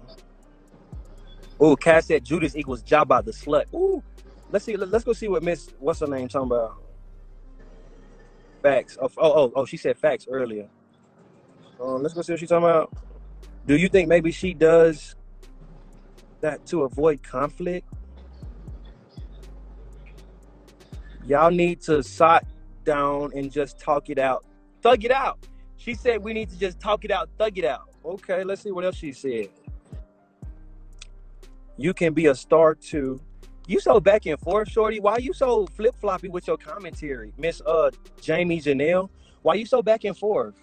Oh, 1.60 1.76
Cass 1.76 2.08
said 2.08 2.24
Judas 2.24 2.56
equals 2.56 2.84
Jabba 2.84 3.24
the 3.24 3.32
slut. 3.32 3.66
Ooh, 3.74 4.04
let's 4.50 4.66
see. 4.66 4.78
Let, 4.78 4.94
us 4.94 5.04
go 5.04 5.14
see 5.14 5.28
what 5.28 5.44
Miss 5.44 5.70
what's 5.80 6.00
her 6.00 6.08
name 6.08 6.28
talking 6.28 6.48
about. 6.48 6.78
Facts. 8.62 8.98
Oh, 9.02 9.10
oh, 9.18 9.32
oh, 9.34 9.52
oh, 9.56 9.66
she 9.66 9.78
said 9.78 9.98
facts 9.98 10.28
earlier. 10.30 10.68
Um, 11.82 12.04
let's 12.04 12.14
go 12.14 12.22
see 12.22 12.34
what 12.34 12.40
she's 12.40 12.50
talking 12.50 12.66
about. 12.66 12.92
Do 13.66 13.78
you 13.78 13.88
think 13.88 14.10
maybe 14.10 14.32
she 14.32 14.54
does 14.54 15.16
that 16.42 16.66
to 16.68 16.84
avoid 16.84 17.24
conflict? 17.24 17.88
Y'all 21.26 21.52
need 21.52 21.80
to 21.82 22.02
sit 22.02 22.44
down 22.84 23.32
and 23.36 23.52
just 23.52 23.80
talk 23.80 24.10
it 24.10 24.18
out. 24.18 24.44
Thug 24.82 25.06
it 25.06 25.12
out. 25.12 25.46
She 25.78 25.94
said 25.94 26.24
we 26.24 26.34
need 26.34 26.50
to 26.50 26.60
just 26.60 26.80
talk 26.80 27.06
it 27.06 27.12
out, 27.12 27.30
thug 27.38 27.58
it 27.58 27.66
out. 27.66 27.90
Okay, 28.04 28.44
let's 28.44 28.64
see 28.64 28.72
what 28.72 28.84
else 28.84 28.96
she 28.96 29.12
said. 29.14 29.50
You 31.78 31.94
can 31.94 32.14
be 32.14 32.26
a 32.26 32.36
star 32.36 32.76
too. 32.76 33.22
You 33.70 33.80
so 33.80 34.00
back 34.00 34.26
and 34.26 34.40
forth, 34.40 34.68
Shorty. 34.68 35.00
Why 35.00 35.18
you 35.18 35.32
so 35.32 35.68
flip 35.78 35.94
floppy 36.02 36.28
with 36.28 36.48
your 36.48 36.58
commentary, 36.58 37.32
Miss 37.38 37.62
uh 37.64 37.92
Jamie 38.20 38.60
Janelle? 38.60 39.12
Why 39.44 39.54
you 39.54 39.68
so 39.68 39.84
back 39.84 40.06
and 40.06 40.18
forth? 40.18 40.56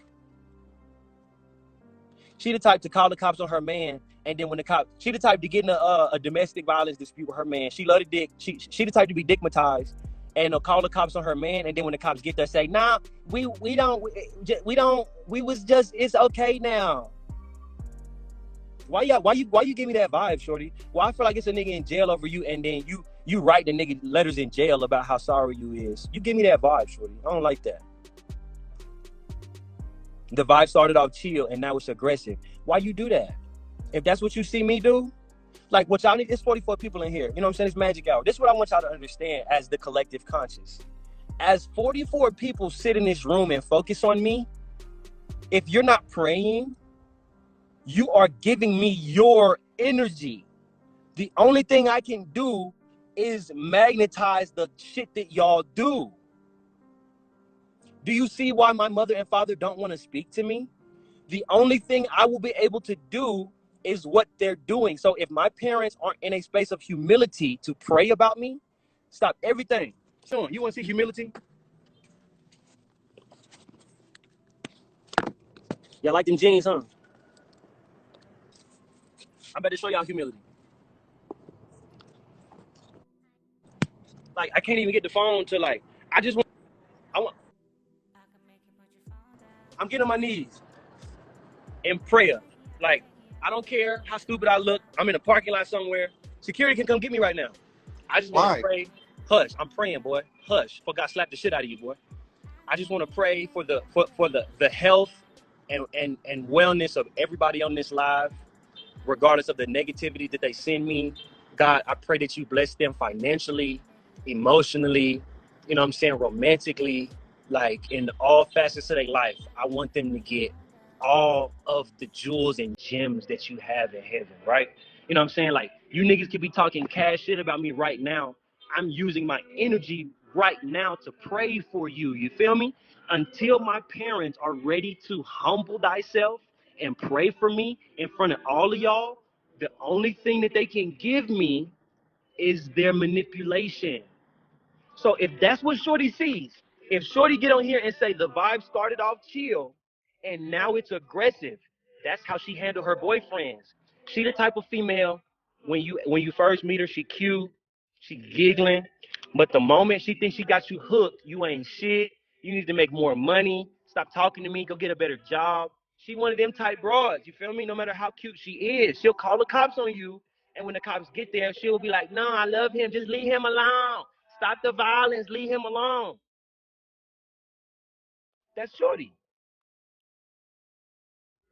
She 2.38 2.51
the 2.51 2.59
type 2.59 2.81
to 2.81 2.88
call 2.88 3.09
the 3.09 3.14
cops 3.14 3.38
on 3.38 3.47
her 3.47 3.61
man, 3.61 4.01
and 4.27 4.37
then 4.37 4.49
when 4.49 4.57
the 4.57 4.64
cop, 4.64 4.88
she 4.99 5.12
the 5.12 5.21
type 5.21 5.40
to 5.42 5.47
get 5.47 5.62
in 5.62 5.71
a, 5.71 5.75
uh, 5.75 6.11
a 6.14 6.19
domestic 6.19 6.66
violence 6.66 6.99
dispute 6.99 7.29
with 7.29 7.37
her 7.37 7.45
man. 7.45 7.71
She 7.71 7.85
love 7.85 8.01
the 8.01 8.07
dick. 8.07 8.31
She 8.38 8.59
she 8.59 8.85
the 8.85 8.90
type 8.90 9.07
to 9.07 9.14
be 9.14 9.23
dickmatized, 9.23 9.92
and 10.35 10.53
uh, 10.53 10.59
call 10.59 10.83
the 10.83 10.88
cops 10.88 11.14
on 11.14 11.23
her 11.23 11.37
man, 11.37 11.69
and 11.69 11.77
then 11.77 11.85
when 11.85 11.92
the 11.92 11.99
cops 11.99 12.21
get 12.21 12.35
there, 12.35 12.47
say, 12.47 12.66
"Nah, 12.66 12.99
we 13.31 13.47
we 13.61 13.77
don't 13.77 14.03
we, 14.03 14.11
we 14.64 14.75
don't 14.75 15.07
we 15.29 15.42
was 15.42 15.62
just 15.62 15.95
it's 15.95 16.16
okay 16.16 16.59
now." 16.59 17.11
Why 18.88 19.03
you 19.03 19.14
why 19.14 19.33
you 19.33 19.46
why 19.46 19.62
you 19.62 19.75
give 19.75 19.88
me 19.88 19.94
that 19.94 20.11
vibe, 20.11 20.40
shorty? 20.40 20.72
Why 20.92 21.07
I 21.09 21.12
feel 21.12 21.25
like 21.25 21.37
it's 21.37 21.46
a 21.46 21.53
nigga 21.53 21.68
in 21.68 21.85
jail 21.85 22.11
over 22.11 22.27
you, 22.27 22.44
and 22.44 22.64
then 22.64 22.85
you 22.87 23.05
you 23.25 23.40
write 23.40 23.66
the 23.66 23.72
nigga 23.72 23.99
letters 24.03 24.38
in 24.38 24.51
jail 24.51 24.85
about 24.85 25.05
how 25.05 25.18
sorry 25.18 25.57
you 25.57 25.72
is. 25.72 26.09
You 26.12 26.20
give 26.20 26.37
me 26.37 26.44
that 26.44 26.61
vibe, 26.61 26.88
shorty. 26.88 27.14
I 27.27 27.33
don't 27.33 27.42
like 27.42 27.62
that. 27.62 27.81
The 30.33 30.44
vibe 30.44 30.68
started 30.68 30.96
off 30.96 31.12
chill 31.12 31.46
and 31.46 31.61
now 31.61 31.77
it's 31.77 31.88
aggressive. 31.88 32.38
Why 32.64 32.79
you 32.79 32.92
do 32.92 33.09
that? 33.09 33.35
If 33.92 34.05
that's 34.05 34.22
what 34.22 34.37
you 34.37 34.42
see 34.42 34.62
me 34.62 34.81
do, 34.81 35.12
like 35.70 35.88
what 35.88 36.03
y'all 36.03 36.16
need, 36.16 36.31
it's 36.31 36.42
44 36.42 36.77
people 36.77 37.03
in 37.03 37.12
here. 37.12 37.29
You 37.35 37.40
know 37.40 37.42
what 37.42 37.49
I'm 37.49 37.55
saying? 37.55 37.68
It's 37.68 37.77
magic 37.77 38.09
hour. 38.09 38.22
This 38.25 38.37
is 38.37 38.40
what 38.40 38.49
I 38.49 38.53
want 38.53 38.70
y'all 38.70 38.81
to 38.81 38.90
understand 38.90 39.44
as 39.51 39.68
the 39.68 39.79
collective 39.79 40.25
conscious. 40.25 40.79
As 41.38 41.68
44 41.75 42.31
people 42.31 42.70
sit 42.70 42.96
in 42.96 43.05
this 43.05 43.25
room 43.25 43.51
and 43.51 43.62
focus 43.62 44.05
on 44.05 44.22
me, 44.22 44.46
if 45.51 45.68
you're 45.68 45.83
not 45.83 46.09
praying, 46.09 46.75
you 47.87 48.11
are 48.11 48.29
giving 48.29 48.79
me 48.79 48.90
your 48.90 49.59
energy. 49.79 50.44
The 51.14 51.33
only 51.37 51.62
thing 51.62 51.88
I 51.88 52.01
can 52.01 52.25
do 52.25 52.75
is 53.16 53.51
magnetize 53.55 54.51
the 54.51 54.68
shit 54.77 55.14
that 55.14 55.33
y'all 55.33 55.64
do. 55.75 56.12
Do 58.05 58.12
you 58.12 58.29
see 58.29 58.53
why 58.53 58.72
my 58.72 58.88
mother 58.88 59.14
and 59.14 59.29
father 59.29 59.55
don't 59.55 59.79
want 59.79 59.92
to 59.92 59.96
speak 59.99 60.31
to 60.33 60.42
me? 60.42 60.68
The 61.29 61.44
only 61.49 61.79
thing 61.79 62.07
I 62.16 62.27
will 62.27 62.38
be 62.40 62.55
able 62.61 62.81
to 62.83 62.96
do 63.11 63.51
is 63.85 64.07
what 64.07 64.29
they're 64.38 64.57
doing. 64.57 64.99
So 64.99 65.14
if 65.14 65.31
my 65.31 65.49
parents 65.49 65.96
aren't 66.03 66.18
in 66.22 66.35
a 66.35 66.40
space 66.40 66.72
of 66.72 66.81
humility 66.81 67.59
to 67.62 67.75
pray 67.75 68.11
about 68.11 68.38
me, 68.38 68.61
stop 69.11 69.37
everything. 69.42 69.94
Sean, 70.27 70.53
you 70.53 70.61
want 70.62 70.75
to 70.75 70.81
see 70.81 70.87
humility? 70.87 71.33
Y'all 76.03 76.14
like 76.14 76.27
them 76.27 76.37
jeans, 76.37 76.66
huh? 76.66 76.83
I 79.57 79.61
better 79.61 79.77
show 79.77 79.88
y'all 79.88 80.05
humility. 80.05 80.37
Like 84.37 84.51
I 84.55 84.61
can't 84.61 84.79
even 84.79 84.92
get 84.92 85.03
the 85.03 85.09
phone 85.09 85.47
to 85.47 85.59
like. 85.59 85.83
I 86.12 86.21
just 86.21 86.37
want. 86.37 86.47
I 87.14 87.21
want. 87.21 87.35
I'm 89.79 89.88
getting 89.88 90.03
on 90.03 90.09
my 90.09 90.16
knees 90.16 90.61
in 91.85 91.99
prayer. 91.99 92.40
Like 92.83 93.03
I 93.42 93.49
don't 93.49 93.66
care 93.66 94.03
how 94.07 94.19
stupid 94.19 94.49
I 94.49 94.59
look. 94.59 94.83
I'm 94.99 95.09
in 95.09 95.14
a 95.14 95.19
parking 95.19 95.55
lot 95.55 95.66
somewhere. 95.66 96.11
Security 96.42 96.77
can 96.77 96.87
come 96.87 97.01
get 97.01 97.11
me 97.11 97.19
right 97.19 97.35
now. 97.35 97.49
I 98.11 98.21
just 98.21 98.33
want 98.33 98.57
to 98.57 98.62
pray. 98.62 98.88
Hush. 99.29 99.53
I'm 99.59 99.71
praying, 99.71 100.01
boy. 100.01 100.21
Hush. 100.47 100.83
For 100.85 100.92
God 100.92 101.09
slap 101.09 101.31
the 101.31 101.37
shit 101.37 101.55
out 101.55 101.64
of 101.64 101.71
you, 101.71 101.79
boy. 101.79 101.95
I 102.69 102.77
just 102.77 102.90
want 102.90 103.09
to 103.09 103.12
pray 103.12 103.47
for 103.47 103.64
the 103.64 103.81
for, 103.88 104.07
for 104.16 104.29
the 104.29 104.47
the 104.59 104.69
health 104.69 105.12
and, 105.71 105.87
and 105.95 106.19
and 106.27 106.47
wellness 106.47 106.97
of 106.97 107.09
everybody 107.16 107.62
on 107.62 107.75
this 107.75 107.90
live, 107.90 108.33
regardless 109.07 109.49
of 109.49 109.57
the 109.57 109.66
negativity 109.66 110.31
that 110.31 110.40
they 110.40 110.53
send 110.53 110.87
me. 110.87 111.14
God, 111.57 111.83
I 111.87 111.95
pray 111.95 112.19
that 112.19 112.37
you 112.37 112.47
bless 112.47 112.75
them 112.75 112.95
financially, 112.95 113.81
emotionally, 114.27 115.23
you 115.69 115.75
know 115.75 115.83
what 115.83 115.87
I'm 115.87 115.92
saying, 115.92 116.14
romantically, 116.14 117.11
like 117.51 117.92
in 117.92 118.11
all 118.21 118.47
facets 118.47 118.90
of 118.90 118.97
their 118.97 119.09
life. 119.09 119.37
I 119.57 119.66
want 119.66 119.92
them 119.95 120.12
to 120.12 120.21
get 120.21 120.53
all 121.01 121.53
of 121.66 121.90
the 121.99 122.07
jewels 122.09 122.59
and 122.59 122.77
gems 122.79 123.27
that 123.27 123.51
you 123.51 123.59
have 123.59 123.95
in 123.95 124.03
heaven, 124.03 124.35
right? 124.47 124.71
You 125.09 125.14
know 125.14 125.21
what 125.21 125.25
I'm 125.27 125.29
saying? 125.31 125.53
Like 125.53 125.71
you 125.90 126.05
niggas 126.05 126.31
could 126.31 126.40
be 126.40 126.51
talking 126.51 126.87
cash 126.87 127.21
shit 127.23 127.38
about 127.38 127.61
me 127.61 127.73
right 127.73 128.01
now. 128.01 128.37
I'm 128.77 128.90
using 128.90 129.27
my 129.27 129.40
energy 129.57 130.09
right 130.35 130.62
now 130.62 130.97
to 131.05 131.12
pray 131.12 131.61
for 131.61 131.88
you. 131.88 132.14
You 132.14 132.31
feel 132.31 132.55
me? 132.57 132.75
Until 133.11 133.59
my 133.61 133.81
parents 133.90 134.38
are 134.42 134.55
ready 134.55 134.99
to 135.09 135.23
humble 135.25 135.79
thyself 135.79 136.40
and 136.81 136.97
pray 136.97 137.31
for 137.31 137.51
me 137.51 137.79
in 137.99 138.09
front 138.17 138.33
of 138.33 138.39
all 138.49 138.73
of 138.73 138.79
y'all, 138.79 139.19
the 139.61 139.69
only 139.81 140.19
thing 140.23 140.41
that 140.43 140.53
they 140.53 140.67
can 140.67 140.97
give 141.01 141.29
me 141.29 141.71
is 142.39 142.69
their 142.77 142.93
manipulation. 142.93 144.03
So 144.97 145.15
if 145.17 145.31
that's 145.41 145.62
what 145.62 145.79
Shorty 145.79 146.11
sees, 146.12 146.53
if 146.91 147.03
Shorty 147.03 147.37
get 147.37 147.53
on 147.53 147.65
here 147.65 147.81
and 147.83 147.95
say 147.99 148.12
the 148.12 148.29
vibe 148.29 148.62
started 148.62 149.01
off 149.01 149.19
chill 149.29 149.75
and 150.25 150.51
now 150.51 150.75
it's 150.75 150.93
aggressive, 150.93 151.59
that's 152.05 152.23
how 152.25 152.39
she 152.39 152.55
handle 152.55 152.83
her 152.83 152.97
boyfriends. 152.97 153.62
She 154.07 154.23
the 154.23 154.33
type 154.33 154.55
of 154.57 154.65
female 154.71 155.21
when 155.67 155.83
you 155.83 155.99
when 156.07 156.23
you 156.23 156.33
first 156.33 156.65
meet 156.65 156.81
her, 156.81 156.87
she 156.87 157.03
cute, 157.03 157.51
she 158.01 158.17
giggling, 158.17 158.85
but 159.35 159.51
the 159.53 159.61
moment 159.61 160.03
she 160.03 160.15
thinks 160.15 160.37
she 160.37 160.45
got 160.45 160.71
you 160.71 160.79
hooked, 160.79 161.23
you 161.25 161.45
ain't 161.45 161.67
shit. 161.67 162.12
You 162.43 162.55
need 162.55 162.67
to 162.67 162.73
make 162.73 162.93
more 162.93 163.17
money. 163.17 163.69
Stop 163.87 164.12
talking 164.15 164.45
to 164.45 164.51
me. 164.51 164.65
Go 164.65 164.77
get 164.77 164.91
a 164.91 164.97
better 164.97 165.19
job. 165.29 165.71
She 166.07 166.14
one 166.14 166.31
of 166.31 166.38
them 166.38 166.53
type 166.53 166.81
broads. 166.81 167.27
You 167.27 167.33
feel 167.37 167.53
me? 167.53 167.66
No 167.66 167.75
matter 167.75 167.92
how 167.92 168.12
cute 168.12 168.37
she 168.38 168.53
is, 168.53 168.97
she'll 169.01 169.12
call 169.12 169.38
the 169.38 169.45
cops 169.47 169.77
on 169.77 169.92
you. 169.92 170.23
And 170.55 170.64
when 170.64 170.75
the 170.75 170.81
cops 170.81 171.09
get 171.14 171.33
there, 171.33 171.53
she'll 171.53 171.81
be 171.81 171.88
like, 171.88 172.12
"No, 172.12 172.29
I 172.29 172.45
love 172.45 172.73
him. 172.73 172.92
Just 172.92 173.09
leave 173.09 173.25
him 173.25 173.45
alone. 173.45 174.05
Stop 174.37 174.59
the 174.62 174.71
violence. 174.71 175.29
Leave 175.29 175.51
him 175.51 175.62
alone." 175.62 176.16
That's 178.55 178.75
Shorty. 178.77 179.16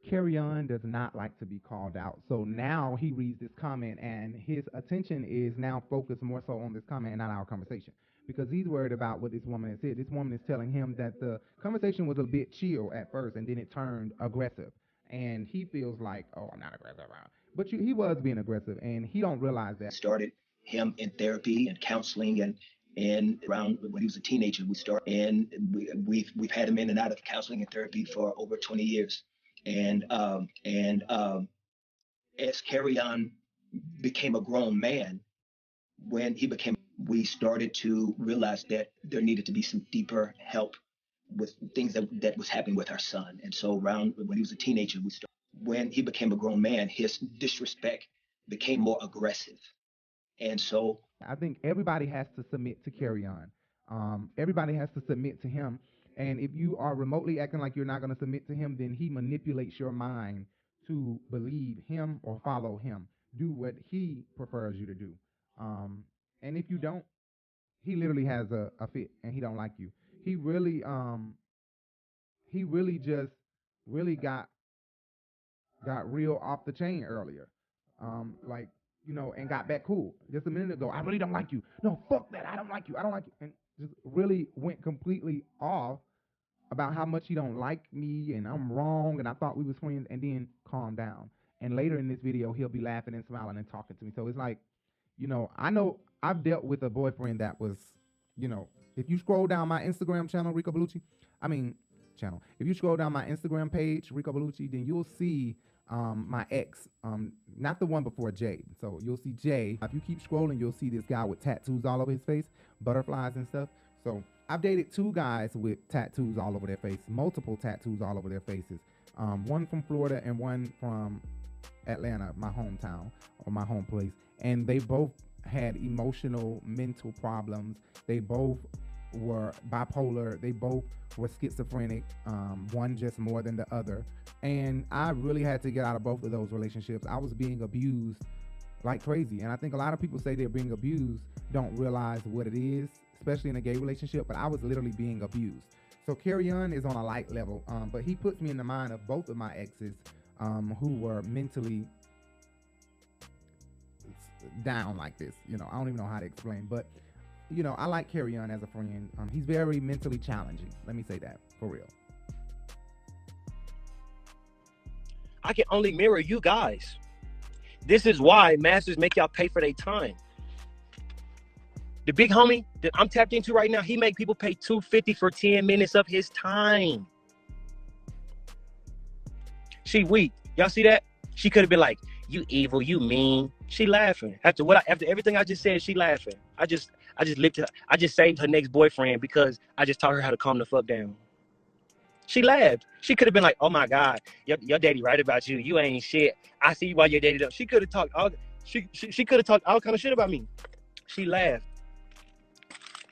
Kerrion 0.09 0.67
does 0.67 0.83
not 0.83 1.15
like 1.15 1.37
to 1.39 1.45
be 1.45 1.59
called 1.59 1.97
out. 1.97 2.21
So 2.29 2.45
now 2.45 2.95
he 2.99 3.11
reads 3.11 3.39
this 3.39 3.51
comment 3.59 3.99
and 3.99 4.35
his 4.35 4.63
attention 4.73 5.25
is 5.25 5.57
now 5.57 5.83
focused 5.89 6.21
more 6.21 6.43
so 6.45 6.59
on 6.59 6.73
this 6.73 6.83
comment 6.87 7.13
and 7.13 7.19
not 7.19 7.31
our 7.31 7.45
conversation. 7.45 7.91
Because 8.27 8.49
he's 8.49 8.67
worried 8.67 8.91
about 8.91 9.19
what 9.21 9.31
this 9.31 9.43
woman 9.45 9.71
has 9.71 9.79
said. 9.81 9.97
This 9.97 10.09
woman 10.09 10.33
is 10.33 10.41
telling 10.47 10.71
him 10.71 10.95
that 10.97 11.19
the 11.19 11.39
conversation 11.61 12.07
was 12.07 12.17
a 12.17 12.23
bit 12.23 12.51
chill 12.51 12.91
at 12.93 13.11
first 13.11 13.35
and 13.35 13.47
then 13.47 13.57
it 13.57 13.71
turned 13.71 14.13
aggressive. 14.19 14.71
And 15.11 15.47
he 15.47 15.65
feels 15.65 15.99
like, 15.99 16.25
oh, 16.35 16.49
I'm 16.51 16.59
not 16.59 16.73
aggressive. 16.73 16.99
Around. 16.99 17.29
But 17.55 17.71
you, 17.71 17.79
he 17.79 17.93
was 17.93 18.17
being 18.21 18.39
aggressive 18.39 18.79
and 18.81 19.05
he 19.05 19.21
don't 19.21 19.39
realize 19.39 19.75
that. 19.79 19.93
started 19.93 20.31
him 20.63 20.93
in 20.97 21.11
therapy 21.11 21.67
and 21.67 21.79
counseling 21.79 22.41
and 22.41 22.55
and 22.97 23.43
around 23.49 23.77
when 23.81 24.01
he 24.01 24.05
was 24.05 24.15
a 24.15 24.21
teenager 24.21 24.63
we 24.65 24.73
started 24.73 25.07
and 25.13 25.47
we, 25.73 25.89
we've 26.05 26.31
we've 26.35 26.51
had 26.51 26.67
him 26.67 26.77
in 26.79 26.89
and 26.89 26.97
out 26.97 27.11
of 27.11 27.21
counseling 27.23 27.61
and 27.61 27.69
therapy 27.69 28.03
for 28.05 28.33
over 28.37 28.57
20 28.57 28.81
years 28.81 29.23
and 29.65 30.05
um 30.09 30.47
and 30.63 31.03
um 31.09 31.47
as 32.39 32.61
Kerrion 32.61 33.31
became 34.01 34.35
a 34.35 34.41
grown 34.41 34.79
man 34.79 35.19
when 36.07 36.35
he 36.35 36.47
became 36.47 36.75
we 37.07 37.23
started 37.23 37.73
to 37.73 38.15
realize 38.17 38.63
that 38.65 38.91
there 39.03 39.21
needed 39.21 39.45
to 39.45 39.51
be 39.51 39.61
some 39.61 39.85
deeper 39.91 40.33
help 40.37 40.75
with 41.35 41.53
things 41.73 41.93
that 41.93 42.07
that 42.21 42.37
was 42.37 42.47
happening 42.47 42.75
with 42.75 42.91
our 42.91 42.99
son 42.99 43.39
and 43.43 43.53
so 43.53 43.79
around 43.79 44.13
when 44.17 44.37
he 44.37 44.41
was 44.41 44.51
a 44.51 44.55
teenager 44.55 44.99
we 45.03 45.09
started 45.09 45.29
when 45.63 45.91
he 45.91 46.01
became 46.01 46.31
a 46.31 46.35
grown 46.35 46.61
man 46.61 46.87
his 46.87 47.17
disrespect 47.17 48.07
became 48.47 48.79
more 48.79 48.99
aggressive 49.01 49.57
and 50.39 50.59
so 50.59 50.99
I 51.27 51.35
think 51.35 51.59
everybody 51.63 52.05
has 52.07 52.27
to 52.35 52.43
submit 52.51 52.83
to 52.83 52.91
Kerrion. 52.91 53.49
Um, 53.89 54.29
everybody 54.37 54.73
has 54.75 54.89
to 54.95 55.01
submit 55.07 55.41
to 55.43 55.47
him. 55.47 55.79
And 56.17 56.39
if 56.39 56.51
you 56.53 56.77
are 56.77 56.95
remotely 56.95 57.39
acting 57.39 57.59
like 57.59 57.75
you're 57.75 57.85
not 57.85 57.99
going 58.01 58.13
to 58.13 58.19
submit 58.19 58.47
to 58.47 58.53
him, 58.55 58.75
then 58.77 58.95
he 58.97 59.09
manipulates 59.09 59.79
your 59.79 59.91
mind 59.91 60.45
to 60.87 61.19
believe 61.31 61.77
him 61.87 62.19
or 62.23 62.39
follow 62.43 62.77
him. 62.77 63.07
Do 63.37 63.51
what 63.51 63.75
he 63.89 64.23
prefers 64.37 64.75
you 64.77 64.85
to 64.87 64.93
do. 64.93 65.13
Um, 65.59 66.03
and 66.45 66.57
if 66.57 66.69
you 66.69 66.77
don't, 66.77 67.03
he 67.83 67.95
literally 67.95 68.25
has 68.25 68.51
a, 68.51 68.71
a 68.79 68.87
fit 68.87 69.09
and 69.23 69.33
he 69.33 69.39
don't 69.39 69.57
like 69.57 69.71
you. 69.77 69.91
He 70.23 70.35
really, 70.35 70.83
um, 70.83 71.33
he 72.51 72.63
really 72.63 72.99
just 72.99 73.31
really 73.87 74.15
got 74.15 74.47
got 75.85 76.11
real 76.11 76.39
off 76.41 76.65
the 76.65 76.71
chain 76.71 77.03
earlier. 77.03 77.47
Um, 78.01 78.35
like 78.47 78.69
you 79.05 79.13
know, 79.13 79.33
and 79.37 79.49
got 79.49 79.67
back 79.67 79.83
cool 79.85 80.15
just 80.31 80.47
a 80.47 80.49
minute 80.49 80.71
ago. 80.71 80.89
I 80.89 81.01
really 81.01 81.19
don't 81.19 81.31
like 81.31 81.51
you. 81.51 81.61
No, 81.83 81.99
fuck 82.09 82.31
that. 82.31 82.45
I 82.47 82.55
don't 82.55 82.69
like 82.69 82.87
you. 82.89 82.95
I 82.97 83.03
don't 83.03 83.11
like 83.11 83.25
you. 83.25 83.33
And 83.41 83.51
just 83.79 83.93
really 84.03 84.47
went 84.55 84.81
completely 84.81 85.43
off 85.59 85.99
about 86.71 86.95
how 86.95 87.05
much 87.05 87.27
he 87.27 87.35
don't 87.35 87.59
like 87.59 87.83
me 87.93 88.33
and 88.33 88.47
I'm 88.47 88.71
wrong 88.71 89.19
and 89.19 89.27
I 89.27 89.33
thought 89.33 89.57
we 89.57 89.63
was 89.63 89.75
friends 89.79 90.07
and 90.09 90.21
then 90.21 90.47
calm 90.69 90.95
down. 90.95 91.29
And 91.61 91.75
later 91.75 91.99
in 91.99 92.07
this 92.07 92.17
video, 92.23 92.51
he'll 92.53 92.69
be 92.69 92.81
laughing 92.81 93.13
and 93.13 93.23
smiling 93.27 93.57
and 93.57 93.69
talking 93.69 93.95
to 93.95 94.03
me. 94.03 94.11
So 94.15 94.27
it's 94.27 94.37
like, 94.37 94.57
you 95.17 95.27
know, 95.27 95.51
I 95.55 95.69
know 95.69 95.99
I've 96.23 96.43
dealt 96.43 96.63
with 96.63 96.83
a 96.83 96.89
boyfriend 96.89 97.39
that 97.39 97.59
was, 97.59 97.77
you 98.37 98.47
know, 98.47 98.67
if 98.95 99.09
you 99.09 99.17
scroll 99.17 99.47
down 99.47 99.67
my 99.67 99.81
Instagram 99.81 100.29
channel, 100.29 100.53
Rico 100.53 100.71
Beleuchi, 100.71 101.01
I 101.41 101.47
mean, 101.47 101.75
channel. 102.17 102.41
If 102.59 102.67
you 102.67 102.73
scroll 102.73 102.95
down 102.95 103.13
my 103.13 103.25
Instagram 103.25 103.71
page, 103.71 104.11
Rico 104.11 104.31
Beleuchi, 104.31 104.71
then 104.71 104.85
you'll 104.85 105.07
see 105.17 105.55
um, 105.89 106.25
my 106.29 106.45
ex, 106.49 106.87
um, 107.03 107.33
not 107.57 107.79
the 107.79 107.85
one 107.85 108.03
before 108.03 108.31
Jay. 108.31 108.63
So 108.79 108.99
you'll 109.03 109.17
see 109.17 109.33
Jay. 109.33 109.77
If 109.81 109.93
you 109.93 110.01
keep 110.05 110.27
scrolling, 110.27 110.59
you'll 110.59 110.73
see 110.73 110.89
this 110.89 111.03
guy 111.05 111.23
with 111.23 111.41
tattoos 111.41 111.85
all 111.85 112.01
over 112.01 112.11
his 112.11 112.21
face, 112.21 112.45
butterflies 112.81 113.35
and 113.35 113.47
stuff. 113.47 113.69
So 114.03 114.23
I've 114.49 114.61
dated 114.61 114.91
two 114.91 115.11
guys 115.11 115.51
with 115.53 115.87
tattoos 115.89 116.37
all 116.37 116.55
over 116.55 116.67
their 116.67 116.77
face, 116.77 116.99
multiple 117.07 117.57
tattoos 117.57 118.01
all 118.01 118.17
over 118.17 118.29
their 118.29 118.39
faces. 118.39 118.79
Um, 119.17 119.45
one 119.45 119.65
from 119.67 119.83
Florida 119.83 120.21
and 120.25 120.37
one 120.37 120.73
from 120.79 121.21
Atlanta, 121.87 122.33
my 122.35 122.49
hometown 122.49 123.11
or 123.45 123.51
my 123.51 123.65
home 123.65 123.85
place. 123.85 124.11
And 124.41 124.67
they 124.67 124.79
both 124.79 125.11
had 125.45 125.75
emotional, 125.77 126.61
mental 126.65 127.11
problems. 127.19 127.77
They 128.07 128.19
both 128.19 128.57
were 129.13 129.53
bipolar. 129.69 130.39
They 130.39 130.51
both 130.51 130.83
were 131.17 131.29
schizophrenic. 131.39 132.03
Um, 132.25 132.67
one 132.71 132.97
just 132.97 133.19
more 133.19 133.41
than 133.41 133.55
the 133.55 133.65
other. 133.73 134.05
And 134.43 134.85
I 134.91 135.09
really 135.11 135.43
had 135.43 135.61
to 135.63 135.71
get 135.71 135.85
out 135.85 135.95
of 135.95 136.03
both 136.03 136.23
of 136.23 136.31
those 136.31 136.51
relationships. 136.51 137.07
I 137.09 137.17
was 137.17 137.33
being 137.33 137.61
abused 137.61 138.21
like 138.83 139.03
crazy. 139.03 139.41
And 139.41 139.51
I 139.51 139.55
think 139.55 139.73
a 139.73 139.77
lot 139.77 139.93
of 139.93 139.99
people 139.99 140.19
say 140.19 140.35
they're 140.35 140.47
being 140.47 140.71
abused, 140.71 141.23
don't 141.51 141.75
realize 141.75 142.21
what 142.25 142.47
it 142.47 142.53
is, 142.53 142.89
especially 143.19 143.49
in 143.49 143.55
a 143.55 143.61
gay 143.61 143.75
relationship. 143.75 144.27
But 144.27 144.37
I 144.37 144.47
was 144.47 144.61
literally 144.63 144.91
being 144.91 145.23
abused. 145.23 145.63
So 146.05 146.13
Kerrion 146.13 146.71
is 146.71 146.85
on 146.85 146.95
a 146.95 147.03
light 147.03 147.31
level, 147.31 147.63
um, 147.67 147.89
but 147.91 148.03
he 148.03 148.15
puts 148.15 148.39
me 148.39 148.51
in 148.51 148.57
the 148.57 148.63
mind 148.63 148.93
of 148.93 149.05
both 149.07 149.27
of 149.27 149.37
my 149.37 149.51
exes 149.55 149.95
um, 150.39 150.75
who 150.79 150.93
were 150.95 151.23
mentally 151.23 151.87
down 154.63 154.97
like 154.97 155.17
this. 155.17 155.35
You 155.47 155.57
know, 155.57 155.67
I 155.71 155.77
don't 155.77 155.87
even 155.87 155.97
know 155.97 156.05
how 156.05 156.19
to 156.19 156.25
explain, 156.25 156.67
but 156.69 156.87
you 157.51 157.63
know, 157.63 157.75
I 157.77 157.85
like 157.85 158.11
Kerrion 158.11 158.53
as 158.53 158.63
a 158.63 158.67
friend. 158.67 159.09
Um, 159.17 159.29
he's 159.29 159.43
very 159.43 159.79
mentally 159.79 160.17
challenging. 160.17 160.69
Let 160.85 160.95
me 160.95 161.03
say 161.03 161.19
that 161.19 161.37
for 161.59 161.67
real. 161.67 161.85
I 165.43 165.53
can 165.53 165.65
only 165.69 165.91
mirror 165.91 166.19
you 166.19 166.39
guys. 166.41 166.97
This 167.85 168.07
is 168.07 168.19
why 168.19 168.55
masters 168.59 168.97
make 168.97 169.15
y'all 169.15 169.27
pay 169.27 169.47
for 169.47 169.61
their 169.61 169.73
time. 169.73 170.15
The 172.07 172.13
big 172.13 172.31
homie 172.31 172.65
that 172.81 172.91
I'm 172.95 173.09
tapped 173.09 173.33
into 173.33 173.53
right 173.53 173.69
now, 173.69 173.81
he 173.81 173.95
make 173.97 174.15
people 174.15 174.35
pay 174.35 174.53
250 174.53 175.13
for 175.13 175.29
10 175.29 175.65
minutes 175.65 175.95
of 175.95 176.07
his 176.07 176.29
time. 176.31 177.05
She 179.85 180.03
weak. 180.03 180.31
Y'all 180.57 180.69
see 180.69 180.83
that? 180.83 181.03
She 181.35 181.49
could 181.49 181.61
have 181.61 181.69
been 181.69 181.79
like, 181.79 181.99
"You 182.27 182.45
evil, 182.47 182.81
you 182.81 182.99
mean." 182.99 183.51
She 183.67 183.85
laughing 183.85 184.37
after 184.43 184.63
what 184.63 184.77
I, 184.77 184.83
after 184.87 185.05
everything 185.07 185.37
I 185.37 185.43
just 185.43 185.61
said. 185.61 185.81
She 185.81 185.93
laughing. 185.93 186.35
I 186.57 186.65
just 186.65 186.91
I 187.17 187.23
just 187.23 187.37
lifted. 187.37 187.65
I 187.89 187.97
just 187.97 188.15
saved 188.15 188.39
her 188.39 188.47
next 188.47 188.69
boyfriend 188.69 189.21
because 189.21 189.59
I 189.77 189.85
just 189.85 189.99
taught 189.99 190.13
her 190.13 190.21
how 190.21 190.31
to 190.31 190.37
calm 190.37 190.59
the 190.59 190.65
fuck 190.65 190.85
down. 190.85 191.15
She 192.27 192.41
laughed. 192.41 192.85
She 193.01 193.15
could 193.15 193.27
have 193.27 193.33
been 193.33 193.43
like, 193.43 193.57
"Oh 193.59 193.69
my 193.69 193.87
God, 193.87 194.19
your, 194.45 194.57
your 194.61 194.79
daddy 194.79 195.01
right 195.01 195.19
about 195.19 195.47
you. 195.47 195.57
You 195.57 195.79
ain't 195.79 196.03
shit. 196.03 196.35
I 196.61 196.73
see 196.73 196.93
why 196.93 197.07
your 197.07 197.21
daddy 197.21 197.43
up." 197.43 197.51
She 197.51 197.65
could 197.65 197.81
have 197.81 197.89
talked 197.91 198.13
all. 198.15 198.29
She 198.63 198.87
she, 198.93 199.11
she 199.11 199.25
could 199.25 199.39
have 199.39 199.45
talked 199.45 199.65
all 199.65 199.79
kind 199.79 199.93
of 199.93 200.01
shit 200.01 200.13
about 200.13 200.29
me. 200.29 200.47
She 201.07 201.25
laughed. 201.25 201.65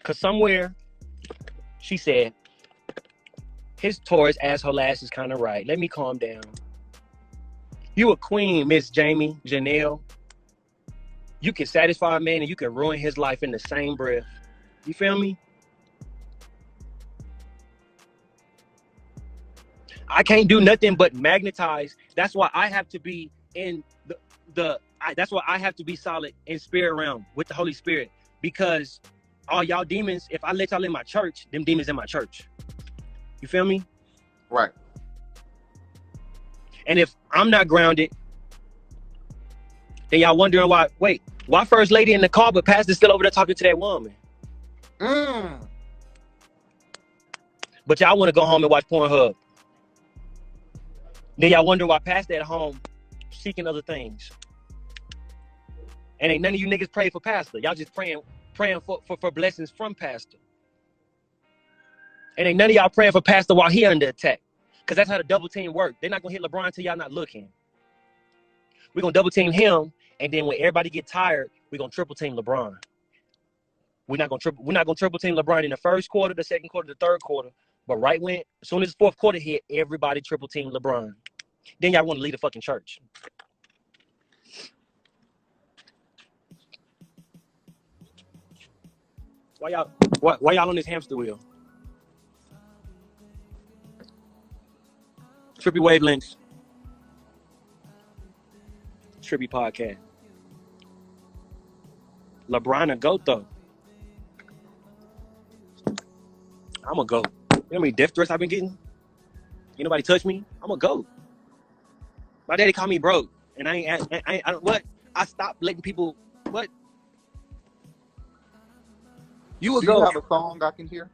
Cause 0.03 0.19
somewhere, 0.19 0.75
she 1.79 1.95
said, 1.97 2.33
"His 3.79 3.99
Taurus 3.99 4.37
asshole 4.41 4.79
ass 4.79 5.03
is 5.03 5.09
kind 5.09 5.31
of 5.31 5.39
right. 5.39 5.65
Let 5.65 5.79
me 5.79 5.87
calm 5.87 6.17
down." 6.17 6.41
You 7.95 8.11
a 8.11 8.17
queen, 8.17 8.67
Miss 8.67 8.89
Jamie 8.89 9.37
Janelle. 9.45 9.99
You 11.43 11.51
can 11.51 11.65
satisfy 11.65 12.15
a 12.15 12.19
man 12.21 12.39
and 12.39 12.47
you 12.49 12.55
can 12.55 12.73
ruin 12.73 12.97
his 12.97 13.17
life 13.17 13.43
in 13.43 13.51
the 13.51 13.59
same 13.59 13.97
breath. 13.97 14.23
You 14.85 14.93
feel 14.93 15.19
me? 15.19 15.37
I 20.07 20.23
can't 20.23 20.47
do 20.47 20.61
nothing 20.61 20.95
but 20.95 21.13
magnetize. 21.13 21.97
That's 22.15 22.33
why 22.33 22.49
I 22.53 22.69
have 22.69 22.87
to 22.89 22.99
be 22.99 23.29
in 23.55 23.83
the 24.07 24.15
the. 24.53 24.79
I, 25.01 25.13
that's 25.15 25.33
why 25.33 25.41
I 25.45 25.57
have 25.57 25.75
to 25.75 25.83
be 25.83 25.97
solid 25.97 26.33
in 26.45 26.59
spirit 26.59 26.93
realm 26.93 27.25
with 27.35 27.49
the 27.49 27.53
Holy 27.53 27.73
Spirit 27.73 28.09
because 28.39 29.01
all 29.49 29.65
y'all 29.65 29.83
demons. 29.83 30.25
If 30.31 30.45
I 30.45 30.53
let 30.53 30.71
y'all 30.71 30.85
in 30.85 30.93
my 30.93 31.03
church, 31.03 31.47
them 31.51 31.65
demons 31.65 31.89
in 31.89 31.95
my 31.97 32.05
church. 32.05 32.47
You 33.41 33.49
feel 33.49 33.65
me? 33.65 33.83
Right. 34.49 34.71
And 36.87 36.97
if 36.97 37.13
I'm 37.31 37.49
not 37.49 37.67
grounded, 37.67 38.13
then 40.09 40.21
y'all 40.21 40.37
wondering 40.37 40.69
why. 40.69 40.87
Wait, 40.99 41.21
why 41.47 41.65
first 41.65 41.91
lady 41.91 42.13
in 42.13 42.21
the 42.21 42.29
car, 42.29 42.51
but 42.51 42.65
pastor 42.65 42.93
still 42.93 43.11
over 43.11 43.23
there 43.23 43.31
talking 43.31 43.55
to 43.55 43.63
that 43.63 43.77
woman? 43.77 44.13
Mm. 44.99 45.67
But 47.85 47.99
y'all 47.99 48.17
want 48.17 48.29
to 48.29 48.33
go 48.33 48.45
home 48.45 48.63
and 48.63 48.71
watch 48.71 48.85
Pornhub. 48.89 49.35
Then 51.37 51.51
y'all 51.51 51.65
wonder 51.65 51.85
why 51.85 51.99
pastor 51.99 52.35
at 52.35 52.43
home 52.43 52.79
seeking 53.31 53.67
other 53.67 53.81
things. 53.81 54.31
And 56.19 56.31
ain't 56.31 56.41
none 56.41 56.53
of 56.53 56.59
you 56.59 56.67
niggas 56.67 56.91
pray 56.91 57.09
for 57.09 57.19
pastor. 57.19 57.59
Y'all 57.59 57.75
just 57.75 57.93
praying, 57.93 58.21
praying 58.53 58.79
for, 58.81 59.01
for, 59.05 59.17
for 59.17 59.31
blessings 59.31 59.69
from 59.69 59.93
pastor. 59.93 60.37
And 62.37 62.47
ain't 62.47 62.57
none 62.57 62.69
of 62.69 62.75
y'all 62.75 62.89
praying 62.89 63.11
for 63.11 63.21
pastor 63.21 63.53
while 63.53 63.69
he 63.69 63.85
under 63.85 64.07
attack. 64.07 64.39
Because 64.79 64.95
that's 64.95 65.09
how 65.09 65.17
the 65.17 65.23
double 65.23 65.49
team 65.49 65.73
work. 65.73 65.95
They're 66.01 66.09
not 66.09 66.21
gonna 66.21 66.33
hit 66.33 66.41
LeBron 66.41 66.67
until 66.67 66.85
y'all 66.85 66.97
not 66.97 67.11
looking. 67.11 67.49
We're 68.93 69.01
gonna 69.01 69.13
double 69.13 69.31
team 69.31 69.51
him, 69.51 69.91
and 70.19 70.33
then 70.33 70.45
when 70.45 70.57
everybody 70.59 70.89
get 70.89 71.07
tired, 71.07 71.49
we're 71.71 71.77
gonna 71.77 71.89
triple 71.89 72.15
team 72.15 72.35
LeBron. 72.35 72.75
We're 74.07 74.17
not 74.17 74.29
gonna 74.29 74.39
triple 74.39 74.63
we're 74.63 74.73
not 74.73 74.85
gonna 74.85 74.95
triple 74.95 75.19
team 75.19 75.35
LeBron 75.35 75.63
in 75.63 75.69
the 75.69 75.77
first 75.77 76.09
quarter, 76.09 76.33
the 76.33 76.43
second 76.43 76.69
quarter, 76.69 76.87
the 76.87 77.05
third 77.05 77.21
quarter. 77.21 77.49
But 77.87 77.97
right 77.97 78.21
when 78.21 78.37
as 78.61 78.69
soon 78.69 78.81
as 78.83 78.89
the 78.89 78.95
fourth 78.99 79.17
quarter 79.17 79.39
hit, 79.39 79.63
everybody 79.69 80.21
triple 80.21 80.47
team 80.47 80.71
LeBron. 80.71 81.13
Then 81.79 81.93
y'all 81.93 82.05
want 82.05 82.17
to 82.17 82.23
lead 82.23 82.33
the 82.33 82.37
fucking 82.37 82.61
church. 82.61 82.99
Why 89.59 89.69
y'all 89.69 89.89
why, 90.19 90.35
why 90.39 90.53
y'all 90.53 90.69
on 90.69 90.75
this 90.75 90.85
hamster 90.85 91.15
wheel? 91.15 91.39
Trippy 95.59 95.79
Wavelengths. 95.79 96.35
Trippy 99.21 99.49
Podcast. 99.49 100.02
LeBron 102.53 102.93
a 102.93 102.95
goat 102.95 103.25
though. 103.25 103.45
I'm 106.87 106.99
a 106.99 107.05
goat. 107.05 107.27
You 107.53 107.57
know 107.59 107.65
how 107.73 107.79
many 107.79 107.91
death 107.91 108.13
threats 108.13 108.29
I've 108.29 108.39
been 108.39 108.49
getting? 108.49 108.77
Ain't 109.77 109.83
nobody 109.83 110.03
touch 110.03 110.25
me. 110.25 110.43
I'm 110.61 110.69
a 110.71 110.77
goat. 110.77 111.07
My 112.47 112.55
daddy 112.55 112.73
called 112.73 112.89
me 112.89 112.99
broke, 112.99 113.31
and 113.57 113.67
I 113.67 113.75
ain't. 113.77 114.07
I, 114.11 114.21
I, 114.27 114.41
I 114.45 114.51
don't 114.51 114.63
what. 114.63 114.83
I 115.15 115.25
stopped 115.25 115.63
letting 115.63 115.81
people. 115.81 116.15
What? 116.51 116.67
You 119.59 119.77
a 119.77 119.81
Do 119.81 119.87
you 119.87 120.01
have 120.01 120.15
a 120.15 120.27
song 120.27 120.61
I 120.61 120.71
can 120.71 120.87
hear? 120.87 121.09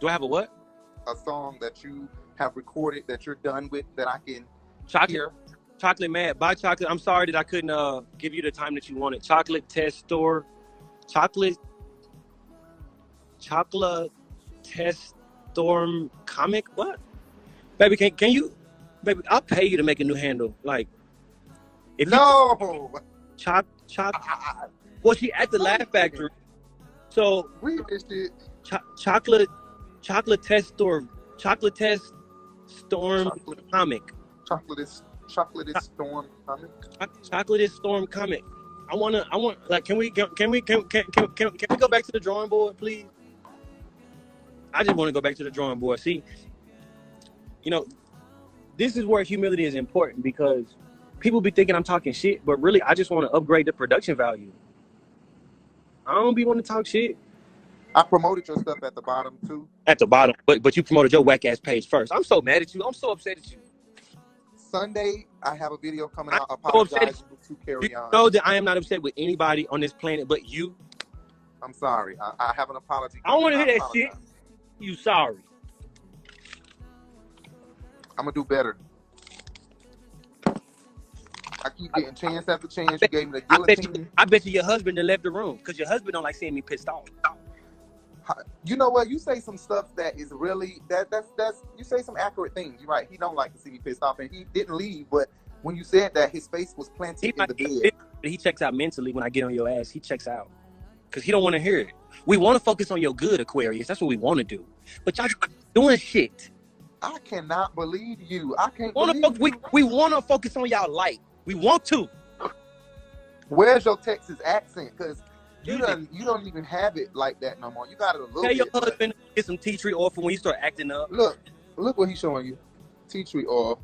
Do 0.00 0.08
I 0.08 0.12
have 0.12 0.22
a 0.22 0.26
what? 0.26 0.50
A 1.06 1.14
song 1.14 1.58
that 1.60 1.84
you 1.84 2.08
have 2.36 2.56
recorded 2.56 3.04
that 3.06 3.26
you're 3.26 3.34
done 3.36 3.68
with 3.70 3.84
that 3.96 4.08
I 4.08 4.18
can 4.18 4.44
Chocolate. 4.88 5.10
hear? 5.10 5.32
Chocolate 5.78 6.10
Mad. 6.10 6.38
Buy 6.38 6.54
chocolate. 6.54 6.90
I'm 6.90 6.98
sorry 6.98 7.26
that 7.26 7.36
I 7.36 7.42
couldn't 7.42 7.70
uh 7.70 8.00
give 8.18 8.34
you 8.34 8.42
the 8.42 8.50
time 8.50 8.74
that 8.74 8.88
you 8.88 8.96
wanted. 8.96 9.22
Chocolate 9.22 9.68
Test 9.68 9.98
Store. 9.98 10.46
Chocolate. 11.12 11.56
Chocolate 13.38 14.10
Test 14.62 15.14
Storm 15.52 16.10
comic. 16.24 16.66
What? 16.76 16.98
Baby, 17.78 17.96
can 17.96 18.10
can 18.12 18.30
you? 18.30 18.52
Baby, 19.04 19.20
I'll 19.28 19.42
pay 19.42 19.64
you 19.66 19.76
to 19.76 19.82
make 19.82 20.00
a 20.00 20.04
new 20.04 20.14
handle. 20.14 20.54
Like, 20.62 20.88
if 21.98 22.06
you 22.08 22.16
No. 22.16 22.90
choc 23.36 23.66
choc. 23.88 24.14
I, 24.14 24.64
I, 24.64 24.66
Well, 25.02 25.14
she 25.14 25.32
at 25.32 25.50
the 25.50 25.58
Laugh 25.58 25.86
Factory. 25.90 26.30
So 27.10 27.50
we 27.60 27.78
missed 27.90 28.10
it. 28.10 28.30
cho- 28.64 28.78
chocolate, 28.96 29.48
chocolate 30.00 30.42
test 30.42 30.68
storm 30.68 31.10
chocolate 31.36 31.74
test 31.74 32.14
storm 32.66 33.24
Chocolate, 33.24 33.70
comic. 33.72 34.02
chocolate 34.48 34.78
is 34.78 35.02
chocolate 35.28 35.68
is 35.68 35.84
storm 35.84 36.26
comic 36.46 36.70
Choc- 36.98 37.22
Chocolate 37.30 37.60
is 37.60 37.74
storm 37.74 38.06
comic. 38.06 38.42
I 38.92 38.96
wanna, 38.96 39.26
I 39.32 39.36
want, 39.38 39.58
like, 39.70 39.86
can 39.86 39.96
we, 39.96 40.10
can, 40.10 40.28
can 40.36 40.50
we, 40.50 40.60
can, 40.60 40.82
can, 40.82 41.04
can, 41.04 41.28
can, 41.28 41.50
can 41.50 41.66
we 41.70 41.76
go 41.76 41.88
back 41.88 42.04
to 42.04 42.12
the 42.12 42.20
drawing 42.20 42.50
board, 42.50 42.76
please? 42.76 43.06
I 44.74 44.84
just 44.84 44.96
want 44.96 45.08
to 45.08 45.12
go 45.12 45.20
back 45.20 45.34
to 45.36 45.44
the 45.44 45.50
drawing 45.50 45.78
board. 45.78 45.98
See, 45.98 46.22
you 47.62 47.70
know, 47.70 47.86
this 48.76 48.96
is 48.96 49.06
where 49.06 49.22
humility 49.22 49.64
is 49.64 49.74
important 49.74 50.22
because 50.22 50.76
people 51.20 51.40
be 51.40 51.50
thinking 51.50 51.74
I'm 51.74 51.84
talking 51.84 52.12
shit, 52.12 52.44
but 52.44 52.60
really, 52.60 52.82
I 52.82 52.94
just 52.94 53.10
want 53.10 53.26
to 53.26 53.30
upgrade 53.32 53.66
the 53.66 53.72
production 53.72 54.16
value. 54.16 54.52
I 56.06 56.14
don't 56.14 56.34
be 56.34 56.44
want 56.44 56.58
to 56.58 56.62
talk 56.62 56.86
shit 56.86 57.16
I 57.94 58.02
promoted 58.02 58.48
your 58.48 58.56
stuff 58.58 58.78
at 58.82 58.94
the 58.94 59.02
bottom 59.02 59.36
too. 59.46 59.68
at 59.86 59.98
the 59.98 60.06
bottom, 60.06 60.34
but 60.46 60.62
but 60.62 60.76
you 60.76 60.82
promoted 60.82 61.12
your 61.12 61.22
whack 61.22 61.44
ass 61.44 61.60
page 61.60 61.88
first. 61.88 62.12
I'm 62.12 62.24
so 62.24 62.40
mad 62.40 62.62
at 62.62 62.74
you. 62.74 62.82
I'm 62.82 62.94
so 62.94 63.12
upset 63.12 63.38
at 63.38 63.50
you. 63.50 63.58
Sunday, 64.72 65.26
I 65.42 65.54
have 65.54 65.72
a 65.72 65.76
video 65.76 66.08
coming 66.08 66.34
out 66.34 66.48
so 66.48 66.80
upset 66.80 67.14
to 67.46 67.54
carry 67.66 67.90
You 67.90 67.96
on. 67.98 68.10
know 68.10 68.30
that 68.30 68.46
I 68.46 68.56
am 68.56 68.64
not 68.64 68.78
upset 68.78 69.02
with 69.02 69.12
anybody 69.18 69.68
on 69.68 69.80
this 69.80 69.92
planet 69.92 70.26
but 70.26 70.48
you. 70.48 70.74
I'm 71.62 71.74
sorry. 71.74 72.16
I, 72.18 72.32
I 72.38 72.52
have 72.56 72.70
an 72.70 72.76
apology. 72.76 73.20
I 73.22 73.32
don't 73.32 73.42
want 73.42 73.52
to 73.52 73.58
hear 73.58 73.66
I 73.66 73.78
that 73.78 73.90
shit. 73.92 74.10
You 74.78 74.94
sorry. 74.94 75.36
I'm 78.16 78.24
gonna 78.24 78.32
do 78.32 78.44
better. 78.44 78.78
I 80.46 81.68
keep 81.76 81.92
getting 81.92 82.14
chance 82.14 82.48
after 82.48 82.66
chance. 82.66 83.02
You 83.02 83.08
gave 83.08 83.28
me 83.28 83.40
the 83.40 83.44
I 83.50 83.58
bet 83.58 83.84
you. 83.84 84.06
I 84.16 84.24
bet 84.24 84.46
you 84.46 84.52
your 84.52 84.64
husband 84.64 84.96
done 84.96 85.06
left 85.06 85.22
the 85.22 85.30
room 85.30 85.58
because 85.58 85.78
your 85.78 85.86
husband 85.86 86.14
don't 86.14 86.22
like 86.22 86.34
seeing 86.34 86.54
me 86.54 86.62
pissed 86.62 86.88
off. 86.88 87.04
You 88.64 88.76
know 88.76 88.88
what? 88.90 89.08
You 89.08 89.18
say 89.18 89.40
some 89.40 89.56
stuff 89.56 89.94
that 89.96 90.18
is 90.18 90.30
really 90.30 90.80
that 90.88 91.10
that's 91.10 91.28
that's 91.36 91.62
you 91.76 91.84
say 91.84 92.02
some 92.02 92.16
accurate 92.16 92.54
things. 92.54 92.80
You're 92.80 92.88
right. 92.88 93.06
He 93.10 93.16
don't 93.16 93.34
like 93.34 93.52
to 93.54 93.58
see 93.58 93.70
me 93.70 93.80
pissed 93.82 94.02
off, 94.02 94.18
and 94.18 94.30
he 94.30 94.46
didn't 94.52 94.74
leave. 94.76 95.06
But 95.10 95.28
when 95.62 95.76
you 95.76 95.84
said 95.84 96.14
that, 96.14 96.30
his 96.30 96.46
face 96.46 96.74
was 96.76 96.88
He 96.88 96.94
planted 96.96 97.34
in 97.34 97.46
the 97.48 97.54
be 97.54 97.80
bed. 97.80 97.92
he 98.22 98.36
checks 98.36 98.62
out 98.62 98.74
mentally 98.74 99.12
when 99.12 99.24
I 99.24 99.28
get 99.28 99.44
on 99.44 99.54
your 99.54 99.68
ass. 99.68 99.90
He 99.90 100.00
checks 100.00 100.28
out 100.28 100.48
because 101.10 101.22
he 101.22 101.32
don't 101.32 101.42
want 101.42 101.54
to 101.54 101.60
hear 101.60 101.78
it. 101.78 101.92
We 102.26 102.36
want 102.36 102.56
to 102.56 102.60
focus 102.60 102.90
on 102.90 103.00
your 103.00 103.14
good, 103.14 103.40
Aquarius. 103.40 103.86
That's 103.86 104.00
what 104.00 104.08
we 104.08 104.16
want 104.16 104.38
to 104.38 104.44
do. 104.44 104.64
But 105.04 105.18
y'all 105.18 105.28
doing 105.74 105.98
shit. 105.98 106.50
I 107.00 107.18
cannot 107.24 107.74
believe 107.74 108.20
you. 108.20 108.54
I 108.58 108.70
can't 108.70 108.94
to 108.94 109.12
believe 109.12 109.38
we 109.38 109.50
you. 109.50 109.60
we 109.72 109.82
want 109.82 110.14
to 110.14 110.22
focus 110.22 110.56
on 110.56 110.66
y'all 110.66 110.90
light. 110.90 111.20
We 111.44 111.54
want 111.54 111.84
to. 111.86 112.08
Where's 113.48 113.84
your 113.84 113.96
Texas 113.96 114.38
accent? 114.44 114.92
Because 114.96 115.22
you 115.64 115.74
You 115.74 115.78
don't 115.78 116.12
you 116.12 116.24
don't 116.24 116.46
even 116.46 116.64
have 116.64 116.96
it 116.96 117.14
like 117.14 117.40
that 117.40 117.60
no 117.60 117.70
more. 117.70 117.86
You 117.86 117.96
got 117.96 118.14
it 118.14 118.20
a 118.20 118.24
little 118.24 118.42
Tell 118.42 118.52
your 118.52 118.66
bit. 118.66 118.72
but 118.72 118.84
husband 118.84 119.12
to 119.14 119.34
get 119.36 119.46
some 119.46 119.58
tea 119.58 119.76
tree 119.76 119.94
oil 119.94 120.10
for 120.10 120.22
when 120.22 120.32
you 120.32 120.38
start 120.38 120.56
acting 120.60 120.90
up. 120.90 121.10
Look, 121.10 121.38
look 121.76 121.96
what 121.98 122.08
he's 122.08 122.18
showing 122.18 122.46
you. 122.46 122.58
Tea 123.08 123.24
tree 123.24 123.46
oil. 123.48 123.80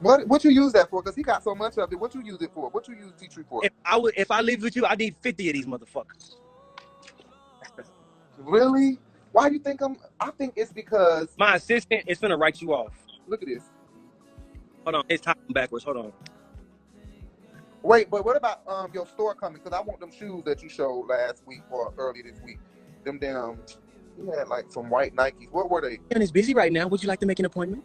What 0.00 0.28
what 0.28 0.44
you 0.44 0.50
use 0.50 0.72
that 0.74 0.90
for? 0.90 1.02
Because 1.02 1.16
he 1.16 1.22
got 1.22 1.42
so 1.42 1.54
much 1.54 1.78
of 1.78 1.90
it. 1.90 1.96
What 1.98 2.14
you 2.14 2.22
use 2.22 2.42
it 2.42 2.50
for? 2.52 2.68
What 2.68 2.86
you 2.86 2.94
use 2.96 3.12
tea 3.18 3.28
tree 3.28 3.44
for? 3.48 3.64
If 3.64 3.72
I 3.84 3.96
would, 3.96 4.12
if 4.16 4.30
I 4.30 4.42
leave 4.42 4.62
with 4.62 4.76
you, 4.76 4.84
I 4.84 4.94
need 4.94 5.16
fifty 5.22 5.48
of 5.48 5.54
these 5.54 5.64
motherfuckers. 5.66 6.34
Really? 8.38 8.98
Why 9.32 9.48
do 9.48 9.54
you 9.54 9.60
think 9.60 9.80
I'm? 9.80 9.96
I 10.20 10.30
think 10.32 10.54
it's 10.56 10.72
because 10.72 11.28
My 11.38 11.56
assistant 11.56 12.04
is 12.06 12.18
gonna 12.18 12.36
write 12.36 12.60
you 12.60 12.74
off. 12.74 12.92
look 13.26 13.42
at 13.42 13.48
this. 13.48 13.62
Hold 14.84 14.96
on, 14.96 15.04
it's 15.08 15.22
time 15.22 15.36
backwards. 15.50 15.84
Hold 15.84 15.96
on. 15.96 16.12
Wait, 17.86 18.10
but 18.10 18.24
what 18.24 18.36
about 18.36 18.62
um 18.66 18.90
your 18.92 19.06
store 19.06 19.32
coming? 19.36 19.60
Because 19.62 19.72
I 19.72 19.80
want 19.80 20.00
them 20.00 20.10
shoes 20.10 20.42
that 20.44 20.60
you 20.60 20.68
showed 20.68 21.06
last 21.08 21.44
week 21.46 21.62
or 21.70 21.94
early 21.96 22.20
this 22.20 22.40
week. 22.44 22.58
Them 23.04 23.20
damn, 23.20 23.60
you 24.18 24.28
had 24.32 24.48
like 24.48 24.72
some 24.72 24.90
white 24.90 25.14
Nikes. 25.14 25.52
What 25.52 25.70
were 25.70 25.80
they? 25.80 26.00
And 26.10 26.20
is 26.20 26.32
busy 26.32 26.52
right 26.52 26.72
now. 26.72 26.88
Would 26.88 27.00
you 27.00 27.08
like 27.08 27.20
to 27.20 27.26
make 27.26 27.38
an 27.38 27.44
appointment? 27.44 27.84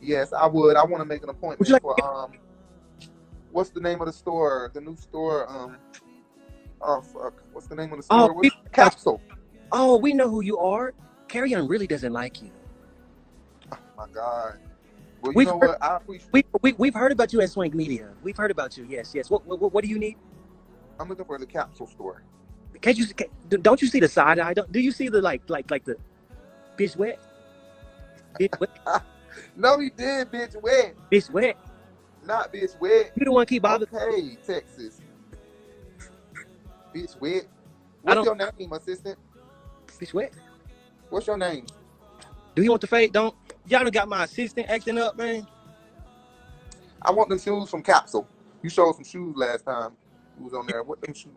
Yes, 0.00 0.32
I 0.32 0.46
would. 0.46 0.76
I 0.76 0.84
want 0.86 1.02
to 1.02 1.04
make 1.04 1.22
an 1.22 1.28
appointment 1.28 1.58
Would 1.60 1.68
you 1.68 1.74
like 1.74 1.82
for 1.82 2.02
um. 2.02 2.32
What's 3.52 3.68
the 3.68 3.80
name 3.80 4.00
of 4.00 4.06
the 4.06 4.14
store? 4.14 4.70
The 4.72 4.80
new 4.80 4.96
store. 4.96 5.46
Um. 5.50 5.76
Oh 6.80 7.02
fuck! 7.02 7.42
What's 7.52 7.66
the 7.66 7.76
name 7.76 7.92
of 7.92 7.98
the 7.98 8.06
Oh, 8.10 8.24
store? 8.24 8.34
we, 8.34 8.48
What's 8.48 8.70
Capsule. 8.72 9.20
oh, 9.72 9.98
we 9.98 10.14
know 10.14 10.30
who 10.30 10.42
you 10.42 10.56
are. 10.58 10.94
Kerrion 11.28 11.68
really 11.68 11.86
doesn't 11.86 12.14
like 12.14 12.40
you. 12.40 12.50
Oh 13.72 13.78
my 13.98 14.06
god. 14.10 14.58
Well, 15.24 15.34
you 15.34 15.38
We've 15.38 15.46
know 15.46 15.60
heard, 15.60 15.62
what? 15.62 15.78
I 15.82 15.96
appreciate. 15.98 16.30
we, 16.32 16.44
we, 16.62 16.74
we've 16.74 16.94
heard 16.94 17.12
about 17.12 17.32
you 17.34 17.42
at 17.42 17.50
Swank 17.50 17.74
Media. 17.74 18.10
We've 18.22 18.36
heard 18.38 18.52
about 18.52 18.78
you. 18.78 18.86
Yes, 18.88 19.14
yes. 19.14 19.30
What, 19.30 19.46
what, 19.46 19.74
what 19.74 19.84
do 19.84 19.90
you 19.90 19.98
need? 19.98 20.18
I'm 21.00 21.08
looking 21.08 21.26
for 21.26 21.38
the 21.38 21.46
capsule 21.46 21.88
store. 21.88 22.24
Can't 22.82 22.98
you? 22.98 23.06
Can, 23.08 23.28
don't 23.62 23.82
you 23.82 23.88
see 23.88 24.00
the 24.00 24.08
side 24.08 24.38
eye? 24.40 24.54
Don't, 24.54 24.72
do 24.72 24.80
you 24.80 24.92
see 24.92 25.08
the 25.08 25.22
like, 25.22 25.42
like, 25.48 25.70
like 25.70 25.84
the 25.84 25.96
bitch 26.78 26.96
wet? 26.96 27.20
Bitch 28.40 28.58
wet. 28.60 28.70
no, 29.56 29.78
he 29.80 29.90
did, 29.90 30.30
bitch. 30.32 30.60
Wet, 30.62 30.96
Bitch 31.12 31.30
wet. 31.30 31.56
not 32.24 32.52
bitch 32.52 32.78
wet. 32.80 33.12
You 33.16 33.24
the 33.26 33.32
one 33.32 33.46
keep 33.46 33.62
bothering. 33.62 33.90
Okay, 33.94 34.36
Texas. 34.46 35.02
Bitch 36.94 37.20
wet. 37.20 37.46
I 38.06 38.14
What's 38.14 38.22
your 38.22 38.36
name, 38.36 38.72
assistant? 38.72 39.18
Bitch 40.00 40.14
wet. 40.14 40.34
What's 41.10 41.26
your 41.28 41.38
name? 41.38 41.66
Do 42.56 42.62
you 42.62 42.70
want 42.70 42.82
the 42.82 42.88
fade? 42.88 43.12
Don't. 43.12 43.34
Y'all 43.66 43.82
done 43.82 43.90
got 43.90 44.08
my 44.08 44.24
assistant 44.24 44.68
acting 44.68 44.98
up, 44.98 45.16
man. 45.16 45.46
I 47.02 47.10
want 47.10 47.28
them 47.28 47.38
shoes 47.38 47.68
from 47.68 47.82
Capsule. 47.82 48.28
You 48.62 48.70
showed 48.70 48.94
some 48.94 49.04
shoes 49.04 49.36
last 49.36 49.64
time. 49.64 49.92
You 50.38 50.44
was 50.44 50.54
on 50.54 50.66
there. 50.66 50.82
What 50.82 51.00
them 51.00 51.14
shoes? 51.14 51.32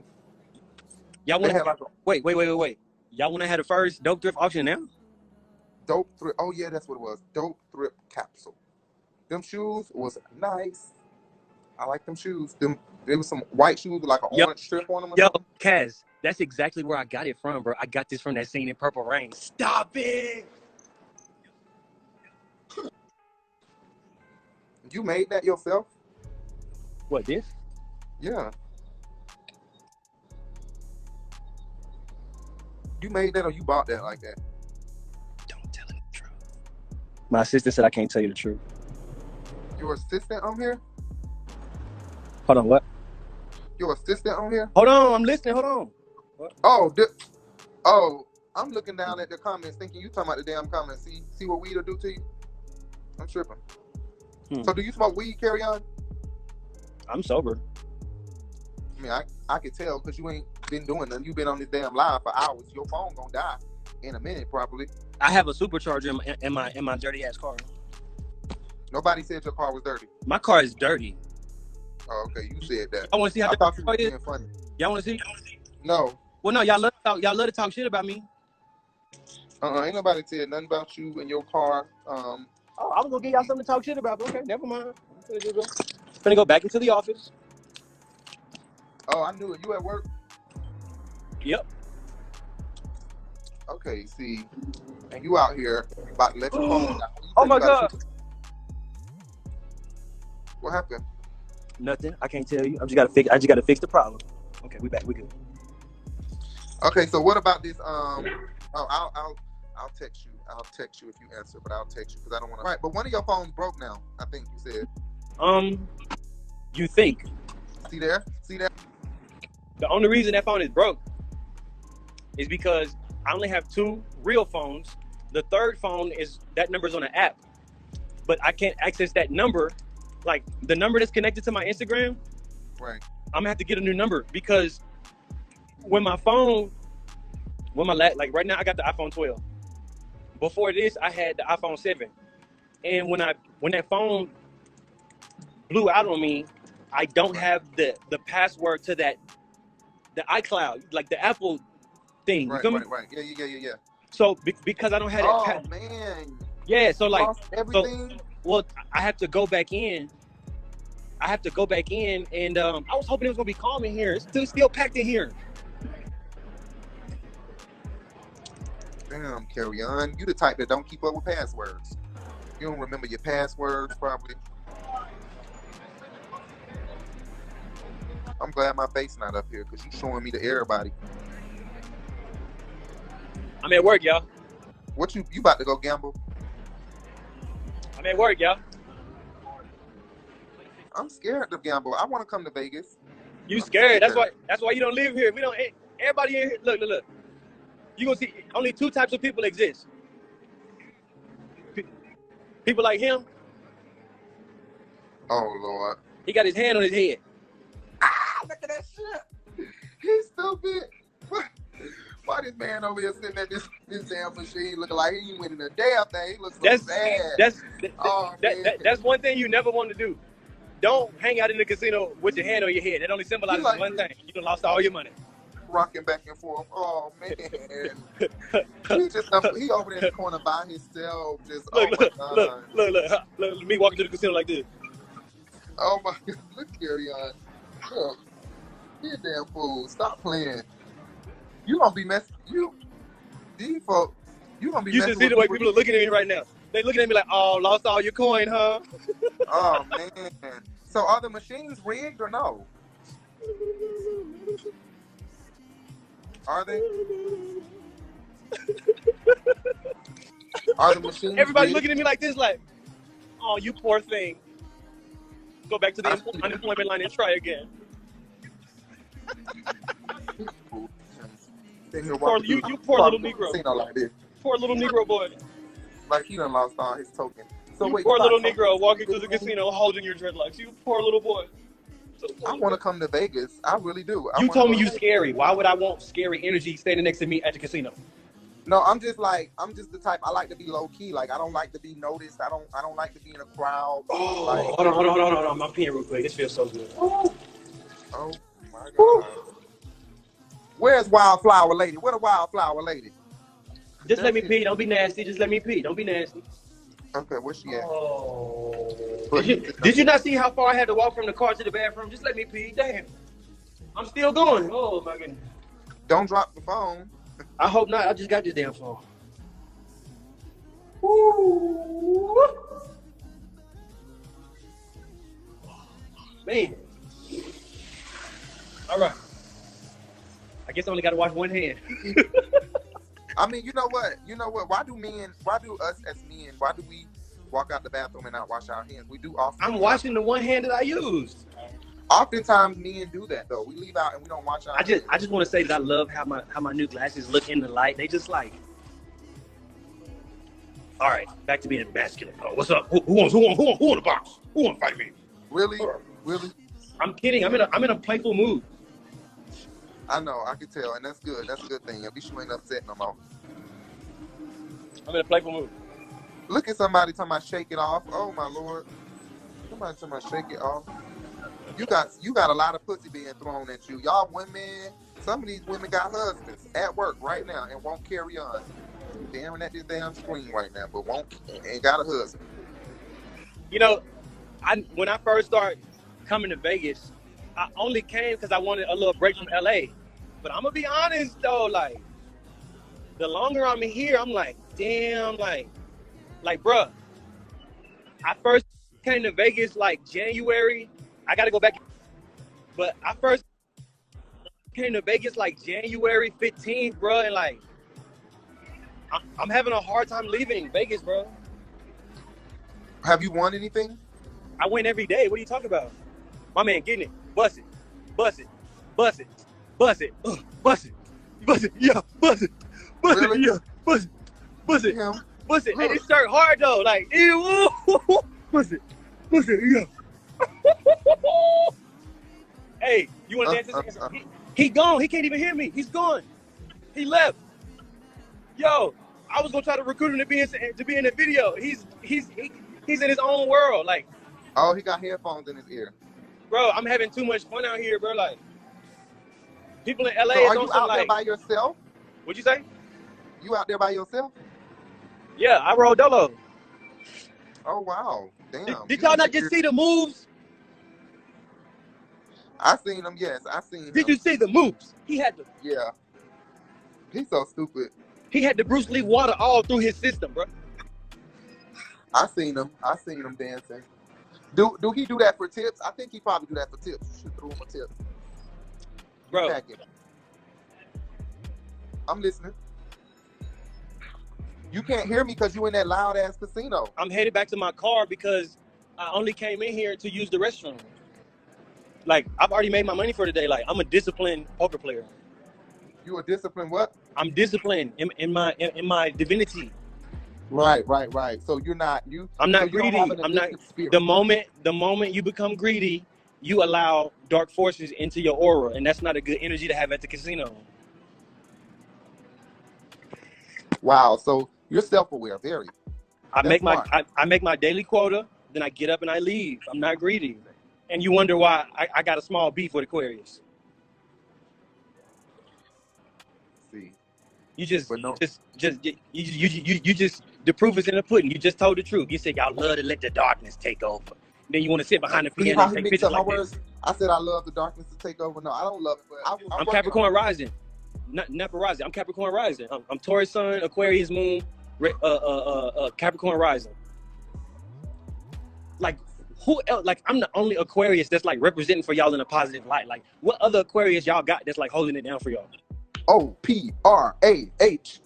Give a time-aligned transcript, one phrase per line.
[1.26, 2.80] Y'all want to like a wait, wait, wait, wait, wait.
[3.12, 4.78] Y'all want to have the first dope thrift auction now?
[5.88, 6.36] dope thrift.
[6.40, 7.20] Oh yeah, that's what it was.
[7.34, 8.54] Dope thrift capsule.
[9.30, 10.94] Them shoes was nice.
[11.80, 12.54] I like them shoes.
[12.54, 15.30] Them there was some white shoes with like an Yo, orange strip on them yo.
[15.60, 17.74] Kaz, that's exactly where I got it from, bro.
[17.82, 19.32] I got this from that scene in Purple Rain.
[19.32, 20.46] Stop it.
[24.92, 25.88] You made that yourself?
[27.10, 27.46] What this?
[28.20, 28.52] Yeah.
[33.02, 34.36] You made that or you bought that like that?
[35.48, 36.32] Don't tell him the truth.
[37.30, 38.60] My assistant said I can't tell you the truth.
[39.80, 40.80] Your assistant on here?
[42.48, 42.84] Hold on, what?
[43.80, 44.72] Your assistant on here?
[44.76, 45.56] Hold on, I'm listening.
[45.56, 45.92] Hold on.
[46.38, 46.54] What?
[46.64, 47.04] Oh, di-
[47.86, 51.04] oh, I'm looking down at the comments thinking you talking about the damn comments.
[51.04, 52.24] See see what weed'll do to you?
[53.20, 53.58] I'm tripping.
[54.50, 54.64] Hmm.
[54.64, 55.82] So do you smoke weed, Kerrion?
[57.10, 57.60] I'm sober.
[58.98, 61.26] I mean, I, I could tell because you ain't been doing nothing.
[61.26, 62.66] You've been on this damn live for hours.
[62.74, 63.58] Your phone gonna die
[64.04, 64.88] in a minute, probably.
[65.22, 67.56] I have a supercharger in my, in my in my dirty ass car.
[68.92, 70.08] Nobody said your car was dirty.
[70.26, 71.16] My car is dirty.
[72.10, 73.10] Oh, okay, you said that.
[73.12, 74.46] I want to see how I thought you were being funny.
[74.78, 75.20] Y'all want to see?
[75.84, 78.24] No, Well, no, y'all love talk, y'all love to talk shit about me.
[79.62, 81.88] uh-uh, ain't nobody said nothing about you and your car.
[82.08, 84.20] Um, Oh, I was gonna get y'all something to talk shit about.
[84.20, 84.94] But okay, never mind.
[85.30, 85.62] I'm just go,
[86.24, 87.32] finna go back into the office.
[89.10, 89.62] oh, I knew it.
[89.66, 90.06] You at work?
[91.44, 91.66] Yep.
[93.70, 94.46] Okay, see,
[95.12, 97.10] and you out here about to let your phone down.
[97.22, 97.92] You Oh my God.
[100.62, 101.04] What happened?
[101.80, 102.16] Nothing.
[102.22, 102.78] I can't tell you.
[102.82, 103.30] I just gotta fix.
[103.30, 104.22] I just gotta fix the problem.
[104.66, 105.04] Okay, we back.
[105.06, 105.32] We good.
[106.84, 107.80] Okay, so what about this?
[107.80, 108.26] Um,
[108.74, 109.36] oh, I'll, I'll,
[109.78, 110.37] I'll text you.
[110.50, 112.68] I'll text you if you answer, but I'll text you because I don't want to.
[112.68, 114.02] Right, but one of your phones broke now.
[114.20, 114.88] I think you said.
[115.40, 115.88] Um,
[116.74, 117.24] you think
[117.90, 118.24] See there?
[118.44, 118.70] See there?
[119.80, 121.00] the only reason that phone is broke
[122.38, 122.96] is because
[123.26, 124.96] I only have two real phones.
[125.32, 127.38] The third phone is that number's on an app,
[128.26, 129.72] but I can't access that number.
[130.26, 132.16] Like the number that's connected to my Instagram,
[132.80, 133.02] Right.
[133.34, 134.80] I'm gonna have to get a new number because
[135.82, 136.72] when my phone,
[137.74, 139.42] when my la- like right now I got the iPhone 12.
[140.40, 142.10] Before this, I had the iPhone 7,
[142.84, 144.30] and when I when that phone
[145.70, 146.46] blew out on me,
[146.94, 149.18] I don't have the the password to that
[150.16, 151.60] the iCloud, like the Apple
[152.26, 152.50] thing.
[152.50, 152.64] Right.
[152.64, 152.88] Right.
[152.90, 153.08] Right.
[153.12, 153.22] Yeah.
[153.22, 153.46] Yeah.
[153.46, 153.58] Yeah.
[153.58, 153.72] Yeah.
[154.12, 156.38] So be- because I don't have that, Oh man.
[156.66, 156.92] yeah.
[156.92, 158.20] So like, everything.
[158.44, 158.64] well,
[158.94, 160.10] I have to go back in.
[161.20, 163.54] I have to go back in, and um, I was hoping it was gonna be
[163.54, 164.14] calm in here.
[164.14, 165.32] It's still, still packed in here.
[169.10, 170.20] Damn, Kerrion.
[170.20, 171.98] You the type that don't keep up with passwords.
[172.60, 174.36] You don't remember your passwords, probably.
[178.42, 180.92] I'm glad my face not up here because you showing me to everybody.
[183.64, 184.24] I'm at work, y'all.
[184.96, 186.14] What you you about to go gamble?
[187.98, 188.60] I'm at work, y'all.
[190.96, 191.96] I'm scared to gamble.
[191.96, 192.98] I want to come to Vegas.
[193.48, 194.02] You I'm scared?
[194.02, 194.30] That's why.
[194.48, 195.32] That's why you don't live here.
[195.32, 195.56] We don't.
[196.00, 196.58] Everybody in here.
[196.64, 197.06] Look, look, look.
[197.98, 199.88] You gonna see only two types of people exist.
[201.76, 201.84] Pe-
[202.64, 203.26] People like him.
[205.30, 205.98] Oh Lord.
[206.26, 207.18] He got his hand on his head.
[208.02, 209.68] Ah, look at that shit.
[210.02, 210.84] He's stupid.
[211.30, 211.44] Why,
[212.26, 215.40] why this man over here sitting at this this damn machine looking like he ain't
[215.40, 216.36] winning a damn thing?
[216.36, 217.20] He looks so That's sad.
[217.38, 220.18] that's that, Oh, that, that, that's one thing you never want to do.
[220.82, 223.02] Don't hang out in the casino with your hand on your head.
[223.02, 224.14] That only symbolizes like- one thing.
[224.26, 225.10] You done lost all your money.
[225.70, 226.66] Rocking back and forth.
[226.74, 231.42] Oh man, he just he over there in the corner by himself.
[231.48, 232.38] Just oh Look, my look,
[232.74, 234.64] look, look, look, look, Me walking to the casino like this.
[235.78, 236.38] Oh my god.
[236.56, 237.34] Look, Kerrion.
[237.92, 238.18] Look,
[239.04, 239.88] you damn fool.
[239.88, 240.62] Stop playing.
[241.66, 242.36] You gonna be messing.
[242.48, 242.74] You
[243.58, 244.16] these folks.
[244.60, 244.92] You gonna be.
[244.94, 246.44] You should see the way people are looking at me right now.
[246.72, 248.80] They looking at me like, oh, lost all your coin, huh?
[249.48, 250.64] Oh man.
[250.90, 252.66] So are the machines rigged or no?
[256.48, 256.82] Are they?
[260.80, 261.34] Are the machines?
[261.38, 261.76] Everybody's rigged?
[261.76, 262.60] looking at me like this, like,
[263.42, 264.36] oh, you poor thing.
[265.70, 267.68] Go back to the empl- unemployment line and try again.
[272.20, 273.52] Poor- you- you poor little Negro.
[273.76, 274.12] Like this.
[274.44, 275.30] Poor little Negro boy.
[276.10, 277.44] Like he done lost all his token.
[277.78, 280.60] So you wait, poor little Negro walking through the casino holding your dreadlocks.
[280.60, 281.46] You poor little boy.
[282.46, 283.60] I want to come to Vegas.
[283.64, 284.30] I really do.
[284.36, 285.34] I You told me you scary.
[285.34, 287.92] Why would I want scary energy standing next to me at the casino?
[288.66, 290.20] No, I'm just like I'm just the type.
[290.24, 291.14] I like to be low key.
[291.14, 292.42] Like I don't like to be noticed.
[292.42, 292.66] I don't.
[292.74, 294.04] I don't like to be in a crowd.
[294.10, 295.62] Oh, Like- hold on, hold on, hold on, hold on.
[295.62, 296.24] I'm peeing real quick.
[296.24, 296.90] This feels so good.
[296.98, 297.34] Oh
[298.74, 299.26] my god.
[300.78, 301.98] Where's Wildflower Lady?
[301.98, 303.12] Where the Wildflower Lady?
[304.08, 304.64] Just let me pee.
[304.64, 305.24] Don't be nasty.
[305.24, 305.82] Just let me pee.
[305.82, 306.44] Don't be nasty.
[307.16, 307.84] Okay, where's she at?
[307.84, 309.28] Oh.
[309.32, 311.54] Did you, did you not see how far I had to walk from the car
[311.54, 312.10] to the bathroom?
[312.10, 312.74] Just let me pee.
[312.76, 313.06] Damn.
[313.96, 314.70] I'm still going.
[314.72, 315.38] Oh my goodness.
[316.08, 317.10] Don't drop the phone.
[317.60, 318.08] I hope not.
[318.08, 318.98] I just got this damn phone.
[321.02, 322.38] Woo.
[326.46, 326.76] Man.
[328.90, 329.12] All right.
[330.68, 331.80] I guess I only got to wash one hand.
[333.38, 334.16] I mean, you know what?
[334.26, 334.70] You know what?
[334.70, 335.34] Why do men?
[335.44, 336.54] Why do us as men?
[336.58, 337.06] Why do we
[337.52, 339.06] walk out the bathroom and not wash our hands?
[339.08, 339.60] We do often.
[339.62, 341.46] I'm washing the one hand that I used.
[342.10, 343.64] Oftentimes, men do that though.
[343.64, 344.76] We leave out and we don't wash our.
[344.76, 345.04] I just hands.
[345.10, 347.50] I just want to say that I love how my how my new glasses look
[347.50, 347.98] in the light.
[347.98, 348.54] They just like.
[351.00, 352.34] All right, back to being masculine.
[352.44, 352.88] Oh, what's up?
[352.90, 354.40] Who, who wants who wants who wants who wants the box?
[354.56, 355.12] Who wants to fight me?
[355.52, 355.80] really,
[356.24, 356.50] really.
[357.00, 357.46] I'm kidding.
[357.46, 358.64] I'm in a I'm in a playful mood.
[360.10, 360.44] I know.
[360.48, 361.48] I can tell, and that's good.
[361.48, 362.06] That's a good thing.
[362.06, 363.16] At least you ain't upset no more.
[365.08, 365.70] I'm in a playful mood.
[366.50, 368.04] Look at somebody talking about shake it off.
[368.12, 368.86] Oh my lord.
[369.70, 370.86] Somebody talking about shake it off.
[371.78, 374.00] You got you got a lot of pussy being thrown at you.
[374.00, 378.38] Y'all women, some of these women got husbands at work right now and won't carry
[378.38, 378.62] on.
[379.30, 381.28] Staring at this damn screen right now, but won't
[381.70, 382.50] ain't got a husband.
[383.72, 384.02] You know,
[384.64, 385.80] I when I first started
[386.26, 387.12] coming to Vegas,
[387.58, 389.88] I only came because I wanted a little break from LA.
[390.44, 392.00] But I'm gonna be honest though, like
[393.18, 395.68] the longer I'm here, I'm like, damn, like,
[396.44, 396.90] like, bruh.
[398.24, 398.66] I first
[399.04, 400.88] came to Vegas like January.
[401.28, 401.82] I gotta go back,
[402.76, 403.44] but I first
[404.76, 407.60] came to Vegas like January 15th, bro, and like,
[409.12, 411.28] I- I'm having a hard time leaving Vegas, bro.
[413.04, 413.98] Have you won anything?
[414.60, 415.28] I win every day.
[415.28, 415.92] What are you talking about?
[416.56, 417.12] My man getting it.
[417.38, 417.64] Bust it.
[418.18, 418.48] Bust it.
[418.96, 419.28] Bust it.
[419.78, 420.14] Bust it.
[420.64, 420.94] Bust it.
[421.46, 421.72] Bust it.
[421.78, 422.02] Yeah.
[422.20, 422.52] Bust it.
[423.00, 423.44] Bust Really?
[423.44, 423.46] it.
[423.46, 423.58] Yeah.
[423.86, 424.10] Bust it.
[424.66, 424.96] Bust it.
[424.96, 425.14] Him.
[425.48, 425.76] Bust it.
[425.78, 426.00] Hey, Look.
[426.00, 426.80] this shirt hard though.
[426.84, 427.70] Like, ew.
[428.52, 428.82] Bust it.
[429.30, 429.60] Bust it.
[429.64, 430.74] Yeah.
[432.82, 433.98] hey, you want Uh, to dance this?
[433.98, 434.10] uh, uh.
[434.10, 434.24] He,
[434.56, 435.00] he gone.
[435.00, 435.72] He can't even hear me.
[435.76, 436.24] He's gone.
[436.96, 437.38] He left.
[438.58, 438.96] Yo,
[439.30, 441.56] I was gonna try to recruit him to be in to be in the video.
[441.56, 442.52] He's he's he,
[442.88, 443.86] he's in his own world.
[443.86, 444.08] Like,
[444.56, 445.94] Oh, he got headphones in his ear.
[446.50, 448.14] Bro, I'm having too much fun out here, bro.
[448.14, 448.38] Like,
[449.86, 451.76] people in LA So is are on you some out there by yourself?
[452.26, 452.64] what'd you say?
[453.44, 454.32] You out there by yourself?
[455.38, 456.32] Yeah, I roll dolo.
[457.66, 458.30] Oh wow.
[458.52, 458.66] Damn.
[458.66, 460.28] Did, did y'all not just see the moves?
[462.60, 463.16] I seen them.
[463.18, 463.42] yes.
[463.52, 463.94] I seen him.
[463.94, 464.94] Did you see the moves?
[465.06, 465.92] He had the Yeah.
[467.12, 467.90] He's so stupid.
[468.30, 470.46] he had the Bruce Lee water all through his system, bro.
[472.14, 472.72] I seen him.
[472.84, 473.84] I seen him dancing.
[474.56, 475.82] Do do he do that for tips?
[475.82, 477.10] I think he probably do that for tips.
[477.16, 477.90] You should throw him a tip.
[479.32, 479.56] Bro,
[482.08, 482.54] I'm listening.
[484.72, 486.88] You can't hear me because you in that loud ass casino.
[486.98, 488.58] I'm headed back to my car because
[488.98, 490.78] I only came in here to use the restroom.
[492.06, 493.48] Like, I've already made my money for today.
[493.48, 495.06] Like, I'm a disciplined poker player.
[496.06, 496.94] You a disciplined what?
[497.18, 499.72] I'm disciplined in, in my in, in my divinity.
[500.50, 501.42] Right, right, right.
[501.46, 502.30] So you're not you.
[502.40, 502.98] I'm not don't greedy.
[503.24, 503.92] I'm not spirit.
[503.92, 506.06] the moment the moment you become greedy,
[506.42, 509.92] you allow dark forces into your aura, and that's not a good energy to have
[509.92, 510.56] at the casino.
[513.82, 514.18] Wow.
[514.18, 515.38] So you're self-aware.
[515.40, 515.68] Very.
[516.34, 516.76] I That's make my.
[516.92, 519.60] I, I make my daily quota, then I get up and I leave.
[519.72, 520.38] I'm not greedy.
[520.90, 523.42] And you wonder why I, I got a small beef with Aquarius.
[526.72, 526.94] See.
[527.58, 531.04] You just no- just just you, you you you just the proof is in the
[531.04, 531.30] pudding.
[531.30, 532.08] You just told the truth.
[532.10, 534.14] You said y'all love to let the darkness take over.
[534.50, 536.58] Then you want to sit behind the piano and take pictures like this.
[536.84, 538.40] I said I love the darkness to take over.
[538.40, 539.06] No, I don't love it.
[539.10, 540.50] But I, I'm, I'm Capricorn rising,
[541.12, 541.86] not Napa rising.
[541.86, 542.68] I'm Capricorn rising.
[542.72, 544.42] I'm, I'm Taurus sun, Aquarius moon,
[544.82, 546.74] uh, uh, uh, uh, Capricorn rising.
[548.80, 548.98] Like
[549.44, 549.86] who else?
[549.86, 552.88] Like I'm the only Aquarius that's like representing for y'all in a positive light.
[552.88, 555.48] Like what other Aquarius y'all got that's like holding it down for y'all?
[556.08, 558.00] O P R A H.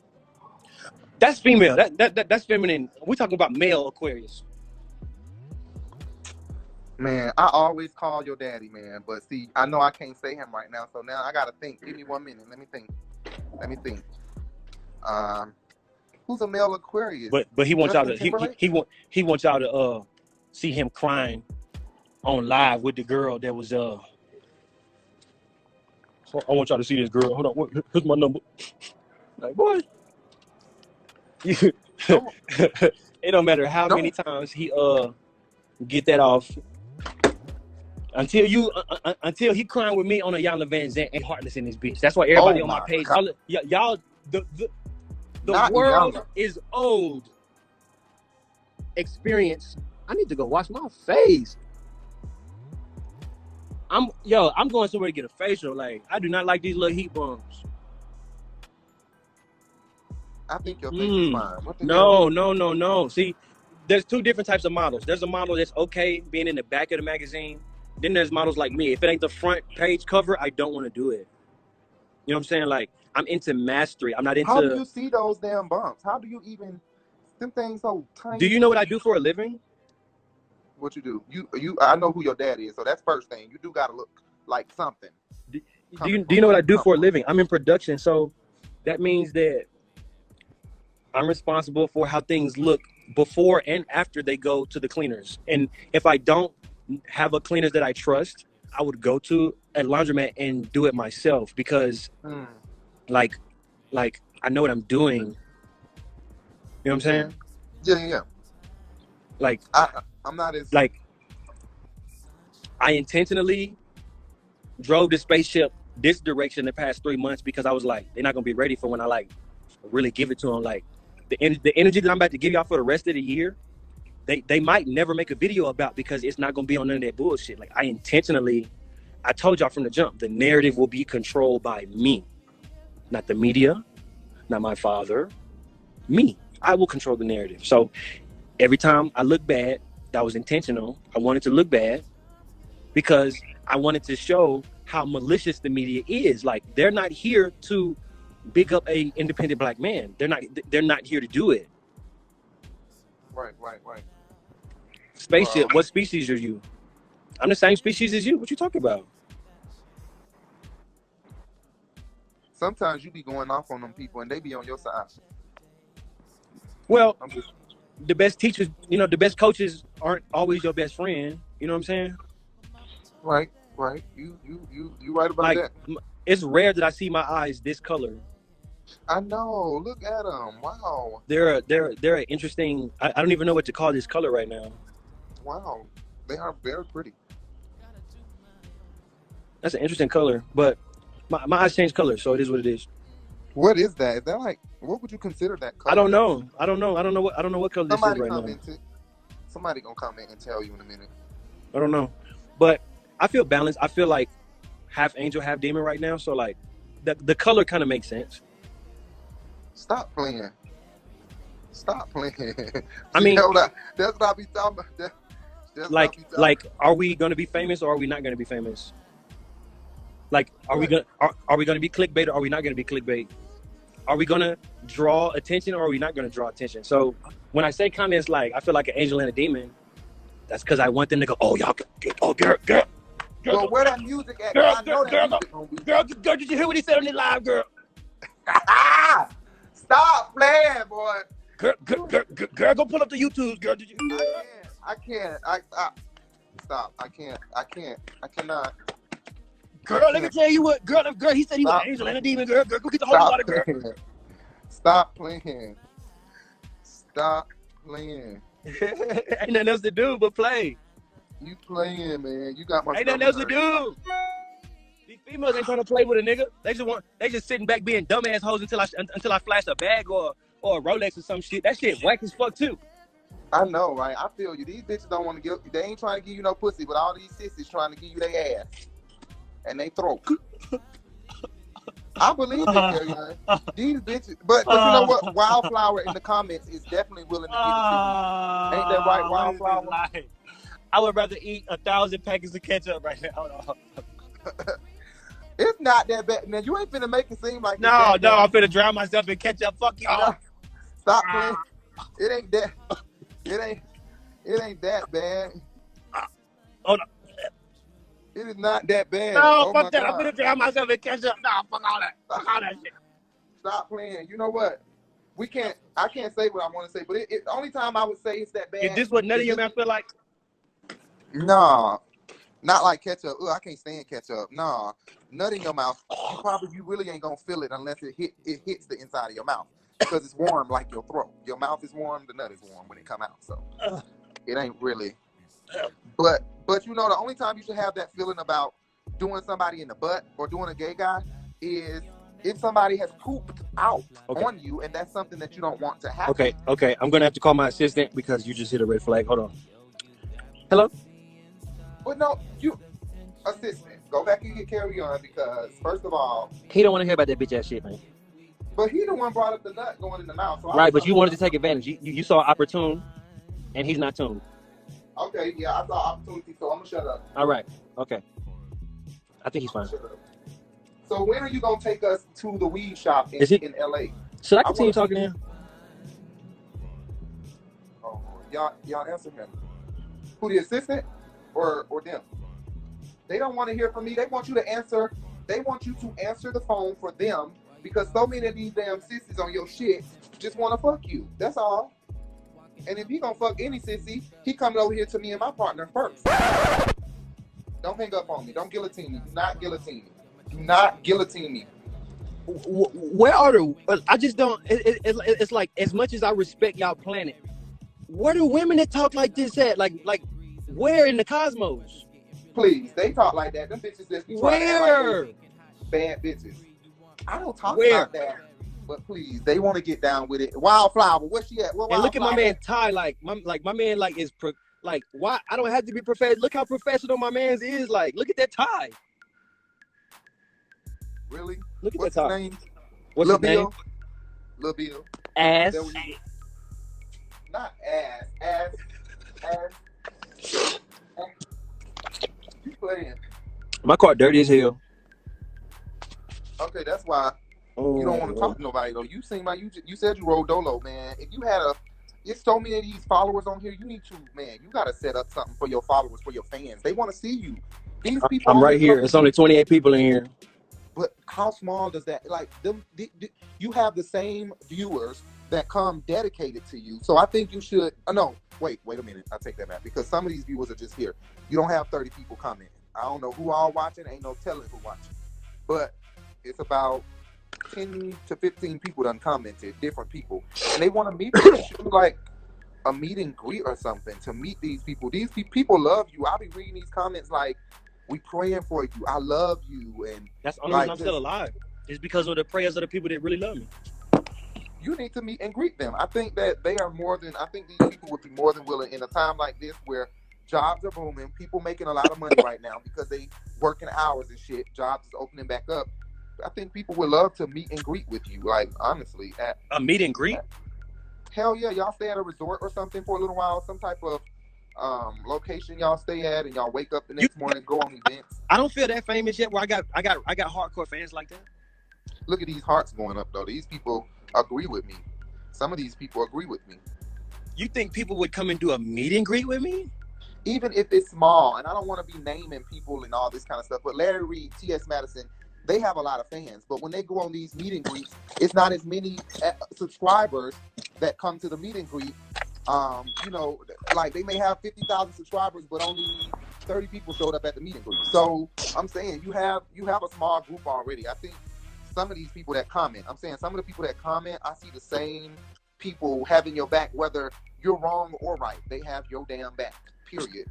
[1.22, 1.76] That's female.
[1.76, 2.90] That, that, that that's feminine.
[3.06, 4.44] We're talking about male Aquarius.
[6.98, 9.02] Man, I always call your daddy, man.
[9.06, 11.86] But see, I know I can't say him right now, so now I gotta think.
[11.86, 12.50] Give me one minute.
[12.50, 12.90] Let me think.
[13.60, 14.04] Let me think.
[15.08, 15.54] Um,
[16.26, 17.30] who's a male Aquarius?
[17.30, 20.02] But but he wants y'all to he, he, he want he wants y'all to uh
[20.52, 21.44] see him crying
[22.24, 23.98] on live with the girl that was uh.
[26.34, 27.36] I want y'all to see this girl.
[27.36, 28.40] Hold on, what- here's my number.
[29.38, 29.82] Like boy,
[31.44, 31.72] you,
[33.22, 35.10] it don't matter how Don't- many times he uh
[35.88, 36.50] get that off.
[38.14, 41.56] Until you, uh, uh, until he crying with me on a Iyanla Vanzant ain't heartless
[41.56, 42.02] in this bitch.
[42.02, 43.30] That's why everybody Oh on my page, y'all,
[43.64, 43.98] y'all
[44.32, 44.68] the the,
[45.46, 46.26] the Not world Iyanla.
[46.36, 47.30] is old.
[48.98, 49.78] Experience.
[50.10, 51.56] I need to go wash my face.
[53.90, 54.52] I'm yo.
[54.58, 55.74] I'm going somewhere to get a facial.
[55.74, 57.64] Like I do not like these little heat bumps.
[60.52, 61.32] I think your face is Mm.
[61.32, 61.66] fine.
[61.66, 62.30] What the No, hell?
[62.30, 63.08] no, no, no.
[63.08, 63.36] See,
[63.88, 65.06] there's two different types of models.
[65.06, 67.62] There's a model that's okay being in the back of the magazine.
[68.02, 68.92] Then there's models like me.
[68.92, 71.28] If it ain't the front page cover, I don't want to do it.
[72.26, 72.66] You know what I'm saying?
[72.66, 74.16] Like I'm into mastery.
[74.16, 74.52] I'm not into.
[74.52, 76.04] How do you see those damn bumps?
[76.04, 76.80] How do you even?
[77.40, 78.38] Them things so tiny.
[78.38, 79.60] do you know what I do for a living?
[80.78, 81.24] what you do?
[81.30, 81.78] You you.
[81.80, 83.50] I know who your dad is, so that's first thing.
[83.52, 84.10] You do gotta look
[84.48, 85.10] like something.
[85.50, 85.62] Do
[86.06, 87.24] you do you know what I do for a living?
[87.28, 88.32] I'm in production, so
[88.86, 89.66] that means that
[91.14, 92.82] I'm responsible for how things look
[93.16, 95.40] before and after they go to the cleaners.
[95.48, 96.54] And if I don't
[97.08, 98.46] have a cleaners that I trust,
[98.78, 102.46] I would go to a laundromat and do it myself because Hmm.
[103.10, 103.38] like
[103.92, 105.26] like I know what I'm doing.
[105.26, 107.36] You know what I'm saying?
[107.84, 108.22] Yeah, yeah, yeah.
[109.40, 110.94] Like I I'm not as like
[112.80, 113.76] I intentionally
[114.82, 118.34] drove the spaceship this direction the past three months because I was like, they're not
[118.34, 119.30] gonna be ready for when I like
[119.92, 120.64] really give it to them.
[120.64, 120.86] Like
[121.32, 123.22] the en- the energy that I'm about to give y'all for the rest of the
[123.22, 123.56] year,
[124.28, 126.98] they they might never make a video about because it's not gonna be on none
[126.98, 127.58] of that bullshit.
[127.60, 128.68] Like I intentionally,
[129.26, 132.26] I told y'all from the jump, the narrative will be controlled by me,
[133.10, 133.84] not the media,
[134.50, 135.30] not my father,
[136.08, 136.38] me.
[136.62, 137.66] I will control the narrative.
[137.66, 137.90] So
[138.60, 139.80] every time I look bad,
[140.12, 141.00] that was intentional.
[141.16, 142.04] I wanted to look bad
[142.94, 146.44] because I wanted to show how malicious the media is.
[146.44, 147.96] Like they're not here to
[148.54, 150.16] big up a independent black man.
[150.18, 150.44] They're not.
[150.70, 151.70] They're not here to do it.
[153.34, 154.04] right, right, right.
[155.14, 155.68] Spaceship.
[155.68, 155.76] Wow.
[155.76, 156.62] What species are you?
[157.40, 158.38] I'm the same species as you.
[158.38, 159.08] What you talking about?
[162.54, 165.08] Sometimes you be going off on them people and they be on your side.
[166.88, 167.54] Well, just
[168.06, 171.40] the best teachers, you know, the best coaches aren't always your best friend.
[171.60, 172.18] You know what I'm saying?
[173.24, 174.04] right, right.
[174.16, 175.72] You you you you right about Like, that.
[176.26, 178.14] it's rare that I see my eyes this color.
[179.08, 179.82] I know.
[179.84, 180.62] Look at them.
[180.62, 182.92] Wow, They're a, they're they're an interesting.
[183.00, 184.72] I, I don't even know what to call this color right now.
[185.44, 185.86] wow.
[186.28, 187.14] They are very pretty.
[189.62, 190.78] That's an interesting color, but
[191.30, 192.88] my, my eyes change color, so it is what it is.
[193.54, 194.18] What is that?
[194.18, 195.92] Is that like what would you consider that color?
[195.92, 196.48] I don't know.
[196.60, 196.96] I don't know.
[196.98, 198.36] I don't know what I don't know what color this is Somebody right now.
[198.38, 198.80] comment it.
[199.48, 201.10] Somebody gonna comment and tell you in a minute.
[201.76, 202.12] I don't know,
[202.58, 202.82] but
[203.20, 203.78] I feel balanced.
[203.82, 204.30] I feel like
[204.88, 206.18] half angel, half demon right now.
[206.18, 206.56] So like,
[207.04, 208.42] the the color kind of makes sense.
[209.74, 210.50] Stop playing.
[211.72, 212.34] Stop playing.
[213.16, 213.74] I mean- hold up.
[213.98, 214.98] that's what I be talking about.
[214.98, 215.12] That,
[215.76, 218.46] that's Like talking like, are we gonna be famous or are we not gonna be
[218.46, 218.94] famous?
[220.30, 222.76] Like, are we gonna are, are we gonna be clickbait or are we not gonna
[222.76, 223.28] be clickbait?
[224.08, 224.58] Are we gonna
[224.88, 226.84] draw attention or are we not gonna draw attention?
[226.84, 227.16] So
[227.52, 229.72] when I say comments like I feel like an angel and a demon,
[230.48, 231.76] that's because I want them to go, oh y'all,
[232.22, 232.84] oh girl, girl,
[233.44, 234.54] girl, Well, where that music at?
[234.54, 235.78] Girl, girl, girl, music gonna be.
[235.84, 237.64] girl, girl, did you hear what he said on the live, girl?
[238.48, 239.30] Ah!
[239.92, 241.16] Stop playing, boy.
[241.58, 242.24] Girl, girl, girl,
[242.56, 243.76] girl, go pull up the YouTube, girl.
[243.76, 243.98] Did you?
[244.00, 244.38] I can't.
[244.88, 245.42] I can't.
[245.46, 245.90] I, I
[246.64, 246.94] stop.
[246.98, 247.40] I can't.
[247.54, 248.00] I can't.
[248.24, 248.74] I cannot.
[249.84, 251.84] Girl, let me tell you what, girl, girl, he said he was Stop.
[251.84, 253.64] an angel and a demon, girl, girl, go get the holy water, girl.
[253.66, 253.94] playing.
[254.70, 255.76] Stop playing.
[256.84, 257.50] Stop
[257.86, 258.42] playing.
[258.66, 260.78] Ain't nothing else to do but play.
[261.42, 262.54] You playing, man.
[262.56, 262.94] You got my.
[262.96, 263.96] Ain't nothing else to do.
[265.12, 266.46] These females ain't trying to play with a nigga.
[266.64, 269.64] They just want, they just sitting back being dumbass hoes until I until I flash
[269.68, 270.32] a bag or
[270.62, 271.64] or a Rolex or some shit.
[271.64, 272.80] That shit whack as fuck too.
[273.52, 274.16] I know, right?
[274.18, 274.64] I feel you.
[274.64, 275.74] These bitches don't want to give.
[275.74, 278.12] They ain't trying to give you no pussy, but all these sissies trying to give
[278.12, 278.88] you their ass
[279.66, 280.22] and they throat.
[282.16, 282.98] I believe it, uh-huh.
[282.98, 283.60] Carrie.
[283.76, 285.24] These bitches, but, but you know what?
[285.24, 285.34] Uh-huh.
[285.36, 288.80] Wildflower in the comments is definitely willing to give it to you.
[288.80, 289.88] Ain't that right, Wildflower?
[290.94, 293.76] I would rather eat a thousand packets of ketchup right now.
[295.62, 295.70] Hold on.
[295.70, 296.48] It's not that bad.
[296.48, 298.40] Now you ain't finna make it seem like it's No, that no, bad.
[298.40, 299.76] I'm finna drown myself in ketchup.
[299.80, 300.36] Fuck y'all.
[301.00, 301.56] Stop playing.
[302.20, 302.72] It ain't that.
[303.44, 303.82] It ain't.
[304.46, 305.52] It ain't that bad.
[306.84, 307.08] Hold on.
[308.36, 309.34] It is not that bad.
[309.34, 310.06] No, oh fuck that.
[310.06, 310.22] I'm God.
[310.22, 311.36] finna drown myself in ketchup.
[311.44, 312.18] No, fuck all that.
[312.30, 312.94] Fuck all that shit.
[313.62, 314.28] Stop playing.
[314.30, 314.82] You know what?
[315.36, 315.76] We can't.
[315.98, 318.04] I can't say what I want to say, but it, it, the only time I
[318.04, 318.84] would say it's that bad.
[318.84, 320.06] Is this what none of is your if- man feel like?
[321.34, 321.98] Nah,
[322.64, 323.38] not like ketchup.
[323.42, 324.52] Ugh, I can't stand ketchup.
[324.52, 324.94] Nah,
[325.32, 326.04] nut in your mouth.
[326.32, 329.30] You probably you really ain't gonna feel it unless it hit it hits the inside
[329.30, 329.68] of your mouth
[330.00, 331.32] because it's warm like your throat.
[331.46, 332.26] Your mouth is warm.
[332.28, 333.44] The nut is warm when it come out.
[333.44, 333.64] So
[334.46, 335.16] it ain't really.
[336.18, 338.74] But but you know the only time you should have that feeling about
[339.20, 341.22] doing somebody in the butt or doing a gay guy
[341.62, 342.02] is
[342.44, 344.44] if somebody has pooped out Okay.
[344.44, 346.32] on you and that's something that you don't want to happen.
[346.32, 346.96] Okay, okay.
[347.02, 349.28] I'm gonna have to call my assistant because you just hit a red flag.
[349.28, 349.52] Hold on.
[350.70, 350.90] Hello.
[352.04, 352.80] But no, you
[353.46, 357.14] assistant, go back and get Kerrion because first of all, He don't want to hear
[357.14, 358.00] about that bitch ass shit, man.
[358.76, 360.62] but he the one brought up the nut going in the mouth.
[360.62, 361.88] So Right, but you wanted to take advantage.
[361.88, 363.02] You, you, saw opportune,
[363.76, 364.42] and he's not tuned.
[365.18, 367.28] Okay, yeah, I saw opportunity, so I'm gonna shut up.
[367.36, 367.66] All right.
[367.98, 368.22] Okay.
[369.44, 369.88] I think he's fine.
[371.08, 373.74] So when are you gonna take us to the weed shop in, Is he- in
[373.78, 374.14] LA?
[374.42, 375.36] Should I I continue wanna- talking to him?
[378.04, 378.22] Oh,
[378.52, 379.48] y'all, y'all answer him.
[380.40, 381.06] Who the assistant
[381.56, 382.22] or or them?
[383.28, 384.16] They don't want to hear from me.
[384.16, 385.14] They want you to answer.
[385.48, 387.52] They want you to answer the phone for them
[387.84, 390.04] because so many of these damn sissies on your shit
[390.40, 391.28] just want to fuck you.
[391.38, 391.94] That's all.
[392.88, 395.52] And if he gonna fuck any sissy, he coming over here to me and my
[395.52, 396.26] partner first.
[397.84, 398.54] Don't hang up on me.
[398.54, 399.20] Don't guillotine me.
[399.28, 400.12] Do not guillotine me.
[400.52, 401.68] Do not guillotine me.
[402.48, 403.76] Wh- wh- Where are the?
[404.08, 404.62] I just don't.
[404.70, 407.36] It, it, it, it's like as much as I respect y'all planet,
[408.08, 409.78] Where do women that talk like this at?
[409.78, 410.24] Like, like,
[410.76, 412.06] where in the cosmos?
[412.54, 413.70] Please, they talk like that.
[413.70, 415.28] Them bitches just be act like Where?
[415.90, 416.56] bad bitches.
[417.28, 418.04] I don't talk Where?
[418.04, 418.38] about that.
[418.88, 420.60] But please, they want to get down with it.
[420.60, 421.76] Wildflower, where she at?
[421.76, 422.90] Where And look at my man Ty.
[422.90, 424.52] Like, my like my man like is pro,
[424.84, 425.40] like why?
[425.50, 426.42] I don't have to be professional.
[426.42, 427.88] Look how professional my man's is.
[427.90, 428.90] Like, look at that tie.
[431.30, 431.58] Really?
[431.82, 432.38] Look at What's that tie.
[432.40, 432.58] name?
[433.14, 433.56] What's Lil his name?
[433.56, 433.74] Bill.
[434.60, 435.06] Lil Bill.
[435.38, 435.76] Ass.
[437.54, 438.26] Not ass.
[438.42, 438.76] Ass.
[439.44, 439.72] Ass.
[442.82, 443.14] Playing.
[443.84, 444.80] My car dirty as hell.
[446.60, 447.32] Okay, that's why
[447.78, 449.04] you don't want to talk to nobody though.
[449.04, 451.16] You seem like you you said you rolled dolo, man.
[451.20, 451.74] If you had a
[452.24, 455.16] it's so many of these followers on here, you need to man, you gotta set
[455.16, 456.82] up something for your followers, for your fans.
[456.84, 457.58] They want to see you.
[458.04, 459.00] These people I'm right here.
[459.00, 460.28] It's only 28 people in here.
[460.96, 462.84] But how small does that like them?
[462.96, 467.00] di- di- You have the same viewers that come dedicated to you.
[467.02, 467.94] So I think you should.
[468.08, 469.28] Uh, no, wait, wait a minute.
[469.32, 471.16] I take that back because some of these viewers are just here.
[471.50, 472.70] You don't have 30 people commenting.
[472.96, 474.06] I don't know who all watching.
[474.10, 475.16] Ain't no telling who watching.
[475.68, 475.94] But
[476.44, 477.04] it's about
[477.74, 480.44] 10 to 15 people done commented, different people,
[480.74, 481.34] and they want to meet.
[481.84, 482.18] Like
[482.86, 485.10] a meet and greet or something to meet these people.
[485.10, 486.26] These pe- people love you.
[486.26, 487.58] I'll be reading these comments like,
[488.08, 489.06] "We praying for you.
[489.08, 491.54] I love you," and That's the only Like reason I'm still alive.
[491.88, 493.68] It's because of the prayers of the people that really love me.
[494.82, 495.94] You need to meet and greet them.
[495.98, 498.66] I think that they are more than I think these people would be more than
[498.66, 500.10] willing in a time like this where
[500.48, 503.30] jobs are booming, people making a lot of money right now because they
[503.60, 504.66] working hours and shit.
[504.74, 505.88] Jobs is opening back up.
[506.44, 508.42] I think people would love to meet and greet with you.
[508.42, 510.40] Like honestly, at A meet and greet.
[511.32, 514.00] hell yeah, y'all stay at a resort or something for a little while, some type
[514.04, 514.22] of
[514.78, 518.42] um, location y'all stay at, and y'all wake up the next morning, go on events.
[518.50, 519.52] I don't feel that famous yet.
[519.52, 521.42] Where I got, I got, I got hardcore fans like that.
[522.28, 523.46] Look at these hearts going up though.
[523.46, 524.96] These people agree with me.
[525.52, 526.78] Some of these people agree with me.
[527.56, 529.90] You think people would come and do a meet and greet with me?
[530.46, 533.44] even if it's small, and I don't want to be naming people and all this
[533.44, 534.88] kind of stuff, but Larry Reid, T.S.
[534.88, 535.24] Madison,
[535.68, 536.64] they have a lot of fans.
[536.68, 540.56] But when they go on these meet and greets, it's not as many uh, subscribers
[541.00, 542.14] that come to the meet and greet.
[542.68, 543.60] Um, you know,
[543.96, 546.06] like they may have 50,000 subscribers, but only
[546.66, 548.00] 30 people showed up at the meet and greet.
[548.12, 551.08] So I'm saying you have you have a small group already.
[551.08, 551.36] I think
[551.94, 554.54] some of these people that comment, I'm saying some of the people that comment, I
[554.54, 555.34] see the same
[555.78, 557.32] people having your back, whether
[557.62, 558.58] you're wrong or right.
[558.70, 559.74] They have your damn back.
[560.10, 560.48] Period.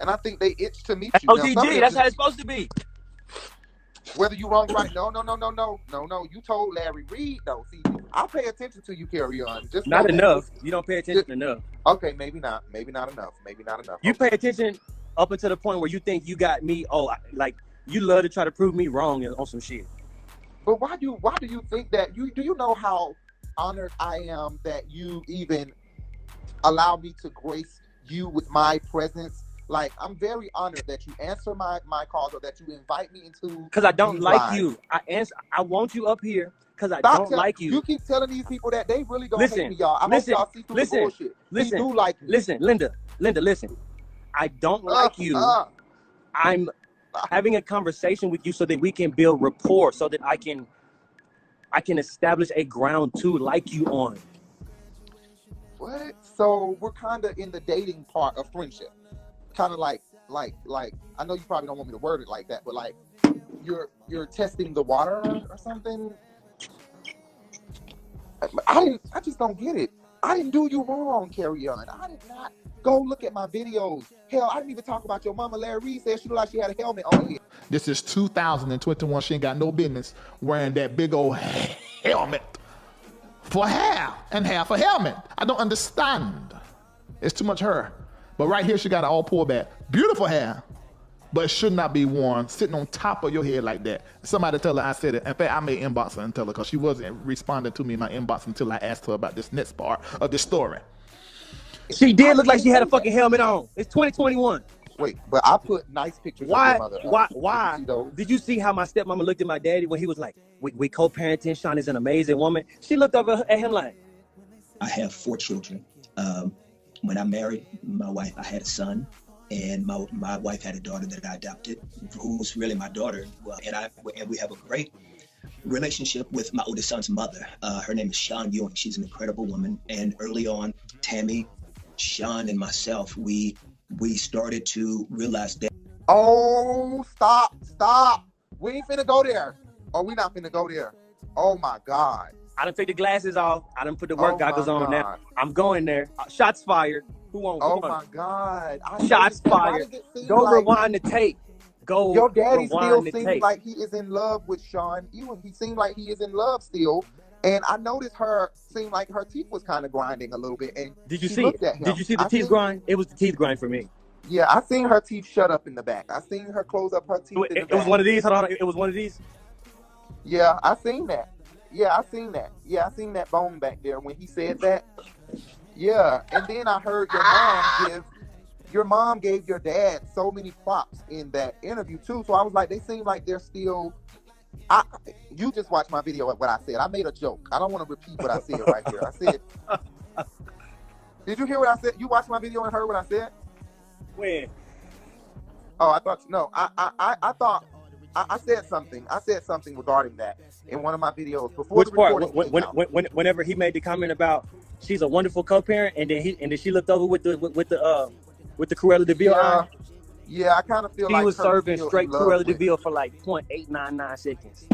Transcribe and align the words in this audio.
And 0.00 0.08
I 0.10 0.16
think 0.16 0.38
they 0.40 0.54
itch 0.58 0.82
to 0.84 0.96
meet 0.96 1.12
you. 1.22 1.26
Now, 1.26 1.36
some 1.42 1.48
of 1.58 1.64
OTG. 1.64 1.70
them 1.72 1.80
That's 1.80 1.96
how 1.96 2.04
it's 2.04 2.14
supposed 2.14 2.38
to 2.38 2.46
be. 2.46 2.68
whether 4.16 4.34
you're 4.34 4.50
wrong 4.50 4.70
or 4.70 4.74
right. 4.74 4.90
No, 4.94 5.10
no, 5.10 5.22
no, 5.22 5.34
no, 5.36 5.50
no, 5.50 5.80
no, 5.92 6.06
no. 6.06 6.26
You 6.32 6.40
told 6.40 6.74
Larry 6.74 7.04
Reid 7.10 7.38
though. 7.44 7.64
See, 7.70 7.82
I 8.12 8.26
pay 8.26 8.44
attention 8.44 8.82
to 8.82 8.96
you, 8.96 9.06
Kerrion. 9.06 9.70
Just 9.70 9.86
know 9.86 9.96
Not 9.98 10.06
that- 10.06 10.14
enough. 10.14 10.50
You 10.62 10.70
don't 10.70 10.86
pay 10.86 10.98
attention 10.98 11.30
enough. 11.30 11.58
Okay, 11.86 12.12
maybe 12.16 12.38
not. 12.40 12.64
Maybe 12.72 12.92
not 12.92 13.10
enough. 13.12 13.32
Maybe 13.44 13.64
not 13.64 13.82
enough. 13.82 13.98
You 14.02 14.14
pay 14.14 14.28
attention 14.28 14.78
up 15.16 15.30
until 15.32 15.48
the 15.50 15.56
point 15.56 15.80
where 15.80 15.90
you 15.90 15.98
think 15.98 16.26
you 16.28 16.36
got 16.36 16.62
me. 16.62 16.84
Oh, 16.90 17.10
like 17.32 17.56
you 17.86 18.00
love 18.00 18.22
to 18.22 18.28
try 18.28 18.44
to 18.44 18.50
prove 18.52 18.74
me 18.74 18.88
wrong 18.88 19.26
on 19.26 19.46
some 19.46 19.60
shit. 19.60 19.86
But 20.68 20.82
why 20.82 20.98
do 20.98 21.12
why 21.22 21.38
do 21.40 21.46
you 21.46 21.62
think 21.70 21.90
that 21.92 22.14
you 22.14 22.30
do 22.30 22.42
you 22.42 22.54
know 22.54 22.74
how 22.74 23.16
honored 23.56 23.90
I 23.98 24.18
am 24.18 24.60
that 24.64 24.90
you 24.90 25.24
even 25.26 25.72
allow 26.62 26.96
me 26.96 27.14
to 27.22 27.30
grace 27.30 27.80
you 28.06 28.28
with 28.28 28.50
my 28.50 28.78
presence? 28.80 29.44
Like 29.68 29.94
I'm 29.98 30.14
very 30.14 30.50
honored 30.54 30.84
that 30.86 31.06
you 31.06 31.14
answer 31.20 31.54
my 31.54 31.78
my 31.86 32.04
calls 32.04 32.34
or 32.34 32.40
that 32.40 32.60
you 32.60 32.66
invite 32.76 33.10
me 33.14 33.24
into 33.24 33.48
Because 33.64 33.86
I 33.86 33.92
don't 33.92 34.20
like 34.20 34.42
lives. 34.42 34.52
you. 34.52 34.78
I 34.90 35.00
answer. 35.08 35.34
I 35.50 35.62
want 35.62 35.94
you 35.94 36.06
up 36.06 36.20
here 36.22 36.52
because 36.76 36.92
I 36.92 37.00
Stop 37.00 37.14
don't 37.16 37.30
tell- 37.30 37.38
like 37.38 37.60
you. 37.60 37.70
You 37.70 37.80
keep 37.80 38.04
telling 38.04 38.28
these 38.28 38.44
people 38.44 38.70
that 38.72 38.88
they 38.88 39.04
really 39.04 39.28
don't 39.28 39.40
Listen, 39.40 39.60
hate 39.60 39.70
me, 39.70 39.76
y'all. 39.76 39.96
I 39.96 40.06
listen, 40.06 40.10
hope 40.10 40.28
y'all 40.28 40.50
see 40.54 40.64
through 40.64 40.76
listen, 40.76 40.98
the 40.98 41.00
bullshit. 41.00 41.36
listen, 41.50 41.78
He 41.78 41.82
do 41.82 41.94
like 41.94 42.20
me. 42.20 42.28
Listen, 42.28 42.58
Linda. 42.60 42.92
Linda, 43.20 43.40
listen. 43.40 43.74
I 44.34 44.48
don't 44.48 44.84
Uh, 44.86 44.92
like 44.92 45.18
you. 45.18 45.34
uh, 45.34 45.64
I'm 46.34 46.68
having 47.30 47.56
a 47.56 47.62
conversation 47.62 48.30
with 48.30 48.46
you 48.46 48.52
so 48.52 48.64
that 48.64 48.80
we 48.80 48.92
can 48.92 49.10
build 49.10 49.42
rapport, 49.42 49.92
so 49.92 50.08
that 50.08 50.24
I 50.24 50.36
can, 50.36 50.66
I 51.72 51.80
can 51.80 51.98
establish 51.98 52.50
a 52.54 52.64
ground 52.64 53.12
to 53.18 53.38
like 53.38 53.72
you 53.72 53.84
on. 53.86 54.18
What? 55.78 56.14
So 56.22 56.76
we're 56.80 56.92
kind 56.92 57.24
of 57.24 57.38
in 57.38 57.50
the 57.50 57.60
dating 57.60 58.04
part 58.12 58.36
of 58.36 58.50
friendship. 58.50 58.92
Kind 59.54 59.72
of 59.72 59.78
like, 59.78 60.02
like, 60.28 60.54
like. 60.64 60.94
I 61.18 61.24
know 61.24 61.34
you 61.34 61.42
probably 61.42 61.66
don't 61.66 61.76
want 61.76 61.88
me 61.88 61.92
to 61.92 61.98
word 61.98 62.20
it 62.20 62.28
like 62.28 62.48
that, 62.48 62.64
but 62.64 62.74
like, 62.74 62.94
you're 63.62 63.88
you're 64.08 64.26
testing 64.26 64.72
the 64.72 64.82
water 64.82 65.22
or 65.50 65.58
something. 65.58 66.12
I, 68.66 68.98
I 69.12 69.20
just 69.20 69.38
don't 69.38 69.58
get 69.58 69.76
it. 69.76 69.90
I 70.22 70.36
didn't 70.36 70.52
do 70.52 70.68
you 70.70 70.82
wrong, 70.82 71.30
Kerrion. 71.30 71.84
I 71.88 72.08
did 72.08 72.20
not 72.28 72.52
go 72.82 72.98
look 72.98 73.24
at 73.24 73.32
my 73.32 73.46
videos. 73.46 74.04
Hell, 74.28 74.50
I 74.52 74.58
didn't 74.58 74.70
even 74.70 74.84
talk 74.84 75.04
about 75.04 75.24
your 75.24 75.34
mama. 75.34 75.56
Larry 75.56 75.80
Reid 75.80 76.02
said 76.02 76.20
she 76.20 76.28
looked 76.28 76.36
like 76.36 76.50
she 76.50 76.58
had 76.58 76.70
a 76.70 76.82
helmet 76.82 77.04
on 77.12 77.26
here. 77.26 77.38
This 77.70 77.88
is 77.88 78.02
2021. 78.02 79.22
She 79.22 79.34
ain't 79.34 79.42
got 79.42 79.56
no 79.56 79.72
business 79.72 80.14
wearing 80.40 80.74
that 80.74 80.96
big 80.96 81.14
old 81.14 81.36
helmet 81.36 82.42
for 83.42 83.66
hair 83.66 84.12
and 84.30 84.46
hair 84.46 84.64
for 84.64 84.76
helmet. 84.76 85.16
I 85.36 85.44
don't 85.44 85.58
understand. 85.58 86.54
It's 87.20 87.34
too 87.34 87.44
much 87.44 87.60
hair. 87.60 87.92
But 88.36 88.46
right 88.48 88.64
here, 88.64 88.78
she 88.78 88.88
got 88.88 89.04
it 89.04 89.08
all 89.08 89.24
pulled 89.24 89.48
back. 89.48 89.68
Beautiful 89.90 90.26
hair, 90.26 90.62
but 91.32 91.46
it 91.46 91.48
should 91.48 91.72
not 91.72 91.92
be 91.92 92.04
worn 92.04 92.48
sitting 92.48 92.74
on 92.74 92.86
top 92.86 93.24
of 93.24 93.32
your 93.32 93.44
head 93.44 93.64
like 93.64 93.82
that. 93.84 94.04
Somebody 94.22 94.58
tell 94.58 94.76
her 94.76 94.82
I 94.82 94.92
said 94.92 95.16
it. 95.16 95.26
In 95.26 95.34
fact, 95.34 95.52
I 95.52 95.60
may 95.60 95.78
inbox 95.78 96.14
her 96.14 96.22
and 96.22 96.34
tell 96.34 96.46
her 96.46 96.52
because 96.52 96.68
she 96.68 96.76
wasn't 96.76 97.16
responding 97.24 97.72
to 97.72 97.84
me 97.84 97.94
in 97.94 98.00
my 98.00 98.08
inbox 98.08 98.46
until 98.46 98.72
I 98.72 98.76
asked 98.76 99.06
her 99.06 99.14
about 99.14 99.34
this 99.34 99.52
next 99.52 99.76
part 99.76 100.00
of 100.20 100.30
this 100.30 100.42
story. 100.42 100.78
She 101.90 102.12
did 102.12 102.36
look 102.36 102.46
like 102.46 102.60
she 102.60 102.68
had 102.68 102.82
a 102.82 102.86
fucking 102.86 103.12
helmet 103.12 103.40
on. 103.40 103.68
It's 103.76 103.88
2021. 103.88 104.62
Wait, 104.98 105.16
but 105.30 105.40
I 105.44 105.56
put 105.56 105.88
nice 105.90 106.18
pictures 106.18 106.48
Why? 106.48 106.72
of 106.72 106.72
your 106.72 106.78
mother. 106.78 106.98
Why? 107.04 107.22
up. 107.22 107.28
Did 107.28 107.36
you 107.36 107.40
Why? 107.42 107.76
see? 107.76 108.16
Did 108.16 108.30
you 108.30 108.38
see 108.38 108.58
how 108.58 108.72
my 108.72 108.84
stepmama 108.84 109.24
looked 109.24 109.40
at 109.40 109.46
my 109.46 109.58
daddy 109.58 109.86
when 109.86 110.00
he 110.00 110.06
was 110.06 110.18
like, 110.18 110.34
"We, 110.60 110.72
we 110.72 110.88
co-parenting. 110.88 111.58
Shawn 111.58 111.78
is 111.78 111.86
an 111.86 111.96
amazing 111.96 112.36
woman." 112.36 112.64
She 112.80 112.96
looked 112.96 113.14
over 113.14 113.44
at 113.48 113.58
him 113.58 113.70
like, 113.70 113.96
I 114.80 114.88
have 114.88 115.12
four 115.12 115.36
children. 115.36 115.84
Um, 116.16 116.52
when 117.02 117.16
I 117.16 117.24
married 117.24 117.64
my 117.84 118.10
wife, 118.10 118.34
I 118.36 118.44
had 118.44 118.62
a 118.62 118.64
son, 118.64 119.06
and 119.52 119.86
my 119.86 120.04
my 120.10 120.36
wife 120.36 120.62
had 120.62 120.74
a 120.74 120.80
daughter 120.80 121.06
that 121.06 121.24
I 121.24 121.36
adopted, 121.36 121.80
who's 122.20 122.56
really 122.56 122.74
my 122.74 122.88
daughter. 122.88 123.24
And 123.64 123.76
I 123.76 123.90
and 124.16 124.28
we 124.28 124.36
have 124.38 124.50
a 124.50 124.56
great 124.56 124.92
relationship 125.64 126.30
with 126.32 126.52
my 126.52 126.62
oldest 126.66 126.88
son's 126.88 127.08
mother. 127.08 127.46
Uh, 127.62 127.80
her 127.82 127.94
name 127.94 128.10
is 128.10 128.16
Shawn 128.16 128.52
Ewing. 128.52 128.74
She's 128.74 128.98
an 128.98 129.04
incredible 129.04 129.46
woman. 129.46 129.78
And 129.88 130.14
early 130.18 130.46
on, 130.46 130.74
Tammy, 131.00 131.46
Shawn, 132.00 132.48
and 132.48 132.58
myself, 132.58 133.16
we 133.16 133.56
we 133.98 134.16
started 134.16 134.66
to 134.66 135.06
realize 135.10 135.56
that 135.56 135.70
Oh, 136.08 137.04
stop, 137.14 137.54
stop. 137.62 138.24
We 138.58 138.72
ain't 138.72 138.88
finna 138.88 139.06
go 139.06 139.22
there. 139.22 139.56
Oh, 139.92 140.02
we 140.02 140.14
not 140.14 140.34
finna 140.34 140.50
go 140.50 140.68
there. 140.68 140.92
Oh 141.36 141.58
my 141.58 141.78
God. 141.84 142.30
I 142.56 142.64
done 142.64 142.74
take 142.74 142.88
the 142.88 142.94
glasses 142.94 143.36
off. 143.36 143.64
I 143.76 143.84
done 143.84 143.94
put 143.94 144.08
the 144.08 144.16
work 144.16 144.34
Oh 144.34 144.38
goggles 144.38 144.68
on 144.68 144.90
now. 144.90 145.16
I'm 145.36 145.52
going 145.52 145.84
there. 145.84 146.08
Uh, 146.18 146.28
Shots 146.28 146.62
fired. 146.62 147.04
Who 147.32 147.46
on? 147.46 147.58
Oh 147.60 147.80
who 147.80 147.88
my 147.88 148.02
God. 148.10 148.80
I 148.84 149.06
Shots 149.06 149.10
noticed 149.10 149.44
that. 149.44 149.50
Why 149.50 149.70
fired. 149.70 149.90
does 149.90 150.00
it 150.00 150.04
seem 150.14 150.26
Go 150.26 150.36
like 150.42 150.54
rewind 150.54 150.94
the 150.94 150.98
tape. 151.00 151.38
Go 151.84 152.14
Your 152.14 152.28
daddy 152.30 152.66
still 152.66 153.02
seems 153.04 153.24
tape. 153.24 153.42
like 153.42 153.62
he 153.62 153.72
is 153.72 153.92
in 153.92 154.10
love 154.10 154.46
with 154.48 154.62
Shawn 154.64 155.08
Ewing. 155.12 155.40
He 155.42 155.52
seems 155.52 155.76
like 155.76 155.94
he 155.96 156.10
is 156.10 156.20
in 156.20 156.32
love 156.32 156.62
still. 156.62 157.04
And 157.44 157.64
I 157.68 157.76
noticed 157.76 158.16
her 158.16 158.50
seemed 158.54 158.92
like 158.92 159.08
her 159.10 159.24
teeth 159.24 159.46
was 159.50 159.62
kind 159.62 159.84
of 159.86 159.92
grinding 159.92 160.32
a 160.32 160.36
little 160.36 160.56
bit. 160.56 160.76
And 160.76 160.94
Did 161.06 161.22
you 161.22 161.28
see 161.28 161.46
it? 161.46 161.60
Did 161.60 161.98
you 161.98 162.04
see 162.04 162.16
the 162.16 162.24
I 162.24 162.28
teeth 162.28 162.42
seen- 162.42 162.48
grind? 162.48 162.82
It 162.86 162.96
was 162.96 163.06
the 163.06 163.16
teeth 163.16 163.36
grind 163.36 163.60
for 163.60 163.68
me. 163.68 163.88
Yeah, 164.28 164.46
I 164.48 164.60
seen 164.62 164.86
her 164.88 165.00
teeth 165.00 165.26
shut 165.26 165.50
up 165.50 165.66
in 165.66 165.74
the 165.74 165.82
back. 165.82 166.10
I 166.10 166.20
seen 166.20 166.46
her 166.46 166.64
close 166.64 166.92
up 166.92 167.06
her 167.08 167.18
teeth 167.20 167.38
It, 167.50 167.58
it 167.58 167.74
was 167.74 167.86
one 167.86 168.00
of 168.00 168.06
these. 168.06 168.22
Hold 168.24 168.34
on. 168.34 168.52
It 168.52 168.64
was 168.64 168.74
one 168.76 168.88
of 168.88 168.94
these. 168.94 169.20
Yeah, 170.24 170.58
I 170.62 170.74
seen 170.76 171.06
that. 171.06 171.30
Yeah, 171.70 171.96
I 171.96 172.02
seen 172.10 172.32
that. 172.32 172.50
Yeah, 172.66 172.86
I 172.86 172.90
seen 172.90 173.12
that 173.14 173.30
bone 173.30 173.58
back 173.58 173.78
there 173.82 174.00
when 174.00 174.16
he 174.16 174.26
said 174.26 174.60
that. 174.60 174.84
Yeah, 175.76 176.22
and 176.32 176.46
then 176.46 176.66
I 176.66 176.80
heard 176.80 177.12
your 177.12 177.22
mom 177.22 177.64
give 177.86 178.04
your 178.72 178.84
mom 178.84 179.18
gave 179.20 179.48
your 179.48 179.58
dad 179.58 180.02
so 180.14 180.30
many 180.30 180.50
props 180.64 181.02
in 181.08 181.30
that 181.30 181.54
interview 181.62 181.98
too. 181.98 182.22
So 182.26 182.34
I 182.34 182.42
was 182.42 182.52
like, 182.52 182.68
they 182.68 182.80
seem 182.80 183.04
like 183.04 183.24
they're 183.24 183.38
still. 183.38 183.94
I 184.70 184.82
you 185.36 185.52
just 185.52 185.70
watched 185.70 185.90
my 185.90 186.02
video 186.02 186.28
of 186.28 186.38
what 186.38 186.50
I 186.50 186.58
said. 186.64 186.76
I 186.76 186.88
made 186.88 187.06
a 187.06 187.12
joke. 187.12 187.48
I 187.52 187.58
don't 187.58 187.72
want 187.72 187.86
to 187.86 187.90
repeat 187.90 188.20
what 188.20 188.30
I 188.30 188.40
said 188.40 188.60
right 188.66 188.88
here. 188.88 189.02
I 189.06 189.10
said. 189.10 189.40
Did 191.26 191.38
you 191.38 191.46
hear 191.46 191.58
what 191.58 191.68
I 191.68 191.76
said? 191.80 191.92
You 191.98 192.08
watched 192.08 192.28
my 192.28 192.38
video 192.38 192.64
and 192.64 192.72
heard 192.72 192.86
what 192.86 192.96
I 192.96 193.04
said? 193.04 193.30
When? 194.16 194.48
Oh, 195.78 195.90
I 195.90 195.98
thought 195.98 196.28
no. 196.28 196.50
I 196.54 196.68
I 196.76 196.90
I, 196.98 197.16
I 197.22 197.32
thought 197.32 197.64
I, 198.16 198.24
I 198.30 198.38
said 198.38 198.66
something. 198.66 199.06
I 199.10 199.20
said 199.20 199.44
something 199.44 199.76
regarding 199.76 200.16
that 200.16 200.38
in 200.66 200.82
one 200.82 200.94
of 200.94 201.00
my 201.00 201.10
videos 201.10 201.54
before 201.54 201.78
Which 201.78 201.92
part? 201.92 202.14
When, 202.14 202.50
when, 202.50 202.64
when, 202.72 202.88
when, 202.88 203.06
whenever 203.12 203.42
he 203.42 203.54
made 203.54 203.74
the 203.74 203.80
comment 203.80 204.10
about 204.10 204.48
she's 204.80 205.02
a 205.02 205.08
wonderful 205.08 205.44
co-parent, 205.44 205.94
and 205.96 206.10
then 206.10 206.22
he 206.22 206.36
and 206.40 206.50
then 206.50 206.58
she 206.58 206.70
looked 206.70 206.90
over 206.90 207.04
with 207.04 207.22
the 207.22 207.36
with, 207.38 207.54
with 207.54 207.68
the 207.68 207.82
uh 207.82 208.08
with 208.56 208.68
the 208.68 208.76
Cruella 208.76 209.06
de 209.06 209.14
Vil 209.14 209.32
Yeah. 209.32 209.66
Yeah, 210.28 210.54
I 210.56 210.62
kind 210.62 210.86
of 210.86 210.92
feel 210.94 211.06
like 211.06 211.10
He 211.10 211.14
like 211.14 211.24
was 211.24 211.36
Kirk 211.36 211.44
serving 211.46 211.76
still 211.76 211.88
straight 211.88 212.10
Cruella 212.10 212.44
de 212.44 212.52
with- 212.52 212.58
Vil 212.58 212.76
for 212.76 212.92
like 212.92 213.14
0.899 213.24 214.18
seconds. 214.18 214.68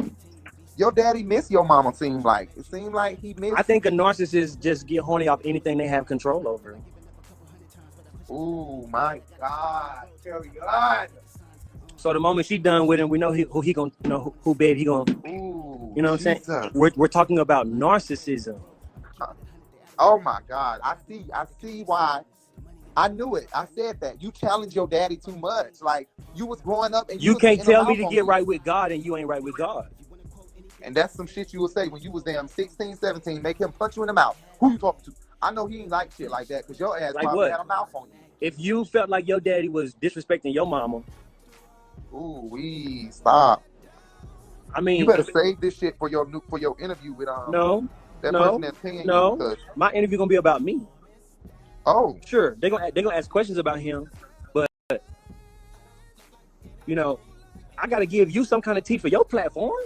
Your 0.76 0.92
daddy 0.92 1.22
miss 1.22 1.50
your 1.50 1.64
mama. 1.64 1.94
Seemed 1.94 2.24
like 2.24 2.50
it 2.56 2.66
seemed 2.66 2.94
like 2.94 3.20
he 3.20 3.34
missed. 3.34 3.54
I 3.56 3.62
think 3.62 3.86
a 3.86 3.90
narcissist 3.90 4.60
just 4.60 4.86
get 4.86 5.00
horny 5.02 5.28
off 5.28 5.40
anything 5.44 5.78
they 5.78 5.86
have 5.86 6.06
control 6.06 6.48
over. 6.48 6.78
Ooh 8.30 8.88
my 8.90 9.20
God, 9.38 10.08
Terry 10.22 10.50
God. 10.60 11.08
So 11.96 12.12
the 12.12 12.20
moment 12.20 12.46
she 12.46 12.58
done 12.58 12.86
with 12.86 13.00
him, 13.00 13.08
we 13.08 13.18
know 13.18 13.32
he, 13.32 13.42
who 13.50 13.60
he 13.60 13.72
gonna 13.72 13.92
you 14.02 14.08
know 14.10 14.20
who, 14.20 14.34
who 14.42 14.54
babe 14.54 14.76
he 14.78 14.84
gonna. 14.84 15.06
Ooh, 15.26 15.92
You 15.96 16.02
know 16.02 16.10
what 16.12 16.14
I'm 16.14 16.18
saying? 16.20 16.42
We're 16.74 16.90
we're 16.96 17.08
talking 17.08 17.38
about 17.38 17.66
narcissism. 17.68 18.60
Oh 19.98 20.20
my 20.20 20.40
God, 20.48 20.80
I 20.82 20.96
see. 21.08 21.26
I 21.32 21.46
see 21.60 21.82
why. 21.84 22.22
I 22.96 23.08
knew 23.08 23.34
it. 23.36 23.48
I 23.54 23.66
said 23.66 24.00
that. 24.00 24.22
You 24.22 24.30
challenge 24.30 24.74
your 24.74 24.86
daddy 24.86 25.16
too 25.16 25.36
much. 25.36 25.82
Like 25.82 26.08
you 26.34 26.46
was 26.46 26.60
growing 26.60 26.94
up 26.94 27.10
and 27.10 27.22
you, 27.22 27.32
You 27.32 27.38
can't 27.38 27.62
tell 27.62 27.84
me 27.84 27.96
to 27.96 28.08
get 28.08 28.24
right 28.24 28.46
with 28.46 28.64
God 28.64 28.92
and 28.92 29.04
you 29.04 29.16
ain't 29.16 29.28
right 29.28 29.42
with 29.42 29.56
God. 29.56 29.86
And 30.82 30.94
that's 30.94 31.14
some 31.14 31.26
shit 31.26 31.52
you 31.52 31.60
would 31.62 31.70
say 31.70 31.88
when 31.88 32.02
you 32.02 32.10
was 32.10 32.22
damn 32.22 32.46
16, 32.46 32.96
17. 32.96 33.42
Make 33.42 33.58
him 33.58 33.72
punch 33.72 33.96
you 33.96 34.02
in 34.02 34.08
the 34.08 34.12
mouth. 34.12 34.36
Who 34.60 34.72
you 34.72 34.78
talking 34.78 35.12
to? 35.12 35.18
I 35.40 35.50
know 35.50 35.66
he 35.66 35.80
ain't 35.80 35.90
like 35.90 36.12
shit 36.12 36.30
like 36.30 36.48
that 36.48 36.62
because 36.62 36.78
your 36.78 36.98
ass 36.98 37.14
Like 37.14 37.24
probably 37.24 37.38
what? 37.38 37.50
had 37.52 37.60
a 37.60 37.64
mouth 37.64 37.90
on 37.94 38.08
you. 38.08 38.18
If 38.40 38.58
you 38.58 38.84
felt 38.84 39.08
like 39.08 39.26
your 39.26 39.40
daddy 39.40 39.68
was 39.68 39.94
disrespecting 39.94 40.52
your 40.54 40.66
mama, 40.66 41.02
Ooh, 42.12 42.48
we 42.50 43.08
stop. 43.10 43.62
I 44.74 44.80
mean, 44.80 45.00
You 45.00 45.06
better 45.06 45.22
save 45.22 45.60
this 45.60 45.76
shit 45.76 45.96
for 45.98 46.08
your 46.10 46.26
new 46.26 46.42
for 46.48 46.58
your 46.58 46.76
interview 46.80 47.12
with 47.12 47.28
um 47.28 47.52
no, 47.52 47.88
that 48.22 48.32
no, 48.32 48.38
person 48.40 48.60
that's 48.62 48.78
paying 48.78 49.06
no. 49.06 49.36
you. 49.38 49.56
my 49.76 49.92
interview 49.92 50.18
gonna 50.18 50.28
be 50.28 50.36
about 50.36 50.62
me. 50.62 50.86
Oh, 51.86 52.18
Sure, 52.24 52.56
they're 52.58 52.70
gonna 52.70 52.90
they're 52.92 53.02
gonna 53.02 53.16
ask 53.16 53.30
questions 53.30 53.58
about 53.58 53.78
him, 53.78 54.10
but 54.52 54.68
you 56.86 56.94
know, 56.94 57.18
I 57.78 57.86
gotta 57.86 58.06
give 58.06 58.30
you 58.30 58.44
some 58.44 58.60
kind 58.60 58.78
of 58.78 58.84
tea 58.84 58.98
for 58.98 59.08
your 59.08 59.24
platform. 59.24 59.76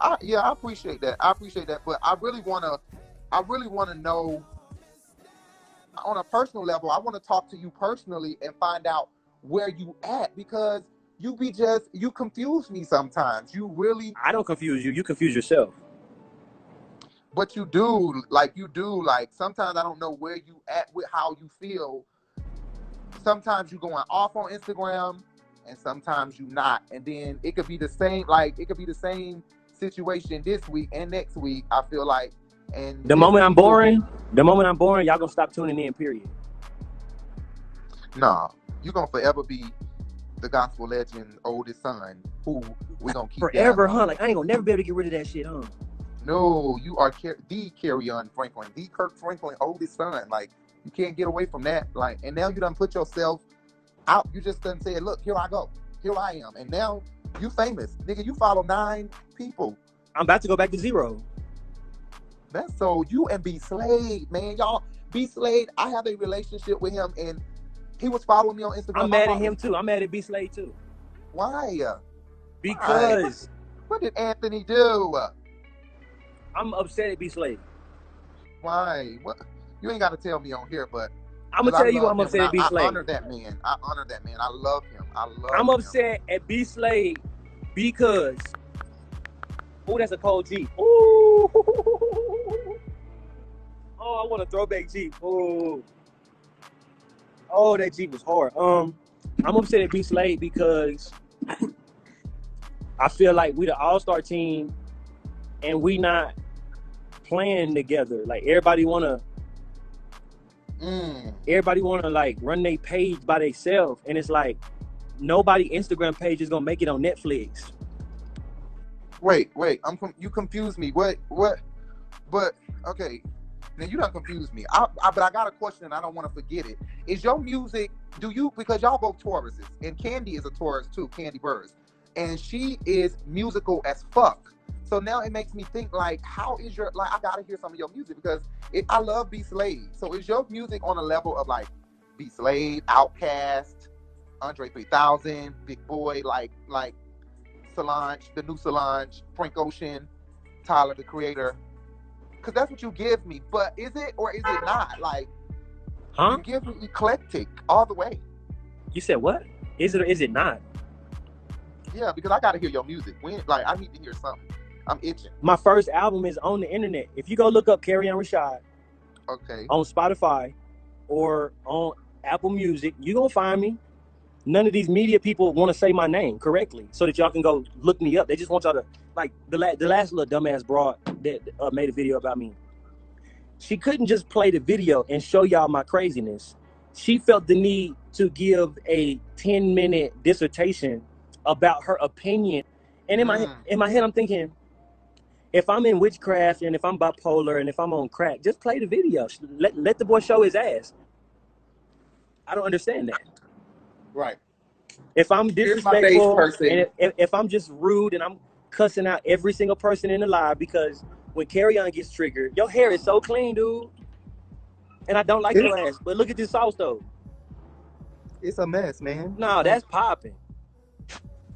I, 0.00 0.16
yeah, 0.22 0.38
I 0.38 0.52
appreciate 0.52 1.00
that. 1.02 1.16
I 1.20 1.30
appreciate 1.30 1.66
that, 1.68 1.82
but 1.84 1.98
I 2.02 2.16
really 2.20 2.40
wanna, 2.40 2.78
I 3.30 3.42
really 3.46 3.68
wanna 3.68 3.94
know 3.94 4.42
on 6.04 6.16
a 6.16 6.24
personal 6.24 6.64
level. 6.64 6.90
I 6.90 6.98
want 6.98 7.20
to 7.20 7.26
talk 7.26 7.50
to 7.50 7.56
you 7.56 7.70
personally 7.70 8.36
and 8.42 8.54
find 8.58 8.86
out 8.86 9.08
where 9.42 9.68
you 9.68 9.94
at 10.02 10.34
because 10.36 10.82
you 11.18 11.36
be 11.36 11.52
just 11.52 11.88
you 11.92 12.10
confuse 12.10 12.70
me 12.70 12.82
sometimes. 12.84 13.54
You 13.54 13.66
really, 13.66 14.14
I 14.22 14.32
don't 14.32 14.46
confuse 14.46 14.84
you. 14.84 14.92
You 14.92 15.04
confuse 15.04 15.34
yourself. 15.34 15.74
But 17.34 17.54
you 17.54 17.66
do 17.66 18.22
like 18.28 18.52
you 18.54 18.68
do 18.68 19.02
like 19.04 19.30
sometimes 19.32 19.76
I 19.76 19.82
don't 19.82 20.00
know 20.00 20.12
where 20.12 20.36
you 20.36 20.60
at 20.68 20.92
with 20.94 21.06
how 21.12 21.36
you 21.40 21.48
feel. 21.60 22.04
Sometimes 23.22 23.70
you 23.70 23.78
going 23.78 24.04
off 24.08 24.36
on 24.36 24.50
Instagram 24.50 25.22
and 25.66 25.78
sometimes 25.78 26.38
you 26.38 26.46
not, 26.46 26.82
and 26.90 27.04
then 27.04 27.38
it 27.42 27.54
could 27.54 27.68
be 27.68 27.76
the 27.76 27.88
same. 27.88 28.24
Like 28.26 28.58
it 28.58 28.66
could 28.66 28.78
be 28.78 28.84
the 28.86 28.94
same 28.94 29.42
situation 29.78 30.42
this 30.44 30.66
week 30.68 30.88
and 30.92 31.10
next 31.10 31.36
week. 31.36 31.64
I 31.70 31.82
feel 31.88 32.06
like. 32.06 32.32
And 32.72 33.04
The 33.04 33.16
moment 33.16 33.44
I'm 33.44 33.54
boring, 33.54 34.04
the 34.32 34.44
moment 34.44 34.68
I'm 34.68 34.76
boring, 34.76 35.06
y'all 35.06 35.18
gonna 35.18 35.30
stop 35.30 35.52
tuning 35.52 35.78
in. 35.78 35.92
Period. 35.92 36.28
Nah, 38.16 38.48
you 38.82 38.92
gonna 38.92 39.06
forever 39.08 39.42
be 39.42 39.64
the 40.40 40.48
gospel 40.48 40.88
legend 40.88 41.38
oldest 41.44 41.82
son 41.82 42.22
who 42.44 42.62
we 43.00 43.12
gonna 43.12 43.28
keep 43.28 43.40
Forever, 43.40 43.86
huh? 43.88 44.06
Like 44.06 44.20
I 44.20 44.26
ain't 44.26 44.36
gonna 44.36 44.46
never 44.46 44.62
be 44.62 44.72
able 44.72 44.78
to 44.78 44.84
get 44.84 44.94
rid 44.94 45.06
of 45.06 45.12
that 45.12 45.26
shit, 45.26 45.46
huh? 45.46 45.62
No, 46.26 46.78
you 46.82 46.96
are 46.98 47.10
Car- 47.10 47.38
the 47.48 47.70
Kerrion 47.82 48.30
Franklin, 48.34 48.68
the 48.74 48.86
Kirk 48.88 49.16
Franklin 49.16 49.56
oldest 49.60 49.96
son. 49.96 50.28
Like 50.28 50.50
you 50.84 50.90
can't 50.90 51.16
get 51.16 51.26
away 51.26 51.46
from 51.46 51.62
that. 51.62 51.88
Like, 51.94 52.18
and 52.22 52.36
now 52.36 52.48
you 52.48 52.60
done 52.60 52.74
put 52.74 52.94
yourself 52.94 53.42
out. 54.06 54.28
You 54.32 54.40
just 54.40 54.62
done 54.62 54.80
said, 54.80 55.02
"Look, 55.02 55.20
here 55.22 55.36
I 55.36 55.48
go, 55.48 55.70
here 56.02 56.16
I 56.16 56.42
am," 56.44 56.56
and 56.56 56.70
now 56.70 57.02
you 57.40 57.50
famous, 57.50 57.96
nigga. 58.06 58.24
You 58.24 58.34
follow 58.34 58.62
nine 58.62 59.08
people. 59.36 59.76
I'm 60.14 60.22
about 60.22 60.42
to 60.42 60.48
go 60.48 60.56
back 60.56 60.70
to 60.72 60.78
zero. 60.78 61.22
That's 62.52 62.76
so 62.76 63.04
you 63.08 63.28
and 63.28 63.42
B 63.42 63.58
Slade, 63.58 64.30
man, 64.30 64.56
y'all. 64.56 64.82
B 65.12 65.26
Slade, 65.26 65.70
I 65.78 65.90
have 65.90 66.06
a 66.06 66.14
relationship 66.16 66.80
with 66.80 66.92
him, 66.92 67.14
and 67.16 67.40
he 67.98 68.08
was 68.08 68.24
following 68.24 68.56
me 68.56 68.62
on 68.62 68.76
Instagram. 68.76 69.04
I'm 69.04 69.10
mad 69.10 69.30
at 69.30 69.38
him 69.38 69.56
too. 69.56 69.74
I'm 69.74 69.86
mad 69.86 70.02
at 70.02 70.10
B 70.10 70.20
Slade 70.20 70.52
too. 70.52 70.74
Why? 71.32 71.78
Because 72.62 73.48
What 73.88 74.00
did 74.00 74.16
Anthony 74.16 74.64
do? 74.64 75.16
I'm 76.54 76.74
upset 76.74 77.10
at 77.10 77.18
B 77.18 77.28
Slade. 77.28 77.58
Why? 78.60 79.18
What? 79.22 79.38
You 79.80 79.90
ain't 79.90 80.00
got 80.00 80.10
to 80.10 80.16
tell 80.16 80.38
me 80.38 80.52
on 80.52 80.68
here, 80.68 80.86
but 80.90 81.10
I'm 81.52 81.64
gonna 81.64 81.76
I 81.76 81.82
tell 81.82 81.90
you 81.90 82.02
love 82.02 82.10
I'm 82.12 82.20
upset 82.20 82.40
at 82.40 82.52
B 82.52 82.58
I, 82.58 82.68
honor 82.80 83.02
that 83.04 83.28
man. 83.28 83.58
I 83.64 83.76
honor 83.82 84.04
that 84.08 84.24
man. 84.24 84.36
I 84.38 84.48
love 84.50 84.84
him. 84.86 85.04
I 85.16 85.26
love. 85.26 85.50
I'm 85.54 85.68
him. 85.68 85.74
upset 85.74 86.20
at 86.28 86.46
B 86.46 86.64
Slade 86.64 87.18
because 87.74 88.38
oh, 89.88 89.98
that's 89.98 90.12
a 90.12 90.16
cold 90.16 90.46
Jeep. 90.46 90.68
Ooh. 90.78 91.50
Oh, 94.02 94.22
I 94.24 94.26
want 94.26 94.42
a 94.42 94.46
throwback 94.46 94.90
Jeep. 94.90 95.14
Oh, 95.22 95.82
oh, 97.50 97.76
that 97.76 97.94
Jeep 97.94 98.12
was 98.12 98.22
hard. 98.22 98.56
Um, 98.56 98.94
I'm 99.44 99.56
upset 99.56 99.80
at 99.82 99.90
B 99.90 100.02
Slade 100.02 100.40
because 100.40 101.12
I 102.98 103.08
feel 103.08 103.34
like 103.34 103.54
we 103.56 103.66
the 103.66 103.76
All 103.76 103.98
Star 104.00 104.22
team, 104.22 104.72
and 105.62 105.80
we 105.80 105.98
not 105.98 106.34
playing 107.24 107.74
together. 107.74 108.22
Like 108.26 108.42
everybody 108.44 108.84
wanna, 108.84 109.20
Mm. 110.80 111.34
everybody 111.46 111.82
wanna 111.82 112.08
like 112.08 112.38
run 112.40 112.62
their 112.62 112.78
page 112.78 113.24
by 113.26 113.38
themselves, 113.38 114.00
and 114.06 114.16
it's 114.16 114.30
like 114.30 114.56
nobody 115.18 115.68
Instagram 115.70 116.18
page 116.18 116.40
is 116.40 116.48
gonna 116.48 116.64
make 116.64 116.80
it 116.82 116.88
on 116.88 117.02
Netflix. 117.02 117.72
Wait, 119.20 119.50
wait. 119.54 119.80
I'm 119.84 119.96
com- 119.98 120.14
you 120.18 120.30
confused 120.30 120.78
me. 120.78 120.90
What? 120.92 121.16
What? 121.28 121.58
But 122.30 122.54
okay. 122.86 123.22
Now 123.76 123.86
you 123.86 123.98
don't 123.98 124.12
confuse 124.12 124.52
me. 124.52 124.64
I, 124.70 124.86
I, 125.02 125.10
but 125.10 125.22
I 125.22 125.30
got 125.30 125.46
a 125.46 125.50
question 125.50 125.86
and 125.86 125.94
I 125.94 126.00
don't 126.00 126.14
want 126.14 126.28
to 126.28 126.34
forget 126.34 126.66
it. 126.66 126.78
Is 127.06 127.22
your 127.24 127.38
music? 127.38 127.90
Do 128.18 128.30
you 128.30 128.52
because 128.56 128.82
y'all 128.82 128.98
both 128.98 129.18
Tauruses 129.18 129.64
and 129.82 129.96
Kandi 129.96 130.38
is 130.38 130.44
a 130.44 130.50
Taurus 130.50 130.86
too, 130.94 131.08
Kandi 131.08 131.40
Burruss, 131.40 131.72
and 132.16 132.38
she 132.40 132.78
is 132.86 133.16
musical 133.26 133.82
as 133.84 134.04
fuck. 134.10 134.52
So 134.90 134.98
now 134.98 135.20
it 135.20 135.30
makes 135.30 135.54
me 135.54 135.62
think 135.72 135.92
like, 135.92 136.20
how 136.24 136.56
is 136.56 136.76
your 136.76 136.90
like? 136.94 137.12
I 137.12 137.20
gotta 137.20 137.44
hear 137.44 137.56
some 137.60 137.72
of 137.72 137.78
your 137.78 137.88
music 137.94 138.16
because 138.16 138.40
it, 138.72 138.84
I 138.88 138.98
love 138.98 139.30
B 139.30 139.44
Slade. 139.44 139.88
So 139.92 140.12
is 140.14 140.26
your 140.26 140.44
music 140.50 140.80
on 140.82 140.98
a 140.98 141.02
level 141.02 141.38
of 141.38 141.46
like 141.46 141.68
B 142.18 142.28
Slade, 142.28 142.84
Outkast, 142.86 143.86
Andre 144.42 144.68
3000, 144.68 145.54
Big 145.64 145.78
Boi, 145.86 146.22
like 146.24 146.50
like 146.66 146.94
Solange, 147.76 148.32
the 148.34 148.42
new 148.42 148.56
Solange, 148.56 149.22
Frank 149.36 149.52
Ocean, 149.56 150.08
Tyler 150.64 150.94
the 150.94 151.04
Creator? 151.04 151.54
Because 152.36 152.54
that's 152.54 152.70
what 152.72 152.82
you 152.82 152.90
give 152.90 153.24
me. 153.24 153.42
But 153.52 153.72
is 153.76 153.92
it 153.94 154.14
or 154.16 154.34
is 154.34 154.42
it 154.44 154.64
not? 154.64 155.00
Like 155.00 155.28
Huh? 156.14 156.38
you 156.38 156.42
give 156.42 156.66
me 156.66 156.74
eclectic 156.82 157.46
all 157.68 157.86
the 157.86 157.94
way. 157.94 158.20
You 158.92 159.00
said 159.00 159.18
what? 159.18 159.44
Is 159.78 159.94
it 159.94 160.00
or 160.00 160.04
is 160.04 160.20
it 160.20 160.32
not? 160.32 160.60
Yeah, 161.94 162.10
because 162.10 162.32
I 162.32 162.40
gotta 162.40 162.58
hear 162.58 162.70
your 162.70 162.82
music. 162.82 163.14
When 163.20 163.40
like 163.46 163.62
I 163.68 163.76
need 163.76 163.94
to 163.94 164.00
hear 164.00 164.14
something. 164.14 164.48
I'm 164.90 164.98
itching. 165.02 165.30
My 165.40 165.56
first 165.56 165.88
album 165.90 166.24
is 166.26 166.38
on 166.38 166.60
the 166.60 166.70
internet. 166.70 167.06
If 167.16 167.28
you 167.30 167.36
go 167.36 167.48
look 167.48 167.68
up 167.68 167.80
Kerrion 167.82 168.14
Rashad 168.14 168.58
Okay. 169.28 169.66
on 169.70 169.84
Spotify 169.84 170.54
or 171.08 171.52
on 171.64 171.92
Apple 172.24 172.50
Music, 172.50 172.94
you 173.00 173.14
gonna 173.14 173.28
find 173.28 173.60
me. 173.60 173.78
None 174.46 174.66
of 174.66 174.72
these 174.72 174.88
media 174.88 175.20
people 175.20 175.52
want 175.52 175.70
to 175.70 175.74
say 175.78 175.92
my 175.92 176.06
name 176.06 176.38
correctly, 176.38 176.88
so 176.92 177.06
that 177.06 177.16
y'all 177.18 177.30
can 177.30 177.42
go 177.42 177.64
look 177.82 178.00
me 178.00 178.18
up. 178.18 178.26
They 178.26 178.36
just 178.36 178.50
want 178.50 178.64
y'all 178.64 178.72
to 178.74 178.84
like 179.16 179.32
the 179.48 179.58
la- 179.58 179.74
the 179.76 179.86
last 179.86 180.12
little 180.12 180.40
dumbass 180.40 180.66
broad 180.66 180.96
that 181.22 181.40
uh, 181.60 181.70
made 181.72 181.88
a 181.90 181.92
video 181.92 182.16
about 182.16 182.38
me. 182.38 182.56
She 183.58 183.76
couldn't 183.76 184.06
just 184.06 184.28
play 184.28 184.50
the 184.50 184.58
video 184.60 185.04
and 185.08 185.22
show 185.22 185.42
y'all 185.44 185.68
my 185.68 185.82
craziness. 185.84 186.56
She 186.94 187.18
felt 187.18 187.46
the 187.46 187.54
need 187.60 187.94
to 188.14 188.30
give 188.30 188.78
a 188.88 189.20
ten 189.36 189.74
minute 189.74 190.14
dissertation 190.24 191.02
about 191.46 191.84
her 191.84 191.98
opinion. 192.00 192.64
And 193.08 193.20
in 193.20 193.26
my 193.26 193.38
Mm. 193.38 193.56
in 193.66 193.78
my 193.78 193.90
head, 193.90 194.02
I'm 194.02 194.12
thinking, 194.12 194.52
if 195.52 195.68
I'm 195.68 195.84
in 195.86 195.98
witchcraft 195.98 196.62
and 196.62 196.74
if 196.76 196.84
I'm 196.84 196.98
bipolar 196.98 197.60
and 197.60 197.68
if 197.68 197.78
I'm 197.80 197.92
on 197.92 198.08
crack, 198.08 198.42
just 198.42 198.60
play 198.60 198.78
the 198.78 198.86
video. 198.86 199.26
Let 199.58 199.76
let 199.76 199.98
the 199.98 200.04
boy 200.04 200.20
show 200.20 200.42
his 200.42 200.54
ass. 200.54 200.92
I 202.46 202.54
don't 202.54 202.64
understand 202.64 203.08
that. 203.08 203.20
Right. 204.14 204.36
If 205.14 205.30
I'm 205.30 205.48
Here's 205.48 205.84
my 205.84 206.00
base 206.00 206.20
disrespectful 206.20 206.66
and 206.68 206.80
if, 206.80 206.88
if, 206.98 207.12
if 207.16 207.34
I'm 207.34 207.48
just 207.48 207.70
rude 207.72 208.14
and 208.14 208.22
I'm 208.22 208.38
cussing 208.70 209.06
out 209.06 209.20
every 209.24 209.52
single 209.52 209.76
person 209.76 210.10
in 210.10 210.20
the 210.20 210.26
live 210.26 210.58
because 210.58 211.04
when 211.32 211.46
Kerrion 211.46 211.92
gets 211.92 212.12
triggered, 212.12 212.56
your 212.56 212.68
hair 212.68 212.90
is 212.90 213.02
so 213.02 213.20
clean, 213.20 213.54
dude. 213.54 213.88
And 215.08 215.16
I 215.18 215.22
don't 215.22 215.42
like 215.42 215.56
your 215.56 215.76
ass. 215.88 215.98
But 216.04 216.16
look 216.16 216.30
at 216.30 216.36
this 216.36 216.50
sauce 216.50 216.74
though. 216.76 217.04
It's 218.42 218.58
a 218.58 218.66
mess, 218.66 219.00
man. 219.00 219.34
No, 219.38 219.62
that's 219.62 219.84
popping. 219.84 220.34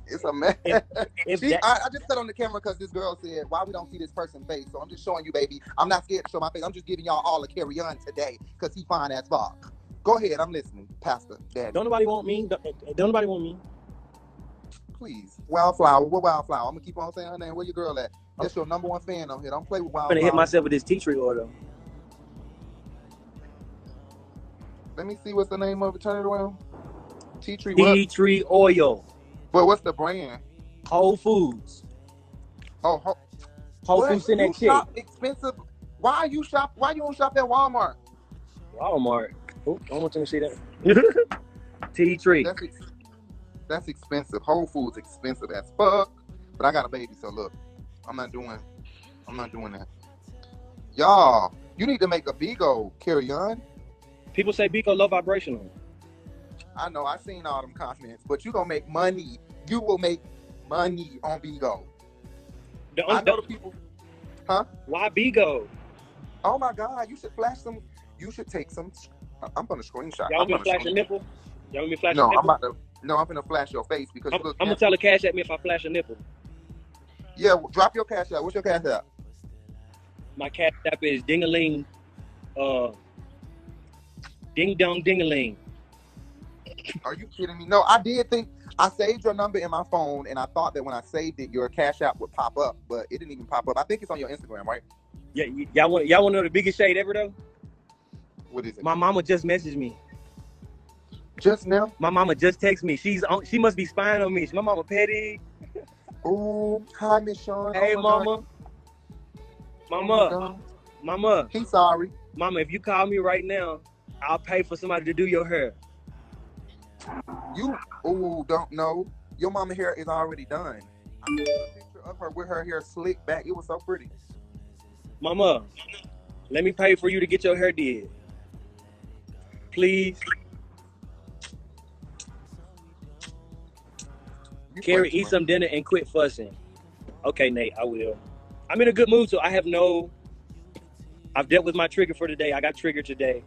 It's 0.06 0.24
a 0.24 0.32
mess. 0.32 0.56
If 0.64 1.40
See, 1.40 1.50
that, 1.50 1.64
I, 1.64 1.78
I 1.86 1.88
just 1.92 2.06
cut 2.08 2.18
on 2.18 2.26
the 2.26 2.32
camera 2.32 2.60
because 2.60 2.78
this 2.78 2.90
girl 2.90 3.18
said, 3.22 3.44
"Why 3.48 3.62
we 3.66 3.72
don't 3.72 3.90
see 3.90 3.98
this 3.98 4.12
person's 4.12 4.46
face?" 4.46 4.66
So 4.70 4.80
I'm 4.80 4.88
just 4.88 5.04
showing 5.04 5.24
you, 5.24 5.32
baby. 5.32 5.62
I'm 5.78 5.88
not 5.88 6.04
scared 6.04 6.24
to 6.24 6.30
show 6.30 6.40
my 6.40 6.50
face. 6.50 6.62
I'm 6.62 6.72
just 6.72 6.86
giving 6.86 7.04
y'all 7.04 7.22
all 7.24 7.42
a 7.42 7.48
carry 7.48 7.80
on 7.80 7.96
today 7.98 8.38
because 8.58 8.74
he 8.74 8.84
fine 8.84 9.12
as 9.12 9.26
fuck. 9.28 9.72
Go 10.02 10.18
ahead, 10.18 10.38
I'm 10.38 10.52
listening, 10.52 10.86
Pastor 11.00 11.38
Daddy. 11.54 11.72
don't 11.72 11.84
nobody 11.84 12.04
want 12.04 12.26
me. 12.26 12.46
Don't, 12.46 12.62
don't 12.96 13.08
nobody 13.08 13.26
want 13.26 13.42
me. 13.42 13.56
Please, 14.92 15.38
Wildflower. 15.48 16.04
What 16.04 16.22
Wildflower? 16.22 16.68
I'm 16.68 16.74
gonna 16.74 16.84
keep 16.84 16.98
on 16.98 17.12
saying 17.14 17.28
her 17.28 17.38
name. 17.38 17.54
Where 17.54 17.64
your 17.64 17.74
girl 17.74 17.98
at? 17.98 18.10
That's 18.38 18.56
oh. 18.56 18.60
your 18.60 18.66
number 18.66 18.88
one 18.88 19.00
fan 19.00 19.30
on 19.30 19.40
here. 19.40 19.50
Don't 19.50 19.66
play 19.66 19.80
with 19.80 19.92
wildflower. 19.92 20.12
I'm 20.12 20.20
gonna 20.20 20.26
hit 20.26 20.34
myself 20.34 20.64
with 20.64 20.72
this 20.72 20.82
tea 20.82 21.00
tree 21.00 21.16
oil. 21.16 21.50
Let 24.96 25.06
me 25.06 25.16
see 25.24 25.32
what's 25.32 25.50
the 25.50 25.58
name 25.58 25.82
of 25.82 25.94
it. 25.94 26.02
Turn 26.02 26.16
it 26.16 26.26
around. 26.28 26.56
Tea 27.40 27.56
tree. 27.56 27.74
What? 27.74 27.94
Tea 27.94 28.06
tree 28.06 28.44
oil. 28.50 29.04
But 29.54 29.66
what's 29.66 29.82
the 29.82 29.92
brand? 29.92 30.42
Whole 30.88 31.16
Foods. 31.16 31.84
Oh, 32.82 32.98
ho- 32.98 33.16
Whole 33.86 33.98
what? 34.00 34.10
Foods 34.10 34.28
in 34.28 34.38
that 34.38 34.56
shit. 34.56 34.72
expensive. 34.96 35.52
Why 35.98 36.24
you 36.24 36.42
shop? 36.42 36.72
Why 36.74 36.90
you 36.90 37.02
don't 37.02 37.16
shop 37.16 37.36
at 37.36 37.44
Walmart? 37.44 37.94
Walmart. 38.76 39.34
Oh, 39.64 39.78
I 39.92 39.94
want 39.94 40.12
you 40.16 40.22
to 40.22 40.26
see 40.26 40.40
that. 40.40 40.56
tea 41.94 42.16
tree. 42.16 42.42
That's 42.42 42.62
ex- 42.64 42.80
that's 43.68 43.86
expensive. 43.86 44.42
Whole 44.42 44.66
Foods 44.66 44.96
expensive 44.96 45.52
as 45.52 45.72
fuck. 45.78 46.10
But 46.58 46.66
I 46.66 46.72
got 46.72 46.84
a 46.84 46.88
baby, 46.88 47.14
so 47.20 47.28
look, 47.28 47.52
I'm 48.08 48.16
not 48.16 48.32
doing, 48.32 48.58
I'm 49.28 49.36
not 49.36 49.52
doing 49.52 49.70
that. 49.72 49.86
Y'all, 50.96 51.54
you 51.76 51.86
need 51.86 52.00
to 52.00 52.08
make 52.08 52.28
a 52.28 52.32
Bigo 52.32 52.90
Kerrion. 52.98 53.60
People 54.32 54.52
say 54.52 54.68
Bigo 54.68 54.96
low 54.96 55.06
vibrational. 55.06 55.70
I 56.76 56.88
know 56.88 57.04
I 57.06 57.18
seen 57.18 57.46
all 57.46 57.62
them 57.62 57.72
comments, 57.72 58.24
but 58.26 58.44
you 58.44 58.50
gonna 58.50 58.68
make 58.68 58.88
money. 58.88 59.38
You 59.68 59.80
will 59.80 59.98
make 59.98 60.20
money 60.68 61.18
on 61.22 61.40
Bigo. 61.40 61.84
The, 62.96 63.04
I 63.06 63.22
know 63.22 63.36
the- 63.36 63.42
the 63.42 63.48
people. 63.48 63.74
Huh? 64.48 64.64
Why 64.86 65.08
Bigo? 65.08 65.66
Oh 66.44 66.58
my 66.58 66.72
God, 66.72 67.08
you 67.08 67.16
should 67.16 67.32
flash 67.32 67.58
some. 67.58 67.80
You 68.18 68.30
should 68.30 68.46
take 68.48 68.70
some. 68.70 68.92
I'm 69.56 69.66
gonna 69.66 69.82
screenshot. 69.82 70.30
Y'all 70.30 70.42
I'm 70.42 70.48
want 70.48 70.50
me 70.50 70.58
to 70.58 70.64
gonna 70.64 70.64
flash 70.64 70.86
a 70.86 70.92
nipple? 70.94 71.24
Y'all 71.72 71.82
want 71.82 71.90
me 71.90 71.96
to 71.96 72.00
flash 72.00 72.16
No, 72.16 72.24
a 72.30 72.38
I'm 72.38 72.44
about 72.44 72.60
to. 72.62 72.76
No, 73.02 73.16
I'm 73.16 73.26
gonna 73.26 73.42
flash 73.42 73.72
your 73.72 73.84
face 73.84 74.08
because 74.12 74.32
I'm, 74.32 74.42
look. 74.42 74.56
I'm 74.60 74.66
gonna 74.66 74.76
tell 74.76 74.90
the 74.90 74.98
cash 74.98 75.24
at 75.24 75.34
me 75.34 75.40
if 75.42 75.50
I 75.50 75.56
flash 75.56 75.84
a 75.84 75.88
nipple. 75.88 76.16
Yeah, 77.36 77.54
well, 77.54 77.68
drop 77.68 77.94
your 77.94 78.04
cash 78.04 78.30
out. 78.32 78.42
What's 78.44 78.54
your 78.54 78.62
cash 78.62 78.84
out? 78.84 79.06
My 80.36 80.48
cash 80.48 80.72
app 80.90 81.02
is 81.02 81.22
dingaling, 81.22 81.84
uh, 82.60 82.92
ding 84.54 84.76
dong 84.76 85.02
dingaling. 85.02 85.56
Are 87.04 87.14
you 87.14 87.26
kidding 87.26 87.58
me? 87.58 87.66
No, 87.66 87.82
I 87.82 88.00
did 88.02 88.30
think 88.30 88.48
I 88.78 88.88
saved 88.88 89.24
your 89.24 89.34
number 89.34 89.58
in 89.58 89.70
my 89.70 89.84
phone, 89.90 90.26
and 90.28 90.38
I 90.38 90.46
thought 90.46 90.74
that 90.74 90.82
when 90.84 90.94
I 90.94 91.00
saved 91.00 91.40
it, 91.40 91.50
your 91.52 91.68
cash 91.68 92.02
app 92.02 92.18
would 92.20 92.32
pop 92.32 92.58
up, 92.58 92.76
but 92.88 93.06
it 93.10 93.18
didn't 93.18 93.32
even 93.32 93.46
pop 93.46 93.68
up. 93.68 93.78
I 93.78 93.84
think 93.84 94.02
it's 94.02 94.10
on 94.10 94.18
your 94.18 94.28
Instagram, 94.28 94.64
right? 94.66 94.82
Yeah, 95.32 95.46
y- 95.48 95.66
y'all 95.74 95.90
want 95.90 96.06
y'all 96.06 96.22
want 96.24 96.32
to 96.34 96.38
know 96.38 96.42
the 96.44 96.50
biggest 96.50 96.78
shade 96.78 96.96
ever 96.96 97.12
though? 97.14 97.34
What 98.50 98.66
is 98.66 98.78
it? 98.78 98.84
My 98.84 98.94
mama 98.94 99.22
just 99.22 99.44
messaged 99.44 99.76
me. 99.76 99.96
Just 101.40 101.66
now? 101.66 101.92
My 101.98 102.10
mama 102.10 102.34
just 102.34 102.60
texted 102.60 102.84
me. 102.84 102.96
She's 102.96 103.24
on. 103.24 103.44
She 103.44 103.58
must 103.58 103.76
be 103.76 103.84
spying 103.84 104.22
on 104.22 104.32
me. 104.32 104.48
My 104.52 104.60
mama 104.62 104.84
petty. 104.84 105.40
Oh, 106.24 106.82
hi, 106.98 107.20
Miss 107.20 107.40
Shawn. 107.42 107.74
Hey, 107.74 107.94
Oh, 107.96 108.02
God. 108.02 108.02
mama. 108.02 108.30
Oh, 108.30 108.46
Mama, 109.90 110.58
mama, 111.02 111.48
He's 111.50 111.68
sorry. 111.68 112.10
mama. 112.34 112.60
If 112.60 112.72
you 112.72 112.80
call 112.80 113.06
me 113.06 113.18
right 113.18 113.44
now, 113.44 113.80
I'll 114.26 114.38
pay 114.38 114.62
for 114.62 114.76
somebody 114.76 115.04
to 115.04 115.12
do 115.14 115.26
your 115.26 115.46
hair. 115.46 115.74
You, 117.56 117.76
oh, 118.04 118.44
don't 118.48 118.70
know. 118.72 119.06
Your 119.38 119.50
mama 119.50 119.74
hair 119.74 119.94
is 119.94 120.08
already 120.08 120.44
done. 120.44 120.80
I 121.22 121.36
took 121.36 121.48
a 121.48 121.74
picture 121.74 122.02
of 122.04 122.18
her 122.18 122.30
with 122.30 122.48
her 122.48 122.64
hair 122.64 122.80
slicked 122.80 123.26
back. 123.26 123.46
It 123.46 123.56
was 123.56 123.66
so 123.66 123.78
pretty. 123.78 124.10
Mama, 125.20 125.64
let 126.50 126.64
me 126.64 126.72
pay 126.72 126.94
for 126.94 127.08
you 127.08 127.20
to 127.20 127.26
get 127.26 127.44
your 127.44 127.56
hair 127.56 127.72
did. 127.72 128.10
Please, 129.72 130.18
You 134.74 134.82
Carrie, 134.82 135.10
eat 135.10 135.28
some 135.28 135.46
dinner 135.46 135.68
and 135.70 135.84
quit 135.84 136.08
fussing. 136.08 136.56
Okay, 137.24 137.48
Nate, 137.48 137.74
I 137.80 137.84
will. 137.84 138.18
I'm 138.68 138.80
in 138.80 138.88
a 138.88 138.92
good 138.92 139.08
mood, 139.08 139.30
so 139.30 139.38
I 139.40 139.50
have 139.50 139.66
no. 139.66 140.10
I've 141.36 141.48
dealt 141.48 141.64
with 141.64 141.74
my 141.74 141.86
trigger 141.86 142.14
for 142.14 142.26
today. 142.26 142.52
I 142.52 142.60
got 142.60 142.76
triggered 142.76 143.06
today. 143.06 143.44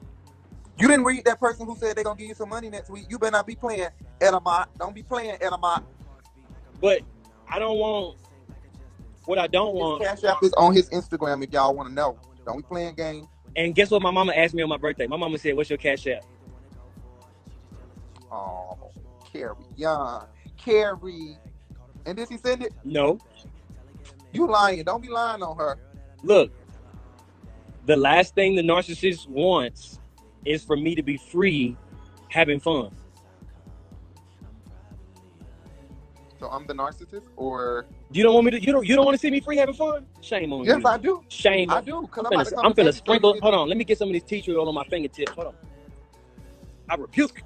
You 0.79 0.87
didn't 0.87 1.05
read 1.05 1.25
that 1.25 1.39
person 1.39 1.65
who 1.65 1.75
said 1.75 1.95
they're 1.95 2.03
gonna 2.03 2.19
give 2.19 2.29
you 2.29 2.35
some 2.35 2.49
money 2.49 2.69
next 2.69 2.89
week. 2.89 3.05
You 3.09 3.17
better 3.17 3.31
not 3.31 3.47
be 3.47 3.55
playing 3.55 3.89
Edamat. 4.19 4.67
Don't 4.77 4.93
be 4.93 5.01
playing 5.03 5.35
Edamat. 5.37 5.83
But 6.79 7.01
I 7.49 7.57
don't 7.57 7.77
want 7.79 8.17
what 9.25 9.39
I 9.39 9.47
don't 9.47 9.75
His 9.75 9.81
want. 9.81 10.03
cash 10.03 10.23
app 10.23 10.43
is 10.43 10.53
on 10.53 10.73
his 10.73 10.89
Instagram 10.89 11.43
if 11.43 11.51
y'all 11.51 11.73
want 11.73 11.89
to 11.89 11.93
know. 11.95 12.19
Don't 12.45 12.57
be 12.57 12.63
playing 12.63 12.93
games. 12.95 13.27
And 13.55 13.73
guess 13.73 13.89
what? 13.89 14.03
My 14.03 14.11
mama 14.11 14.33
asked 14.33 14.53
me 14.53 14.61
on 14.61 14.69
my 14.69 14.77
birthday. 14.77 15.07
My 15.07 15.17
mama 15.17 15.37
said, 15.39 15.55
"What's 15.55 15.69
your 15.69 15.77
cash 15.77 16.05
app?" 16.05 16.23
Oh, 18.31 18.77
Carrie, 19.31 19.55
yeah, 19.75 20.21
Carrie. 20.57 21.37
And 22.05 22.15
did 22.15 22.29
he 22.29 22.37
send 22.37 22.61
it? 22.61 22.73
No. 22.83 23.19
You 24.31 24.47
lying? 24.47 24.83
Don't 24.83 25.01
be 25.01 25.09
lying 25.09 25.41
on 25.41 25.57
her. 25.57 25.77
Look, 26.23 26.51
the 27.85 27.95
last 27.95 28.35
thing 28.35 28.55
the 28.55 28.61
narcissist 28.61 29.27
wants 29.27 29.99
is 30.45 30.63
for 30.63 30.77
me 30.77 30.95
to 30.95 31.03
be 31.03 31.17
free, 31.17 31.77
having 32.29 32.59
fun. 32.59 32.91
So 36.39 36.47
I'm 36.49 36.67
the 36.67 36.73
narcissist, 36.73 37.23
or 37.35 37.87
You 38.11 38.23
don't 38.23 38.33
want 38.35 38.45
me 38.45 38.51
to. 38.51 38.61
You 38.63 38.71
don't. 38.71 38.87
You 38.87 38.95
don't 38.95 39.05
want 39.05 39.15
to 39.15 39.19
see 39.19 39.31
me 39.31 39.39
free, 39.41 39.57
having 39.57 39.75
fun. 39.75 40.05
Shame 40.21 40.53
on 40.53 40.65
yes, 40.65 40.75
you. 40.75 40.81
Yes, 40.83 40.85
I 40.85 40.97
do. 40.97 41.23
Shame. 41.29 41.71
I 41.71 41.77
on 41.77 41.85
do. 41.85 42.07
Cause 42.11 42.25
I'm 42.25 42.27
I'm, 42.27 42.41
about 42.41 42.47
finna, 42.47 42.49
to 42.49 42.59
I'm 42.61 42.73
finna 42.73 42.93
sprinkle. 42.93 43.37
Hold 43.41 43.55
on, 43.55 43.69
let 43.69 43.77
me 43.77 43.83
get 43.83 43.97
some 43.97 44.09
of 44.09 44.13
these 44.13 44.23
tea 44.23 44.41
tree 44.41 44.55
oil 44.55 44.67
on 44.67 44.75
my 44.75 44.83
fingertips. 44.85 45.31
Hold 45.33 45.47
on. 45.47 45.53
I 46.89 46.95
rebuke. 46.95 47.41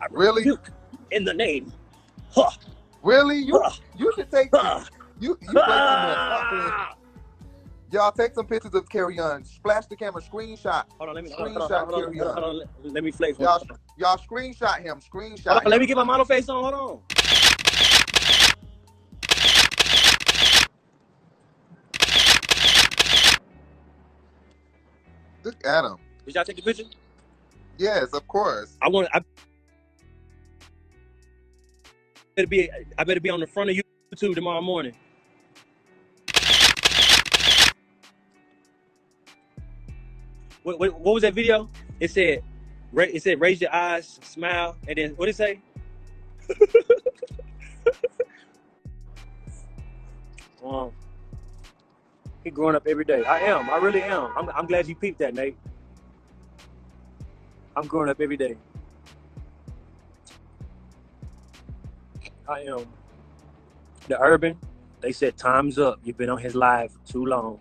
I 0.00 0.06
Really? 0.10 0.42
rebuke 0.42 0.70
in 1.12 1.24
the 1.24 1.34
name. 1.34 1.72
Huh, 2.32 2.50
Really? 3.02 3.38
You 3.38 3.60
huh, 3.62 3.70
you 3.96 4.12
should 4.14 4.30
take 4.30 4.50
huh, 4.52 4.84
you 5.20 5.38
you 5.40 5.60
play 5.60 5.80
too 5.80 5.98
much. 5.98 6.20
ah. 6.20 6.94
Y'all 7.90 8.12
take 8.12 8.34
some 8.34 8.46
pictures 8.46 8.74
of 8.74 8.86
Kerrion. 8.90 9.46
Splash 9.46 9.86
the 9.86 9.96
camera. 9.96 10.20
Screenshot. 10.20 10.84
Hold 10.98 11.08
on, 11.08 11.14
let 11.14 11.24
me 11.24 11.30
hold 11.30 11.52
hold 11.52 11.70
Screenshot 11.70 11.90
hold 11.90 12.04
on, 12.04 12.14
hold 12.14 12.28
on, 12.28 12.42
hold 12.42 12.68
Let, 12.82 13.02
me 13.02 13.10
flex. 13.10 13.38
Y'all 13.38 13.66
y'all 13.96 14.18
screenshot 14.18 14.82
him. 14.82 15.00
Screenshot. 15.00 15.64
on, 15.64 15.70
let 15.70 15.80
me 15.80 15.86
get 15.86 15.96
my 15.96 16.04
model 16.04 16.26
face 16.26 16.50
on. 16.50 16.62
Hold 16.62 16.74
on. 16.74 17.00
Look 25.44 25.66
at 25.66 25.84
him. 25.84 25.96
Did 26.26 26.34
y'all 26.34 26.44
take 26.44 26.56
the 26.56 26.62
picture? 26.62 26.84
Yes, 27.78 28.12
of 28.12 28.28
course. 28.28 28.76
I 28.82 28.88
want. 28.90 29.08
I 29.14 29.22
better 32.36 32.48
be. 32.48 32.70
I 32.98 33.04
better 33.04 33.20
be 33.20 33.30
on 33.30 33.40
the 33.40 33.46
front 33.46 33.70
of 33.70 33.76
YouTube 33.76 34.34
tomorrow 34.34 34.60
morning. 34.60 34.94
What, 40.68 40.78
what, 40.80 41.00
what 41.00 41.14
was 41.14 41.22
that 41.22 41.32
video? 41.32 41.70
It 41.98 42.10
said, 42.10 42.42
it 42.94 43.22
said, 43.22 43.40
raise 43.40 43.58
your 43.58 43.74
eyes, 43.74 44.20
smile, 44.22 44.76
and 44.86 44.98
then 44.98 45.12
what 45.12 45.24
did 45.24 45.30
it 45.30 45.36
say? 45.36 45.60
um, 50.64 50.90
He 52.44 52.50
growing 52.50 52.76
up 52.76 52.86
every 52.86 53.06
day. 53.06 53.24
I 53.24 53.38
am. 53.40 53.70
I 53.70 53.76
really 53.78 54.02
am. 54.02 54.30
I'm, 54.36 54.50
I'm 54.50 54.66
glad 54.66 54.86
you 54.86 54.94
peeped 54.94 55.20
that, 55.20 55.32
Nate. 55.32 55.56
I'm 57.74 57.86
growing 57.86 58.10
up 58.10 58.20
every 58.20 58.36
day. 58.36 58.56
I 62.46 62.60
am. 62.60 62.84
The 64.08 64.20
urban, 64.20 64.58
they 65.00 65.12
said 65.12 65.38
time's 65.38 65.78
up. 65.78 65.98
You've 66.04 66.18
been 66.18 66.28
on 66.28 66.38
his 66.38 66.54
live 66.54 66.92
too 67.06 67.24
long. 67.24 67.58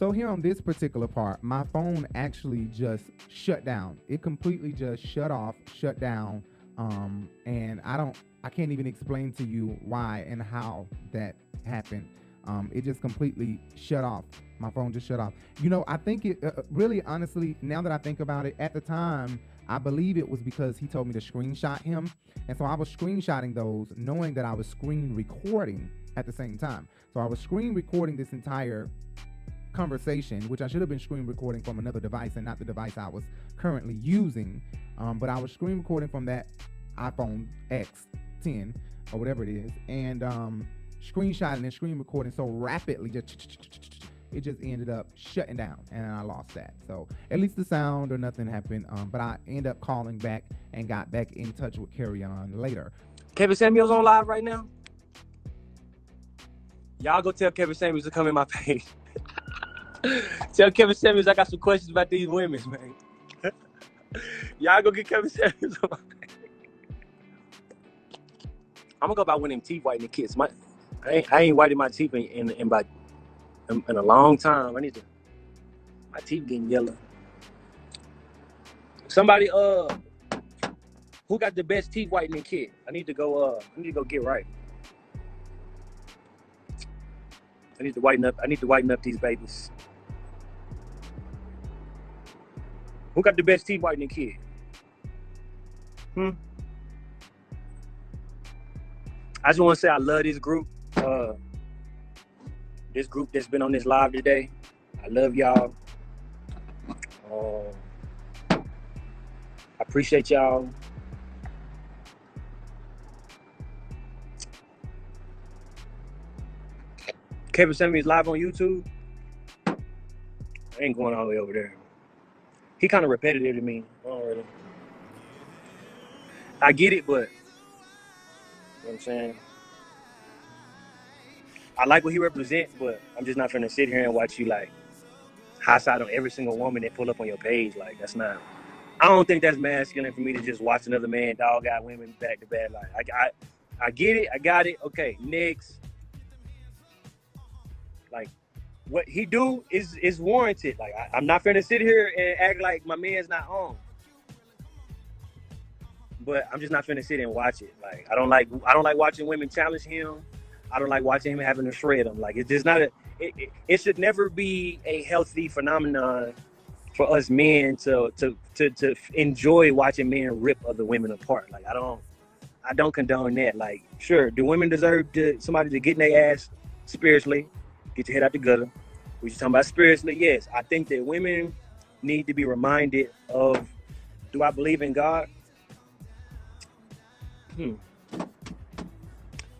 So 0.00 0.12
here 0.12 0.28
on 0.28 0.40
this 0.40 0.62
particular 0.62 1.06
part, 1.06 1.42
my 1.42 1.62
phone 1.74 2.08
actually 2.14 2.64
just 2.72 3.04
shut 3.28 3.66
down. 3.66 3.98
It 4.08 4.22
completely 4.22 4.72
just 4.72 5.06
shut 5.06 5.30
off, 5.30 5.56
shut 5.78 6.00
down. 6.00 6.42
Um, 6.78 7.28
and 7.44 7.82
I 7.84 7.98
don't, 7.98 8.16
I 8.42 8.48
can't 8.48 8.72
even 8.72 8.86
explain 8.86 9.30
to 9.32 9.44
you 9.44 9.76
why 9.84 10.24
and 10.26 10.42
how 10.42 10.86
that 11.12 11.36
happened. 11.66 12.08
Um, 12.46 12.70
it 12.72 12.84
just 12.84 13.02
completely 13.02 13.60
shut 13.74 14.02
off. 14.02 14.24
My 14.58 14.70
phone 14.70 14.90
just 14.90 15.06
shut 15.06 15.20
off. 15.20 15.34
You 15.60 15.68
know, 15.68 15.84
I 15.86 15.98
think 15.98 16.24
it 16.24 16.42
uh, 16.42 16.62
really, 16.70 17.02
honestly, 17.02 17.58
now 17.60 17.82
that 17.82 17.92
I 17.92 17.98
think 17.98 18.20
about 18.20 18.46
it, 18.46 18.56
at 18.58 18.72
the 18.72 18.80
time, 18.80 19.38
I 19.68 19.76
believe 19.76 20.16
it 20.16 20.26
was 20.26 20.40
because 20.40 20.78
he 20.78 20.86
told 20.86 21.08
me 21.08 21.12
to 21.12 21.20
screenshot 21.20 21.82
him. 21.82 22.10
And 22.48 22.56
so 22.56 22.64
I 22.64 22.74
was 22.74 22.88
screenshotting 22.88 23.54
those, 23.54 23.88
knowing 23.96 24.32
that 24.32 24.46
I 24.46 24.54
was 24.54 24.66
screen 24.66 25.14
recording 25.14 25.90
at 26.16 26.24
the 26.24 26.32
same 26.32 26.56
time. 26.56 26.88
So 27.12 27.20
I 27.20 27.26
was 27.26 27.38
screen 27.38 27.74
recording 27.74 28.16
this 28.16 28.32
entire 28.32 28.88
conversation, 29.72 30.42
which 30.48 30.60
I 30.60 30.66
should 30.66 30.80
have 30.80 30.88
been 30.88 30.98
screen 30.98 31.26
recording 31.26 31.62
from 31.62 31.78
another 31.78 32.00
device 32.00 32.36
and 32.36 32.44
not 32.44 32.58
the 32.58 32.64
device 32.64 32.98
I 32.98 33.08
was 33.08 33.24
currently 33.56 33.94
using. 33.94 34.62
Um, 34.98 35.18
but 35.18 35.28
I 35.28 35.38
was 35.38 35.52
screen 35.52 35.78
recording 35.78 36.08
from 36.08 36.24
that 36.26 36.46
iPhone 36.98 37.46
X10 37.70 38.74
or 39.12 39.18
whatever 39.18 39.42
it 39.42 39.48
is, 39.48 39.70
and 39.88 40.22
um, 40.22 40.66
screenshotting 41.02 41.62
and 41.62 41.72
screen 41.72 41.98
recording 41.98 42.32
so 42.32 42.46
rapidly, 42.46 43.10
just 43.10 43.58
it 44.32 44.42
just 44.42 44.60
ended 44.62 44.88
up 44.88 45.08
shutting 45.14 45.56
down, 45.56 45.78
and 45.90 46.06
I 46.06 46.22
lost 46.22 46.54
that. 46.54 46.74
So 46.86 47.08
at 47.30 47.40
least 47.40 47.56
the 47.56 47.64
sound 47.64 48.12
or 48.12 48.18
nothing 48.18 48.46
happened. 48.46 48.86
Um, 48.90 49.08
but 49.10 49.20
I 49.20 49.38
end 49.48 49.66
up 49.66 49.80
calling 49.80 50.18
back 50.18 50.44
and 50.72 50.88
got 50.88 51.10
back 51.10 51.32
in 51.32 51.52
touch 51.52 51.78
with 51.78 51.90
Kerrion 51.90 52.56
later. 52.56 52.92
Kevin 53.34 53.56
Samuels 53.56 53.90
on 53.90 54.04
live 54.04 54.28
right 54.28 54.44
now. 54.44 54.66
Y'all 57.00 57.22
go 57.22 57.32
tell 57.32 57.50
Kevin 57.50 57.74
Samuels 57.74 58.04
to 58.04 58.10
come 58.10 58.26
in 58.26 58.34
my 58.34 58.44
page. 58.44 58.84
Tell 60.52 60.70
Kevin 60.70 60.94
Samuels 60.94 61.26
I 61.28 61.34
got 61.34 61.48
some 61.48 61.58
questions 61.58 61.90
about 61.90 62.10
these 62.10 62.28
women, 62.28 62.60
man. 62.70 63.52
Y'all 64.58 64.82
go 64.82 64.90
get 64.90 65.08
Kevin 65.08 65.30
Samuels 65.30 65.78
on 65.82 65.88
my 65.90 65.96
page. 65.96 66.30
I'm 69.02 69.08
gonna 69.08 69.14
go 69.14 69.24
by 69.24 69.34
one 69.34 69.50
of 69.50 69.50
them 69.50 69.60
teeth 69.60 69.84
whitening 69.84 70.08
kits. 70.08 70.36
My, 70.36 70.48
I 71.06 71.10
ain't, 71.10 71.32
I 71.32 71.40
ain't 71.42 71.56
whitening 71.56 71.78
my 71.78 71.88
teeth 71.88 72.14
in, 72.14 72.24
in, 72.24 72.50
in 72.50 72.66
about 72.66 72.86
in, 73.70 73.82
in 73.88 73.96
a 73.96 74.02
long 74.02 74.36
time. 74.36 74.76
I 74.76 74.80
need 74.80 74.94
to. 74.94 75.02
My 76.12 76.18
teeth 76.20 76.46
getting 76.46 76.68
yellow. 76.68 76.96
Somebody, 79.08 79.50
uh, 79.50 79.88
who 81.28 81.38
got 81.38 81.54
the 81.54 81.64
best 81.64 81.92
teeth 81.92 82.10
whitening 82.10 82.42
kit? 82.42 82.72
I 82.86 82.90
need 82.90 83.06
to 83.06 83.14
go. 83.14 83.42
Uh, 83.42 83.60
I 83.60 83.80
need 83.80 83.86
to 83.86 83.92
go 83.92 84.04
get 84.04 84.24
right. 84.24 84.46
I 87.78 87.82
need 87.82 87.94
to 87.94 88.00
whiten 88.00 88.24
up. 88.24 88.34
I 88.42 88.46
need 88.46 88.60
to 88.60 88.66
whiten 88.66 88.90
up 88.90 89.02
these 89.02 89.18
babies. 89.18 89.70
Who 93.14 93.22
got 93.22 93.36
the 93.36 93.42
best 93.42 93.66
teeth 93.66 93.80
whitening 93.80 94.08
kit? 94.08 94.34
Hmm. 96.14 96.30
I 99.42 99.48
just 99.48 99.60
want 99.60 99.76
to 99.76 99.80
say 99.80 99.88
I 99.88 99.96
love 99.96 100.22
this 100.24 100.38
group. 100.38 100.66
Uh, 100.96 101.32
this 102.94 103.06
group 103.06 103.30
that's 103.32 103.46
been 103.46 103.62
on 103.62 103.72
this 103.72 103.86
live 103.86 104.12
today. 104.12 104.50
I 105.02 105.08
love 105.08 105.34
y'all. 105.34 105.74
Um, 107.32 107.72
I 108.50 108.62
appreciate 109.80 110.30
y'all. 110.30 110.68
Kevin 117.52 117.92
me 117.92 118.02
live 118.02 118.28
on 118.28 118.38
YouTube. 118.38 118.84
I 119.66 119.76
ain't 120.80 120.96
going 120.96 121.14
all 121.14 121.24
the 121.24 121.30
way 121.30 121.38
over 121.38 121.52
there. 121.52 121.79
He 122.80 122.88
kind 122.88 123.04
of 123.04 123.10
repetitive 123.10 123.56
to 123.56 123.62
me. 123.62 123.84
Don't 124.02 124.26
really. 124.26 124.44
I 126.62 126.72
get 126.72 126.94
it, 126.94 127.06
but 127.06 127.28
what 128.84 128.94
I'm 128.94 128.98
saying. 128.98 129.36
I 131.78 131.84
like 131.84 132.04
what 132.04 132.12
he 132.12 132.18
represents, 132.18 132.74
but 132.78 133.00
I'm 133.18 133.24
just 133.24 133.36
not 133.36 133.52
gonna 133.52 133.68
sit 133.68 133.88
here 133.88 134.04
and 134.04 134.14
watch 134.14 134.38
you 134.38 134.46
like 134.46 134.70
high 135.62 135.78
side 135.78 136.00
on 136.00 136.08
every 136.10 136.30
single 136.30 136.56
woman 136.56 136.82
that 136.82 136.94
pull 136.94 137.10
up 137.10 137.20
on 137.20 137.26
your 137.26 137.36
page. 137.36 137.76
Like 137.76 137.98
that's 137.98 138.16
not. 138.16 138.38
I 138.98 139.08
don't 139.08 139.26
think 139.26 139.42
that's 139.42 139.58
masculine 139.58 140.12
for 140.12 140.20
me 140.20 140.32
to 140.32 140.40
just 140.40 140.62
watch 140.62 140.86
another 140.86 141.08
man 141.08 141.36
dog 141.36 141.66
out 141.66 141.84
women 141.84 142.14
back 142.18 142.40
to 142.40 142.46
back. 142.46 142.70
Like 142.70 143.08
I, 143.14 143.24
I, 143.24 143.30
I 143.86 143.90
get 143.90 144.16
it. 144.16 144.28
I 144.32 144.38
got 144.38 144.66
it. 144.66 144.78
Okay, 144.84 145.18
next. 145.20 145.74
Like 148.10 148.28
what 148.90 149.08
he 149.08 149.24
do 149.24 149.64
is 149.70 149.96
is 149.96 150.18
warranted. 150.20 150.78
Like 150.78 150.92
I, 150.94 151.16
I'm 151.16 151.24
not 151.24 151.44
gonna 151.44 151.62
sit 151.62 151.80
here 151.80 152.12
and 152.16 152.40
act 152.40 152.60
like 152.60 152.84
my 152.84 152.96
man's 152.96 153.28
not 153.28 153.48
on. 153.48 153.76
But 156.22 156.48
I'm 156.52 156.60
just 156.60 156.72
not 156.72 156.86
gonna 156.86 157.02
sit 157.02 157.20
and 157.20 157.32
watch 157.32 157.62
it. 157.62 157.74
Like 157.80 158.08
I 158.10 158.14
don't 158.14 158.28
like 158.28 158.48
I 158.66 158.74
don't 158.74 158.82
like 158.82 158.96
watching 158.96 159.26
women 159.26 159.48
challenge 159.48 159.84
him. 159.84 160.16
I 160.72 160.78
don't 160.78 160.88
like 160.88 161.02
watching 161.02 161.32
him 161.32 161.38
having 161.38 161.64
to 161.64 161.72
shred 161.72 162.06
him. 162.06 162.20
Like 162.20 162.36
it's 162.36 162.48
just 162.48 162.64
not 162.64 162.82
a. 162.82 162.90
It, 163.18 163.34
it, 163.36 163.52
it 163.68 163.80
should 163.80 163.98
never 163.98 164.28
be 164.28 164.80
a 164.84 165.02
healthy 165.02 165.46
phenomenon 165.46 166.32
for 166.94 167.16
us 167.16 167.30
men 167.30 167.76
to 167.76 168.12
to 168.16 168.36
to 168.56 168.70
to 168.70 168.94
enjoy 169.14 169.72
watching 169.72 170.08
men 170.08 170.40
rip 170.40 170.58
other 170.68 170.84
women 170.84 171.12
apart. 171.12 171.50
Like 171.52 171.66
I 171.66 171.72
don't 171.72 172.00
I 172.68 172.74
don't 172.74 172.92
condone 172.92 173.34
that. 173.34 173.56
Like 173.56 173.82
sure, 173.98 174.30
do 174.30 174.44
women 174.44 174.68
deserve 174.68 175.12
to 175.12 175.40
somebody 175.40 175.70
to 175.70 175.80
get 175.80 175.92
in 175.92 175.98
their 175.98 176.32
ass 176.32 176.50
spiritually, 176.86 177.46
get 177.94 178.08
your 178.08 178.14
head 178.14 178.22
out 178.22 178.32
the 178.32 178.38
gutter? 178.38 178.70
We 179.20 179.28
just 179.28 179.40
talking 179.40 179.54
about 179.54 179.66
spiritually. 179.66 180.16
Yes, 180.18 180.48
I 180.54 180.62
think 180.62 180.88
that 180.88 181.04
women 181.04 181.54
need 182.02 182.26
to 182.26 182.34
be 182.34 182.44
reminded 182.44 183.10
of. 183.28 183.66
Do 184.32 184.42
I 184.42 184.50
believe 184.50 184.80
in 184.80 184.92
God? 184.92 185.28
Hmm. 187.56 187.74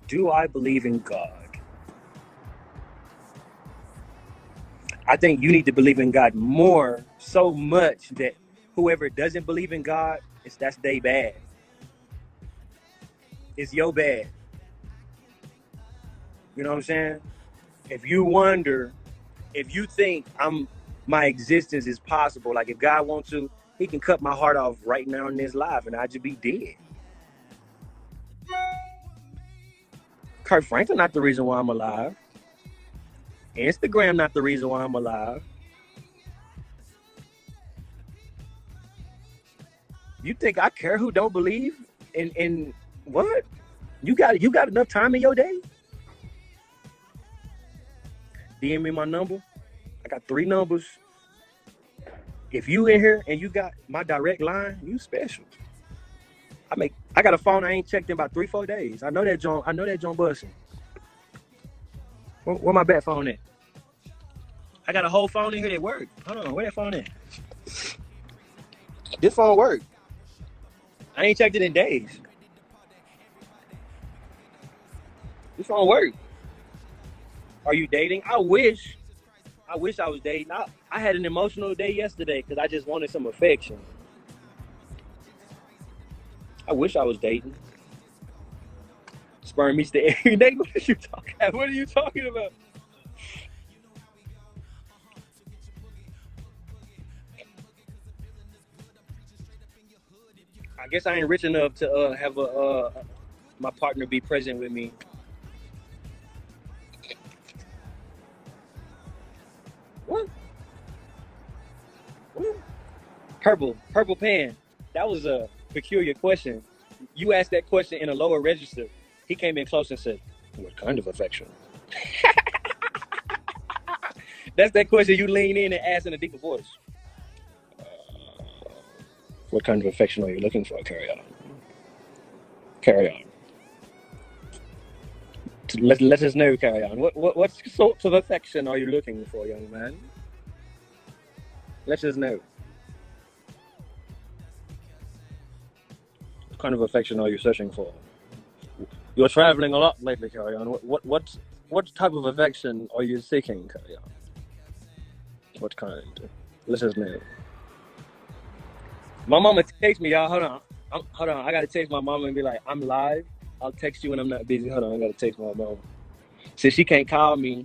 Do 0.06 0.30
I 0.30 0.46
believe 0.46 0.86
in 0.86 1.00
God? 1.00 1.32
I 5.06 5.16
think 5.16 5.42
you 5.42 5.50
need 5.50 5.66
to 5.66 5.72
believe 5.72 5.98
in 5.98 6.12
God 6.12 6.34
more, 6.34 7.04
so 7.18 7.50
much 7.50 8.10
that 8.10 8.34
whoever 8.76 9.08
doesn't 9.08 9.44
believe 9.44 9.72
in 9.72 9.82
God, 9.82 10.20
it's 10.44 10.56
that's 10.56 10.76
they 10.76 11.00
bad. 11.00 11.34
It's 13.56 13.74
your 13.74 13.92
bad. 13.92 14.28
You 16.56 16.62
know 16.62 16.70
what 16.70 16.76
I'm 16.76 16.82
saying? 16.82 17.20
If 17.90 18.06
you 18.06 18.24
wonder, 18.24 18.92
if 19.54 19.74
you 19.74 19.86
think 19.86 20.26
I'm 20.40 20.68
my 21.06 21.26
existence 21.26 21.86
is 21.88 22.00
possible, 22.00 22.54
like 22.54 22.70
if 22.70 22.78
God 22.78 23.06
wants 23.06 23.30
to, 23.30 23.50
He 23.78 23.88
can 23.88 24.00
cut 24.00 24.22
my 24.22 24.34
heart 24.34 24.56
off 24.56 24.78
right 24.86 25.08
now 25.08 25.28
in 25.28 25.36
this 25.36 25.54
life, 25.54 25.86
and 25.86 25.96
I'd 25.96 26.12
just 26.12 26.22
be 26.22 26.36
dead. 26.36 26.76
Kirk 30.44 30.64
Franklin 30.64 30.98
not 30.98 31.12
the 31.12 31.20
reason 31.20 31.46
why 31.46 31.58
I'm 31.60 31.70
alive. 31.70 32.16
Instagram 33.56 34.16
not 34.16 34.34
the 34.34 34.42
reason 34.42 34.68
why 34.68 34.84
I'm 34.84 34.94
alive. 34.94 35.42
You 40.22 40.34
think 40.34 40.58
I 40.58 40.70
care 40.70 40.98
who 40.98 41.12
don't 41.12 41.32
believe 41.32 41.76
in 42.14 42.30
in 42.36 42.74
what? 43.06 43.44
You 44.02 44.14
got 44.14 44.42
you 44.42 44.50
got 44.50 44.68
enough 44.68 44.88
time 44.88 45.14
in 45.14 45.22
your 45.22 45.34
day? 45.34 45.60
DM 48.60 48.82
me 48.82 48.90
my 48.90 49.04
number. 49.04 49.42
I 50.04 50.08
got 50.08 50.26
three 50.26 50.44
numbers. 50.44 50.86
If 52.52 52.68
you 52.68 52.86
in 52.88 53.00
here 53.00 53.22
and 53.26 53.40
you 53.40 53.48
got 53.48 53.72
my 53.88 54.02
direct 54.02 54.40
line, 54.40 54.80
you 54.82 54.98
special. 54.98 55.44
I 56.70 56.76
make 56.76 56.92
I 57.16 57.22
got 57.22 57.34
a 57.34 57.38
phone 57.38 57.64
I 57.64 57.72
ain't 57.72 57.86
checked 57.86 58.10
in 58.10 58.14
about 58.14 58.32
three, 58.32 58.46
four 58.46 58.66
days. 58.66 59.02
I 59.02 59.10
know 59.10 59.24
that 59.24 59.40
John 59.40 59.62
I 59.66 59.72
know 59.72 59.86
that 59.86 60.00
John 60.00 60.16
Bussin. 60.16 60.48
Where, 62.44 62.56
where 62.56 62.74
my 62.74 62.84
bat 62.84 63.04
phone 63.04 63.28
at? 63.28 63.38
I 64.88 64.92
got 64.92 65.04
a 65.04 65.08
whole 65.08 65.28
phone 65.28 65.54
in 65.54 65.60
here 65.60 65.70
that 65.70 65.82
work. 65.82 66.08
Hold 66.26 66.46
on, 66.46 66.54
where 66.54 66.64
that 66.64 66.74
phone 66.74 66.94
at? 66.94 67.08
This 69.20 69.34
phone 69.34 69.56
work. 69.56 69.82
I 71.16 71.26
ain't 71.26 71.38
checked 71.38 71.54
it 71.54 71.62
in 71.62 71.72
days. 71.72 72.20
This 75.56 75.66
phone 75.66 75.86
work. 75.86 76.14
Are 77.66 77.74
you 77.74 77.86
dating? 77.86 78.22
I 78.26 78.38
wish. 78.38 78.96
I 79.68 79.76
wish 79.76 79.98
I 80.00 80.08
was 80.08 80.20
dating. 80.20 80.50
I, 80.50 80.66
I 80.90 80.98
had 81.00 81.16
an 81.16 81.24
emotional 81.24 81.74
day 81.74 81.92
yesterday 81.92 82.42
because 82.42 82.58
I 82.58 82.66
just 82.66 82.86
wanted 82.86 83.10
some 83.10 83.26
affection. 83.26 83.78
I 86.66 86.72
wish 86.72 86.96
I 86.96 87.04
was 87.04 87.18
dating. 87.18 87.54
Sperm 89.42 89.76
meets 89.76 89.90
the 89.90 90.08
egg. 90.26 90.38
Nate, 90.38 90.58
what 90.58 90.68
are 90.74 90.80
you 90.80 90.94
talking 90.94 91.34
about? 91.36 91.54
What 91.54 91.68
are 91.68 91.72
you 91.72 91.86
talking 91.86 92.26
about? 92.26 92.52
I 100.82 100.88
guess 100.88 101.06
I 101.06 101.16
ain't 101.16 101.28
rich 101.28 101.44
enough 101.44 101.74
to 101.76 101.90
uh, 101.92 102.16
have 102.16 102.38
a 102.38 102.42
uh, 102.42 102.92
my 103.58 103.70
partner 103.70 104.06
be 104.06 104.20
present 104.20 104.58
with 104.58 104.72
me 104.72 104.92
Purple, 113.40 113.76
purple 113.92 114.16
pan. 114.16 114.56
That 114.92 115.08
was 115.08 115.24
a 115.24 115.48
peculiar 115.70 116.14
question. 116.14 116.62
You 117.14 117.32
asked 117.32 117.52
that 117.52 117.68
question 117.68 118.00
in 118.02 118.08
a 118.08 118.14
lower 118.14 118.40
register. 118.40 118.86
He 119.26 119.34
came 119.34 119.56
in 119.56 119.66
close 119.66 119.90
and 119.90 119.98
said, 119.98 120.20
"What 120.56 120.76
kind 120.76 120.98
of 120.98 121.06
affection?" 121.06 121.46
That's 124.56 124.72
that 124.72 124.88
question 124.88 125.16
you 125.16 125.26
lean 125.26 125.56
in 125.56 125.72
and 125.72 125.82
ask 125.82 126.06
in 126.06 126.12
a 126.12 126.18
deeper 126.18 126.36
voice. 126.36 126.66
Uh, 127.78 127.84
what 129.50 129.64
kind 129.64 129.80
of 129.80 129.86
affection 129.86 130.24
are 130.24 130.30
you 130.30 130.40
looking 130.40 130.64
for? 130.64 130.76
Kerrion. 130.80 131.20
Carry 132.82 133.10
on. 133.10 133.29
Let, 135.78 136.00
let 136.00 136.22
us 136.22 136.34
know, 136.34 136.56
Kerrion. 136.56 136.96
What, 136.96 137.16
what 137.16 137.36
what 137.36 137.52
sorts 137.68 138.04
of 138.04 138.12
affection 138.14 138.66
are 138.68 138.78
you 138.78 138.86
looking 138.86 139.24
for, 139.26 139.46
young 139.46 139.70
man? 139.70 139.96
Let 141.86 142.04
us 142.04 142.16
know. 142.16 142.40
What 146.48 146.58
kind 146.58 146.74
of 146.74 146.82
affection 146.82 147.20
are 147.20 147.28
you 147.28 147.38
searching 147.38 147.70
for? 147.70 147.92
You're 149.16 149.28
traveling 149.28 149.74
a 149.74 149.78
lot 149.78 150.02
lately, 150.02 150.30
Kerrion. 150.30 150.66
What 150.66 150.84
what 150.84 151.04
what, 151.06 151.36
what 151.68 151.94
type 151.94 152.12
of 152.12 152.24
affection 152.26 152.88
are 152.94 153.02
you 153.02 153.20
seeking, 153.20 153.68
Kerrion? 153.68 154.02
What 155.60 155.76
kind? 155.76 156.20
Let 156.66 156.82
us 156.82 156.96
know. 156.96 157.18
My 159.26 159.38
mama 159.38 159.62
text 159.80 160.00
me, 160.00 160.10
y'all. 160.12 160.28
Hold 160.28 160.42
on. 160.42 160.60
I'm, 160.92 161.02
hold 161.12 161.28
on. 161.30 161.46
I 161.46 161.52
gotta 161.52 161.66
text 161.66 161.90
my 161.90 162.00
mama 162.00 162.26
and 162.26 162.34
be 162.34 162.42
like, 162.42 162.60
I'm 162.66 162.80
live. 162.80 163.26
I'll 163.62 163.72
text 163.72 164.02
you 164.04 164.10
when 164.10 164.18
I'm 164.18 164.28
not 164.28 164.46
busy. 164.46 164.68
Hold 164.68 164.84
on. 164.84 164.94
I 164.94 164.98
gotta 164.98 165.12
text 165.12 165.38
my 165.38 165.52
mama. 165.54 165.76
Since 166.56 166.74
she 166.74 166.84
can't 166.84 167.08
call 167.08 167.36
me, 167.36 167.64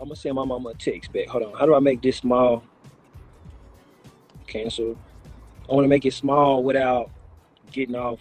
I'm 0.00 0.08
gonna 0.08 0.16
send 0.16 0.34
my 0.34 0.44
mama 0.44 0.70
a 0.70 0.74
text 0.74 1.12
back. 1.12 1.28
Hold 1.28 1.44
on. 1.44 1.54
How 1.54 1.66
do 1.66 1.74
I 1.74 1.80
make 1.80 2.02
this 2.02 2.18
small? 2.18 2.62
Cancel. 4.46 4.96
I 5.68 5.74
want 5.74 5.84
to 5.84 5.88
make 5.88 6.04
it 6.04 6.14
small 6.14 6.62
without 6.62 7.10
getting 7.72 7.96
off. 7.96 8.20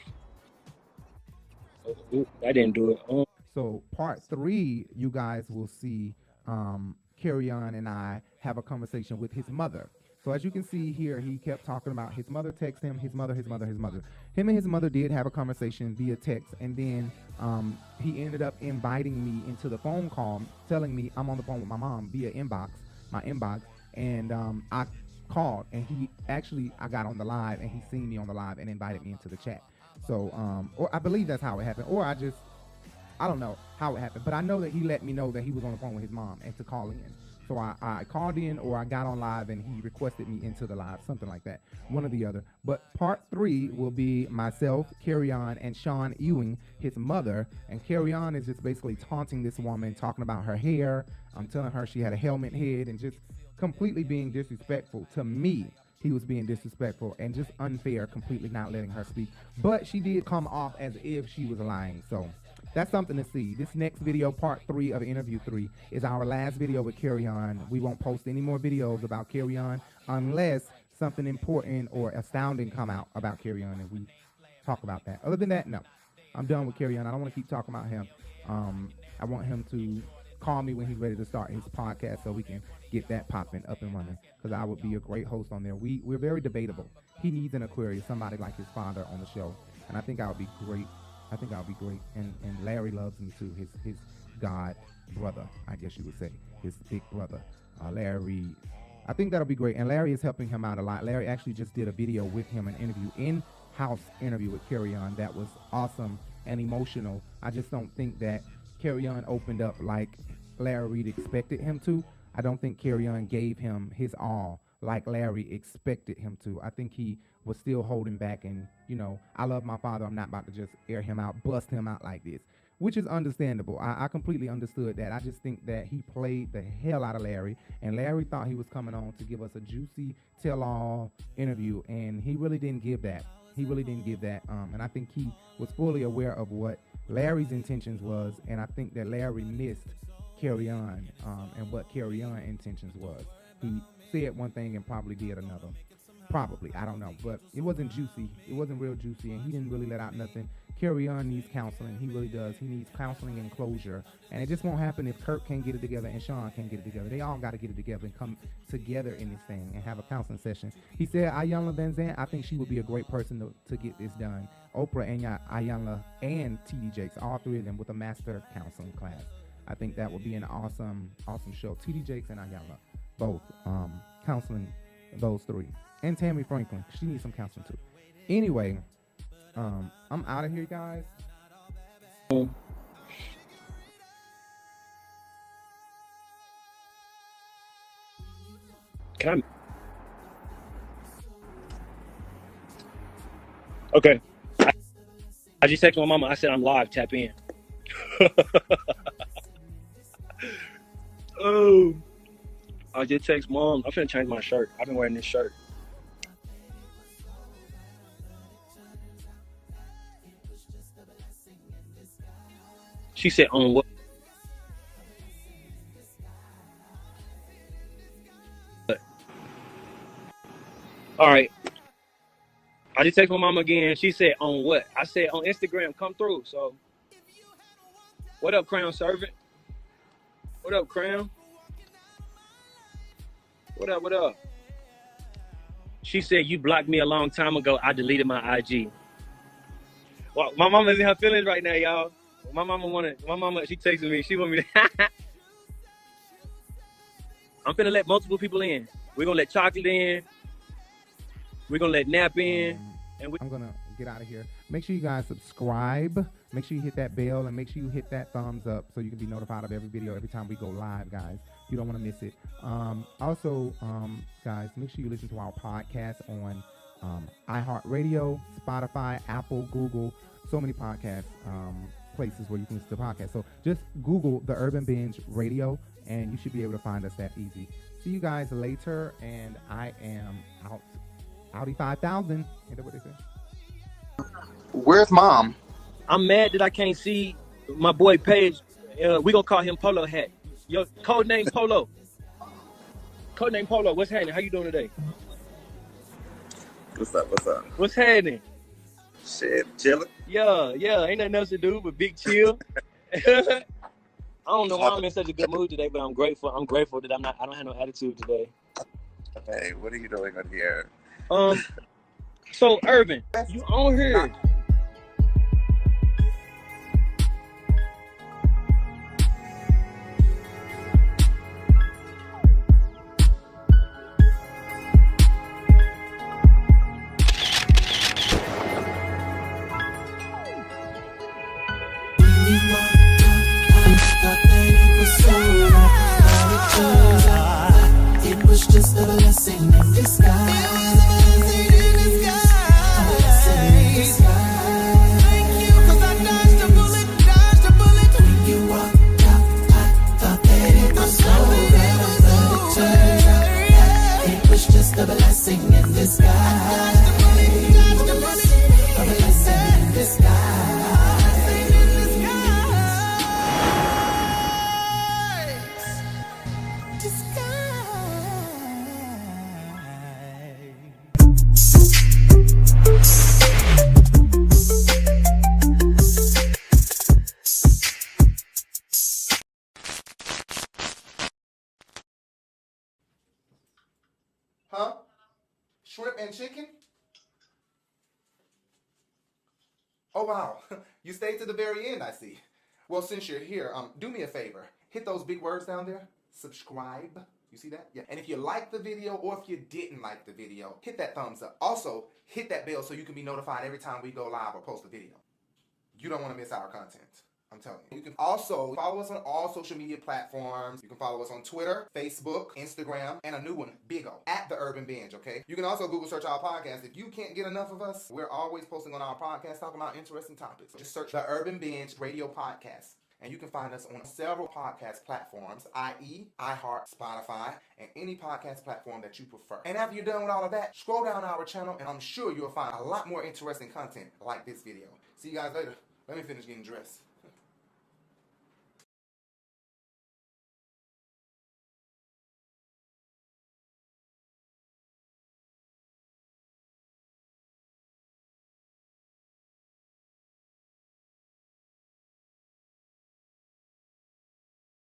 Oh, 2.13 2.25
I 2.45 2.51
didn't 2.51 2.73
do 2.73 2.91
it. 2.91 2.99
Oh, 3.07 3.25
So 3.53 3.83
part 3.95 4.23
three, 4.23 4.87
you 4.95 5.09
guys 5.09 5.45
will 5.49 5.67
see 5.67 6.15
um, 6.47 6.95
Kerrion 7.21 7.77
and 7.77 7.87
I 7.87 8.21
have 8.39 8.57
a 8.57 8.63
conversation 8.63 9.19
with 9.19 9.31
his 9.31 9.49
mother. 9.49 9.89
So 10.25 10.31
as 10.31 10.43
you 10.43 10.49
can 10.49 10.63
see 10.63 10.91
here, 10.91 11.19
he 11.19 11.37
kept 11.37 11.67
talking 11.67 11.91
about 11.91 12.15
his 12.15 12.27
mother 12.27 12.51
text 12.51 12.81
him, 12.81 12.97
his 12.97 13.13
mother, 13.13 13.35
his 13.35 13.45
mother, 13.45 13.67
his 13.67 13.77
mother. 13.77 14.01
Him 14.35 14.49
and 14.49 14.57
his 14.57 14.65
mother 14.65 14.89
did 14.89 15.11
have 15.11 15.27
a 15.27 15.29
conversation 15.29 15.93
via 15.93 16.15
text, 16.15 16.55
and 16.59 16.75
then 16.75 17.11
um, 17.39 17.77
he 18.01 18.23
ended 18.23 18.41
up 18.41 18.55
inviting 18.59 19.23
me 19.23 19.47
into 19.47 19.69
the 19.69 19.77
phone 19.77 20.09
call, 20.09 20.41
telling 20.67 20.95
me 20.95 21.11
I'm 21.15 21.29
on 21.29 21.37
the 21.37 21.43
phone 21.43 21.59
with 21.59 21.69
my 21.69 21.77
mom 21.77 22.09
via 22.11 22.31
inbox, 22.31 22.71
my 23.11 23.21
inbox, 23.21 23.61
and 23.93 24.31
um, 24.31 24.63
I 24.71 24.87
called, 25.29 25.67
and 25.71 25.85
he 25.85 26.09
actually 26.27 26.71
I 26.79 26.87
got 26.87 27.05
on 27.05 27.19
the 27.19 27.25
live, 27.25 27.61
and 27.61 27.69
he 27.69 27.83
seen 27.91 28.09
me 28.09 28.17
on 28.17 28.25
the 28.25 28.33
live 28.33 28.57
and 28.57 28.67
invited 28.67 29.05
me 29.05 29.11
into 29.11 29.29
the 29.29 29.37
chat. 29.37 29.61
So, 30.07 30.31
um, 30.33 30.71
or 30.75 30.89
I 30.91 30.97
believe 30.97 31.27
that's 31.27 31.43
how 31.43 31.59
it 31.59 31.65
happened, 31.65 31.85
or 31.87 32.03
I 32.03 32.15
just 32.15 32.37
I 33.19 33.27
don't 33.27 33.39
know 33.39 33.59
how 33.77 33.95
it 33.95 33.99
happened, 33.99 34.25
but 34.25 34.33
I 34.33 34.41
know 34.41 34.59
that 34.61 34.71
he 34.71 34.79
let 34.79 35.03
me 35.03 35.13
know 35.13 35.29
that 35.33 35.43
he 35.43 35.51
was 35.51 35.63
on 35.63 35.71
the 35.71 35.77
phone 35.77 35.93
with 35.93 36.01
his 36.01 36.11
mom 36.11 36.39
and 36.43 36.57
to 36.57 36.63
call 36.63 36.89
in. 36.89 37.24
So 37.47 37.57
I, 37.57 37.75
I 37.81 38.03
called 38.03 38.37
in 38.37 38.57
or 38.59 38.77
I 38.77 38.85
got 38.85 39.05
on 39.05 39.19
live 39.19 39.49
and 39.49 39.63
he 39.63 39.81
requested 39.81 40.27
me 40.27 40.45
into 40.45 40.65
the 40.65 40.75
live, 40.75 40.99
something 41.05 41.29
like 41.29 41.43
that, 41.43 41.61
one 41.89 42.05
or 42.05 42.09
the 42.09 42.25
other. 42.25 42.43
But 42.63 42.93
part 42.93 43.21
three 43.29 43.69
will 43.69 43.91
be 43.91 44.27
myself, 44.27 44.87
Kerrion, 45.05 45.57
and 45.61 45.75
Shawn 45.75 46.15
Ewing, 46.19 46.57
his 46.79 46.95
mother. 46.97 47.47
And 47.69 47.85
Kerrion 47.85 48.35
is 48.35 48.45
just 48.45 48.63
basically 48.63 48.95
taunting 48.95 49.43
this 49.43 49.59
woman, 49.59 49.93
talking 49.93 50.23
about 50.23 50.43
her 50.43 50.55
hair. 50.55 51.05
I'm 51.35 51.47
telling 51.47 51.71
her 51.71 51.85
she 51.85 51.99
had 51.99 52.13
a 52.13 52.17
helmet 52.17 52.53
head 52.53 52.87
and 52.87 52.99
just 52.99 53.17
completely 53.57 54.03
being 54.03 54.31
disrespectful 54.31 55.07
to 55.13 55.23
me 55.23 55.67
he 56.05 56.11
was 56.11 56.23
being 56.23 56.45
disrespectful 56.45 57.15
and 57.17 57.33
just 57.33 57.49
unfair, 57.59 58.05
completely 58.05 58.47
not 58.49 58.71
letting 58.71 58.91
her 58.91 59.03
speak. 59.03 59.27
But 59.57 59.87
she 59.87 59.99
did 59.99 60.23
come 60.23 60.45
off 60.45 60.75
as 60.77 60.93
if 61.03 61.27
she 61.27 61.45
was 61.45 61.59
lying. 61.59 62.03
So 62.07 62.29
that's 62.75 62.91
something 62.91 63.15
to 63.15 63.23
see. 63.23 63.55
This 63.55 63.73
next 63.73 63.99
video, 63.99 64.31
part 64.31 64.61
three 64.67 64.91
of 64.91 65.01
interview 65.01 65.39
three, 65.39 65.69
is 65.91 66.03
our 66.03 66.25
last 66.25 66.57
video 66.57 66.81
with 66.81 66.97
Kerrion. 66.97 67.67
We 67.69 67.79
won't 67.79 67.99
post 67.99 68.27
any 68.27 68.41
more 68.41 68.59
videos 68.59 69.03
about 69.03 69.31
Kerrion 69.31 69.79
unless 70.09 70.69
something 70.93 71.25
important 71.25 71.87
or 71.91 72.11
astounding 72.11 72.69
come 72.69 72.89
out 72.89 73.07
about 73.15 73.41
Kerrion 73.41 73.79
and 73.79 73.89
we 73.91 74.05
talk 74.65 74.83
about 74.83 75.05
that. 75.05 75.21
Other 75.23 75.37
than 75.37 75.49
that, 75.49 75.67
no. 75.67 75.79
I'm 76.35 76.45
done 76.45 76.65
with 76.65 76.75
Kerrion. 76.75 77.07
I 77.07 77.11
don't 77.11 77.21
want 77.21 77.33
to 77.33 77.39
keep 77.39 77.49
talking 77.49 77.73
about 77.73 77.87
him. 77.87 78.09
Um, 78.49 78.91
I 79.21 79.25
want 79.25 79.45
him 79.45 79.65
to 79.71 80.03
call 80.41 80.61
me 80.61 80.73
when 80.73 80.85
he's 80.85 80.97
ready 80.97 81.15
to 81.15 81.25
start 81.25 81.51
his 81.51 81.63
podcast 81.63 82.25
so 82.25 82.31
we 82.33 82.43
can 82.43 82.61
get 82.91 83.07
that 83.07 83.29
popping 83.29 83.63
up 83.69 83.81
and 83.83 83.95
running 83.95 84.17
because 84.37 84.51
I 84.51 84.65
would 84.65 84.81
be 84.81 84.95
a 84.95 84.99
great 84.99 85.25
host 85.25 85.53
on 85.53 85.63
there. 85.63 85.75
We 85.75 86.01
we're 86.03 86.17
very 86.17 86.41
debatable. 86.41 86.89
He 87.21 87.31
needs 87.31 87.53
an 87.53 87.63
Aquarius, 87.63 88.05
somebody 88.05 88.35
like 88.35 88.57
his 88.57 88.67
father 88.75 89.05
on 89.09 89.21
the 89.21 89.25
show, 89.27 89.55
and 89.87 89.97
I 89.97 90.01
think 90.01 90.19
I 90.19 90.27
would 90.27 90.37
be 90.37 90.49
great. 90.65 90.87
I 91.31 91.35
think 91.35 91.51
I'll 91.51 91.63
be 91.63 91.73
great. 91.73 91.99
And 92.15 92.33
and 92.43 92.63
Larry 92.63 92.91
loves 92.91 93.19
me 93.19 93.31
too. 93.37 93.53
His 93.57 93.67
his 93.83 93.95
god 94.39 94.75
brother, 95.11 95.47
I 95.67 95.75
guess 95.75 95.97
you 95.97 96.03
would 96.05 96.17
say, 96.17 96.29
his 96.63 96.75
big 96.89 97.01
brother, 97.11 97.41
uh, 97.83 97.91
Larry. 97.91 98.45
I 99.07 99.13
think 99.13 99.31
that'll 99.31 99.45
be 99.45 99.55
great. 99.55 99.75
And 99.75 99.87
Larry 99.87 100.13
is 100.13 100.21
helping 100.21 100.49
him 100.49 100.65
out 100.65 100.79
a 100.79 100.81
lot. 100.81 101.05
Larry 101.05 101.27
actually 101.27 101.53
just 101.53 101.75
did 101.75 101.87
a 101.87 101.91
video 101.91 102.23
with 102.25 102.47
him, 102.47 102.67
an 102.67 102.75
interview 102.77 103.11
in 103.17 103.43
house 103.75 103.99
interview 104.21 104.49
with 104.49 104.67
Kerrion 104.69 105.15
that 105.17 105.35
was 105.35 105.47
awesome 105.71 106.17
and 106.45 106.59
emotional. 106.59 107.21
I 107.43 107.51
just 107.51 107.69
don't 107.69 107.93
think 107.95 108.17
that 108.19 108.41
Kerrion 108.81 109.23
opened 109.27 109.61
up 109.61 109.75
like 109.79 110.09
Larry 110.57 110.87
Reid 110.87 111.07
expected 111.07 111.59
him 111.59 111.79
to. 111.79 112.03
I 112.35 112.41
don't 112.41 112.59
think 112.59 112.81
Kerrion 112.81 113.29
gave 113.29 113.57
him 113.57 113.91
his 113.95 114.15
all 114.19 114.59
like 114.81 115.07
Larry 115.07 115.51
expected 115.51 116.17
him 116.17 116.37
to. 116.43 116.61
I 116.61 116.69
think 116.69 116.93
he 116.93 117.17
was 117.45 117.57
still 117.57 117.83
holding 117.83 118.17
back 118.17 118.43
and, 118.43 118.67
you 118.87 118.95
know, 118.95 119.19
I 119.35 119.45
love 119.45 119.63
my 119.63 119.77
father. 119.77 120.05
I'm 120.05 120.15
not 120.15 120.29
about 120.29 120.45
to 120.47 120.51
just 120.51 120.73
air 120.89 121.01
him 121.01 121.19
out, 121.19 121.41
bust 121.43 121.69
him 121.69 121.87
out 121.87 122.03
like 122.03 122.23
this, 122.23 122.41
which 122.79 122.97
is 122.97 123.07
understandable. 123.07 123.77
I, 123.79 124.05
I 124.05 124.07
completely 124.07 124.49
understood 124.49 124.97
that. 124.97 125.11
I 125.11 125.19
just 125.19 125.41
think 125.41 125.65
that 125.65 125.85
he 125.85 126.01
played 126.13 126.51
the 126.51 126.61
hell 126.61 127.03
out 127.03 127.15
of 127.15 127.21
Larry, 127.21 127.55
and 127.81 127.95
Larry 127.95 128.25
thought 128.25 128.47
he 128.47 128.55
was 128.55 128.67
coming 128.67 128.93
on 128.93 129.13
to 129.17 129.23
give 129.23 129.41
us 129.41 129.51
a 129.55 129.59
juicy 129.61 130.15
tell 130.41 130.63
all 130.63 131.11
interview, 131.37 131.81
and 131.87 132.21
he 132.21 132.35
really 132.35 132.57
didn't 132.57 132.83
give 132.83 133.01
that. 133.03 133.23
He 133.55 133.63
really 133.63 133.83
didn't 133.83 134.05
give 134.05 134.21
that. 134.21 134.43
Um, 134.49 134.71
and 134.73 134.81
I 134.81 134.87
think 134.87 135.09
he 135.13 135.31
was 135.57 135.71
fully 135.71 136.03
aware 136.03 136.33
of 136.33 136.51
what 136.51 136.79
Larry's 137.07 137.51
intentions 137.51 138.01
was, 138.01 138.33
and 138.47 138.59
I 138.59 138.65
think 138.65 138.93
that 138.95 139.07
Larry 139.07 139.43
missed 139.43 139.87
Kerrion 140.41 141.03
um, 141.25 141.51
and 141.57 141.71
what 141.71 141.89
Kerrion 141.89 142.47
intentions 142.47 142.93
was. 142.95 143.23
He 143.61 143.81
said 144.11 144.37
one 144.37 144.51
thing 144.51 144.75
and 144.75 144.85
probably 144.85 145.15
did 145.15 145.37
another. 145.37 145.69
Probably, 146.35 146.69
I 146.75 146.83
don't 146.83 146.99
know, 146.99 147.13
but 147.23 147.39
it 147.53 147.61
wasn't 147.61 147.89
juicy. 147.93 148.27
It 148.45 148.53
wasn't 148.53 148.81
real 148.81 148.93
juicy, 148.93 149.31
and 149.31 149.41
he 149.41 149.53
didn't 149.53 149.71
really 149.71 149.85
let 149.85 150.01
out 150.01 150.15
nothing. 150.15 150.49
Kerrion 150.81 151.27
needs 151.27 151.47
counseling. 151.47 151.97
He 151.97 152.07
really 152.07 152.27
does. 152.27 152.57
He 152.57 152.65
needs 152.65 152.89
counseling 152.97 153.39
and 153.39 153.49
closure, 153.49 154.03
and 154.31 154.43
it 154.43 154.49
just 154.49 154.65
won't 154.65 154.77
happen 154.77 155.07
if 155.07 155.17
Kirk 155.21 155.47
can't 155.47 155.63
get 155.63 155.75
it 155.75 155.81
together 155.81 156.09
and 156.09 156.21
Shawn 156.21 156.51
can't 156.53 156.69
get 156.69 156.79
it 156.79 156.83
together. 156.83 157.07
They 157.07 157.21
all 157.21 157.37
got 157.37 157.51
to 157.51 157.57
get 157.57 157.69
it 157.69 157.77
together 157.77 158.07
and 158.07 158.19
come 158.19 158.35
together 158.69 159.13
in 159.13 159.29
this 159.29 159.39
thing 159.47 159.71
and 159.73 159.81
have 159.85 159.97
a 159.97 160.01
counseling 160.01 160.37
session. 160.37 160.73
He 160.97 161.05
said 161.05 161.31
Iyanla 161.31 161.73
Vanzant, 161.73 162.15
I 162.17 162.25
think 162.25 162.43
she 162.43 162.57
would 162.57 162.67
be 162.67 162.79
a 162.79 162.83
great 162.83 163.07
person 163.07 163.39
to, 163.39 163.53
to 163.69 163.81
get 163.81 163.97
this 163.97 164.11
done. 164.19 164.49
Oprah 164.75 165.07
and 165.07 165.21
Ya- 165.21 165.37
Iyanla 165.49 166.03
and 166.21 166.59
TD 166.65 166.93
Jakes, 166.93 167.17
all 167.21 167.37
three 167.37 167.59
of 167.59 167.63
them 167.63 167.77
with 167.77 167.91
a 167.91 167.93
master 167.93 168.43
counseling 168.53 168.91
class. 168.91 169.23
I 169.69 169.73
think 169.73 169.95
that 169.95 170.11
would 170.11 170.25
be 170.25 170.35
an 170.35 170.43
awesome, 170.43 171.11
awesome 171.29 171.53
show. 171.53 171.77
TD 171.87 172.05
Jakes 172.05 172.29
and 172.29 172.39
Iyanla, 172.41 172.75
both 173.17 173.41
um, 173.65 174.01
counseling 174.25 174.67
those 175.17 175.43
three, 175.43 175.67
and 176.05 176.17
Tammy 176.17 176.43
Franklin. 176.43 176.85
She 176.99 177.07
needs 177.07 177.23
some 177.23 177.31
counseling 177.31 177.65
too. 177.65 177.77
Anyway, 178.29 178.77
um, 179.55 179.91
I'm 180.11 180.23
out 180.27 180.45
of 180.45 180.51
here, 180.51 180.65
guys. 180.65 181.03
Can 189.17 189.41
I? 189.41 189.43
Okay. 193.95 194.21
I, 194.59 194.71
I 195.61 195.67
just 195.67 195.81
texted 195.81 195.97
my 195.97 196.05
mama. 196.05 196.27
I 196.27 196.35
said 196.35 196.51
I'm 196.51 196.61
live. 196.61 196.91
Tap 196.91 197.13
in. 197.13 197.33
oh. 201.41 201.95
I 202.93 203.05
just 203.05 203.25
text 203.25 203.49
mom. 203.49 203.81
I'm 203.85 203.91
finna 203.91 204.07
change 204.07 204.29
my 204.29 204.39
shirt. 204.39 204.69
I've 204.79 204.85
been 204.85 204.95
wearing 204.95 205.15
this 205.15 205.25
shirt. 205.25 205.51
She 213.25 213.31
said 213.31 213.47
on 213.51 213.73
what? 213.73 213.85
All 221.17 221.29
right. 221.29 221.51
I 222.95 223.03
just 223.03 223.15
text 223.15 223.31
my 223.31 223.37
mom 223.37 223.57
again. 223.57 223.95
She 223.95 224.11
said, 224.11 224.35
on 224.39 224.63
what? 224.63 224.85
I 224.95 225.05
said, 225.05 225.29
on 225.29 225.43
Instagram, 225.45 225.97
come 225.97 226.13
through. 226.13 226.43
So, 226.45 226.75
what 228.41 228.53
up, 228.53 228.67
Crown 228.67 228.93
Servant? 228.93 229.31
What 230.61 230.75
up, 230.75 230.87
Crown? 230.87 231.27
What 233.77 233.89
up, 233.89 234.03
what 234.03 234.13
up? 234.13 234.35
She 236.03 236.21
said, 236.21 236.45
you 236.45 236.59
blocked 236.59 236.87
me 236.87 236.99
a 236.99 237.05
long 237.05 237.31
time 237.31 237.57
ago. 237.57 237.79
I 237.81 237.91
deleted 237.91 238.27
my 238.27 238.57
IG. 238.57 238.91
Well, 240.35 240.51
my 240.55 240.69
mom 240.69 240.87
is 240.89 240.99
in 240.99 241.07
her 241.07 241.15
feelings 241.15 241.47
right 241.47 241.63
now, 241.63 241.73
y'all. 241.73 242.11
My 242.53 242.63
mama 242.63 242.87
wanted, 242.87 243.17
my 243.27 243.35
mama, 243.35 243.65
she 243.65 243.75
texted 243.75 244.09
me. 244.09 244.21
She 244.21 244.35
want 244.37 244.51
me 244.51 244.57
to. 244.61 244.65
I'm 247.65 247.73
finna 247.73 247.91
let 247.91 248.07
multiple 248.07 248.37
people 248.37 248.61
in. 248.61 248.87
We're 249.15 249.25
gonna 249.25 249.37
let 249.37 249.49
Chocolate 249.49 249.85
in. 249.85 250.21
We're 251.69 251.79
gonna 251.79 251.91
let 251.93 252.07
Nap 252.07 252.37
in. 252.37 252.75
Um, 252.77 252.93
And 253.21 253.31
we, 253.31 253.39
I'm 253.41 253.49
gonna 253.49 253.73
get 253.97 254.07
out 254.07 254.21
of 254.21 254.27
here. 254.27 254.43
Make 254.69 254.83
sure 254.83 254.95
you 254.95 255.01
guys 255.01 255.25
subscribe. 255.25 256.25
Make 256.53 256.63
sure 256.65 256.75
you 256.77 256.83
hit 256.83 256.95
that 256.95 257.15
bell 257.15 257.47
and 257.47 257.55
make 257.55 257.67
sure 257.69 257.81
you 257.83 257.89
hit 257.89 258.09
that 258.11 258.31
thumbs 258.31 258.67
up 258.67 258.85
so 258.93 259.01
you 259.01 259.09
can 259.09 259.19
be 259.19 259.25
notified 259.25 259.63
of 259.63 259.71
every 259.71 259.89
video 259.89 260.15
every 260.15 260.29
time 260.29 260.47
we 260.47 260.55
go 260.55 260.67
live, 260.67 261.09
guys. 261.11 261.37
You 261.69 261.77
don't 261.77 261.87
want 261.87 261.97
to 261.99 262.03
miss 262.05 262.21
it. 262.21 262.33
Um, 262.61 263.05
also, 263.19 263.73
um, 263.81 264.23
guys, 264.45 264.69
make 264.77 264.89
sure 264.91 265.03
you 265.03 265.09
listen 265.09 265.27
to 265.29 265.39
our 265.39 265.51
podcast 265.51 266.21
on 266.29 266.63
um, 267.01 267.27
iHeartRadio, 267.49 268.39
Spotify, 268.65 269.19
Apple, 269.27 269.63
Google, 269.71 270.13
so 270.49 270.61
many 270.61 270.71
podcasts. 270.73 271.25
um, 271.47 271.87
places 272.15 272.49
where 272.49 272.59
you 272.59 272.65
can 272.65 272.77
listen 272.77 272.97
to 272.97 273.03
podcasts. 273.03 273.33
So 273.33 273.45
just 273.63 273.81
Google 274.03 274.41
the 274.41 274.53
Urban 274.53 274.83
Binge 274.83 275.19
Radio, 275.27 275.77
and 276.07 276.31
you 276.31 276.37
should 276.37 276.53
be 276.53 276.63
able 276.63 276.73
to 276.73 276.79
find 276.79 277.05
us 277.05 277.13
that 277.17 277.31
easy. 277.37 277.67
See 278.03 278.09
you 278.11 278.19
guys 278.19 278.51
later, 278.51 279.13
and 279.21 279.57
I 279.69 279.93
am 280.01 280.37
out. 280.65 280.81
Audi 281.53 281.73
5000. 281.73 282.35
Ain't 282.35 282.75
that 282.75 282.83
what 282.83 282.93
they 282.93 282.99
say? 282.99 284.25
Where's 284.73 285.09
mom? 285.09 285.55
I'm 286.07 286.27
mad 286.27 286.51
that 286.51 286.61
I 286.61 286.69
can't 286.69 286.97
see 286.97 287.35
my 287.75 287.91
boy 287.91 288.17
Paige. 288.17 288.61
Uh, 289.03 289.19
we 289.21 289.31
gonna 289.31 289.43
call 289.43 289.61
him 289.61 289.77
Polo 289.77 290.05
Hat. 290.05 290.29
Yo, 290.67 290.85
code 291.03 291.27
name 291.27 291.45
Polo. 291.47 291.89
Code 293.35 293.53
name 293.53 293.67
Polo. 293.67 293.93
What's 293.93 294.11
happening? 294.11 294.33
How 294.33 294.39
you 294.39 294.49
doing 294.49 294.65
today? 294.65 294.89
What's 296.95 297.13
up? 297.15 297.29
What's 297.29 297.47
up? 297.47 297.65
What's 297.77 297.95
happening? 297.95 298.41
Shit, 299.25 299.65
chilling. 299.77 300.07
Yeah, 300.27 300.73
yeah. 300.73 301.03
Ain't 301.05 301.17
nothing 301.17 301.35
else 301.35 301.49
to 301.49 301.57
do 301.57 301.81
but 301.83 301.97
big 301.97 302.15
chill. 302.15 302.59
I 303.13 303.63
don't 304.45 304.67
know 304.67 304.77
why 304.77 304.89
I'm 304.89 305.03
in 305.03 305.11
such 305.11 305.29
a 305.29 305.33
good 305.33 305.49
mood 305.49 305.71
today, 305.71 305.89
but 305.89 305.99
I'm 305.99 306.13
grateful. 306.13 306.49
I'm 306.49 306.65
grateful 306.65 307.01
that 307.01 307.11
I'm 307.11 307.21
not. 307.21 307.35
I 307.39 307.45
don't 307.45 307.55
have 307.55 307.65
no 307.65 307.73
attitude 307.73 308.17
today. 308.17 308.47
Hey, 309.47 309.73
what 309.73 309.91
are 309.93 309.97
you 309.97 310.07
doing 310.07 310.37
on 310.37 310.47
here? 310.51 310.89
Um. 311.31 311.63
So 312.51 312.79
Urban, 312.87 313.23
you 313.49 313.63
on 313.63 313.97
here? 313.97 314.31
Oh 390.25 390.27
wow, 390.27 390.57
you 391.03 391.13
stayed 391.13 391.37
to 391.37 391.45
the 391.45 391.53
very 391.53 391.87
end, 391.87 392.01
I 392.01 392.09
see. 392.09 392.39
Well, 392.87 393.03
since 393.03 393.29
you're 393.29 393.39
here, 393.39 393.71
um, 393.75 393.91
do 393.99 394.09
me 394.09 394.23
a 394.23 394.27
favor. 394.27 394.71
Hit 394.89 395.05
those 395.05 395.23
big 395.23 395.39
words 395.39 395.67
down 395.67 395.85
there. 395.85 396.07
Subscribe. 396.31 397.23
You 397.51 397.59
see 397.59 397.69
that? 397.69 397.89
Yeah. 397.93 398.03
And 398.09 398.19
if 398.19 398.27
you 398.27 398.37
liked 398.37 398.71
the 398.71 398.79
video 398.79 399.13
or 399.15 399.39
if 399.39 399.47
you 399.47 399.57
didn't 399.57 400.01
like 400.01 400.25
the 400.25 400.31
video, 400.31 400.77
hit 400.81 400.97
that 400.97 401.13
thumbs 401.13 401.43
up. 401.43 401.57
Also, 401.61 402.05
hit 402.25 402.49
that 402.49 402.65
bell 402.65 402.81
so 402.81 402.95
you 402.95 403.03
can 403.03 403.13
be 403.13 403.21
notified 403.21 403.65
every 403.65 403.77
time 403.77 404.01
we 404.01 404.09
go 404.09 404.27
live 404.27 404.55
or 404.55 404.61
post 404.61 404.83
a 404.83 404.87
video. 404.87 405.11
You 405.95 406.09
don't 406.09 406.23
want 406.23 406.33
to 406.33 406.39
miss 406.39 406.51
our 406.51 406.69
content. 406.69 407.03
I'm 407.51 407.59
telling 407.59 407.79
you. 407.89 407.97
You 407.97 408.03
can 408.03 408.15
also 408.17 408.73
follow 408.75 408.99
us 408.99 409.09
on 409.11 409.17
all 409.25 409.53
social 409.53 409.77
media 409.77 409.97
platforms. 409.97 410.81
You 410.83 410.89
can 410.89 410.97
follow 410.97 411.21
us 411.21 411.31
on 411.31 411.43
Twitter, 411.43 411.87
Facebook, 411.95 412.47
Instagram, 412.57 413.19
and 413.23 413.35
a 413.35 413.41
new 413.41 413.53
one, 413.53 413.71
Bigo, 413.87 414.15
at 414.27 414.49
The 414.49 414.55
Urban 414.57 414.85
Binge, 414.85 415.13
okay? 415.13 415.43
You 415.47 415.55
can 415.55 415.65
also 415.65 415.87
Google 415.87 416.09
search 416.09 416.25
our 416.25 416.39
podcast. 416.39 416.83
If 416.83 416.97
you 416.97 417.07
can't 417.07 417.35
get 417.35 417.47
enough 417.47 417.71
of 417.71 417.81
us, 417.81 418.09
we're 418.11 418.29
always 418.29 418.65
posting 418.65 418.93
on 418.93 419.01
our 419.01 419.15
podcast 419.15 419.59
talking 419.59 419.79
about 419.79 419.95
interesting 419.95 420.35
topics. 420.35 420.73
Just 420.77 420.93
search 420.93 421.11
The 421.11 421.23
Urban 421.27 421.57
Binge 421.57 421.95
Radio 421.99 422.27
Podcast. 422.27 422.95
And 423.21 423.31
you 423.31 423.37
can 423.37 423.47
find 423.47 423.73
us 423.73 423.87
on 423.93 424.03
several 424.03 424.47
podcast 424.47 425.05
platforms, 425.05 425.65
i.e., 425.73 426.27
iHeart, 426.39 426.93
Spotify, 426.93 427.53
and 427.79 427.87
any 427.95 428.15
podcast 428.17 428.63
platform 428.63 429.01
that 429.01 429.17
you 429.17 429.25
prefer. 429.25 429.61
And 429.65 429.77
after 429.77 429.95
you're 429.95 430.05
done 430.05 430.23
with 430.23 430.31
all 430.31 430.43
of 430.43 430.51
that, 430.51 430.75
scroll 430.75 431.05
down 431.05 431.23
our 431.23 431.45
channel, 431.45 431.77
and 431.79 431.87
I'm 431.87 431.99
sure 431.99 432.35
you'll 432.35 432.51
find 432.51 432.75
a 432.77 432.83
lot 432.83 433.07
more 433.07 433.23
interesting 433.23 433.69
content 433.69 434.07
like 434.23 434.45
this 434.45 434.61
video. 434.61 434.87
See 435.15 435.29
you 435.29 435.35
guys 435.35 435.55
later. 435.55 435.75
Let 436.07 436.17
me 436.17 436.23
finish 436.23 436.45
getting 436.45 436.61
dressed. 436.61 437.04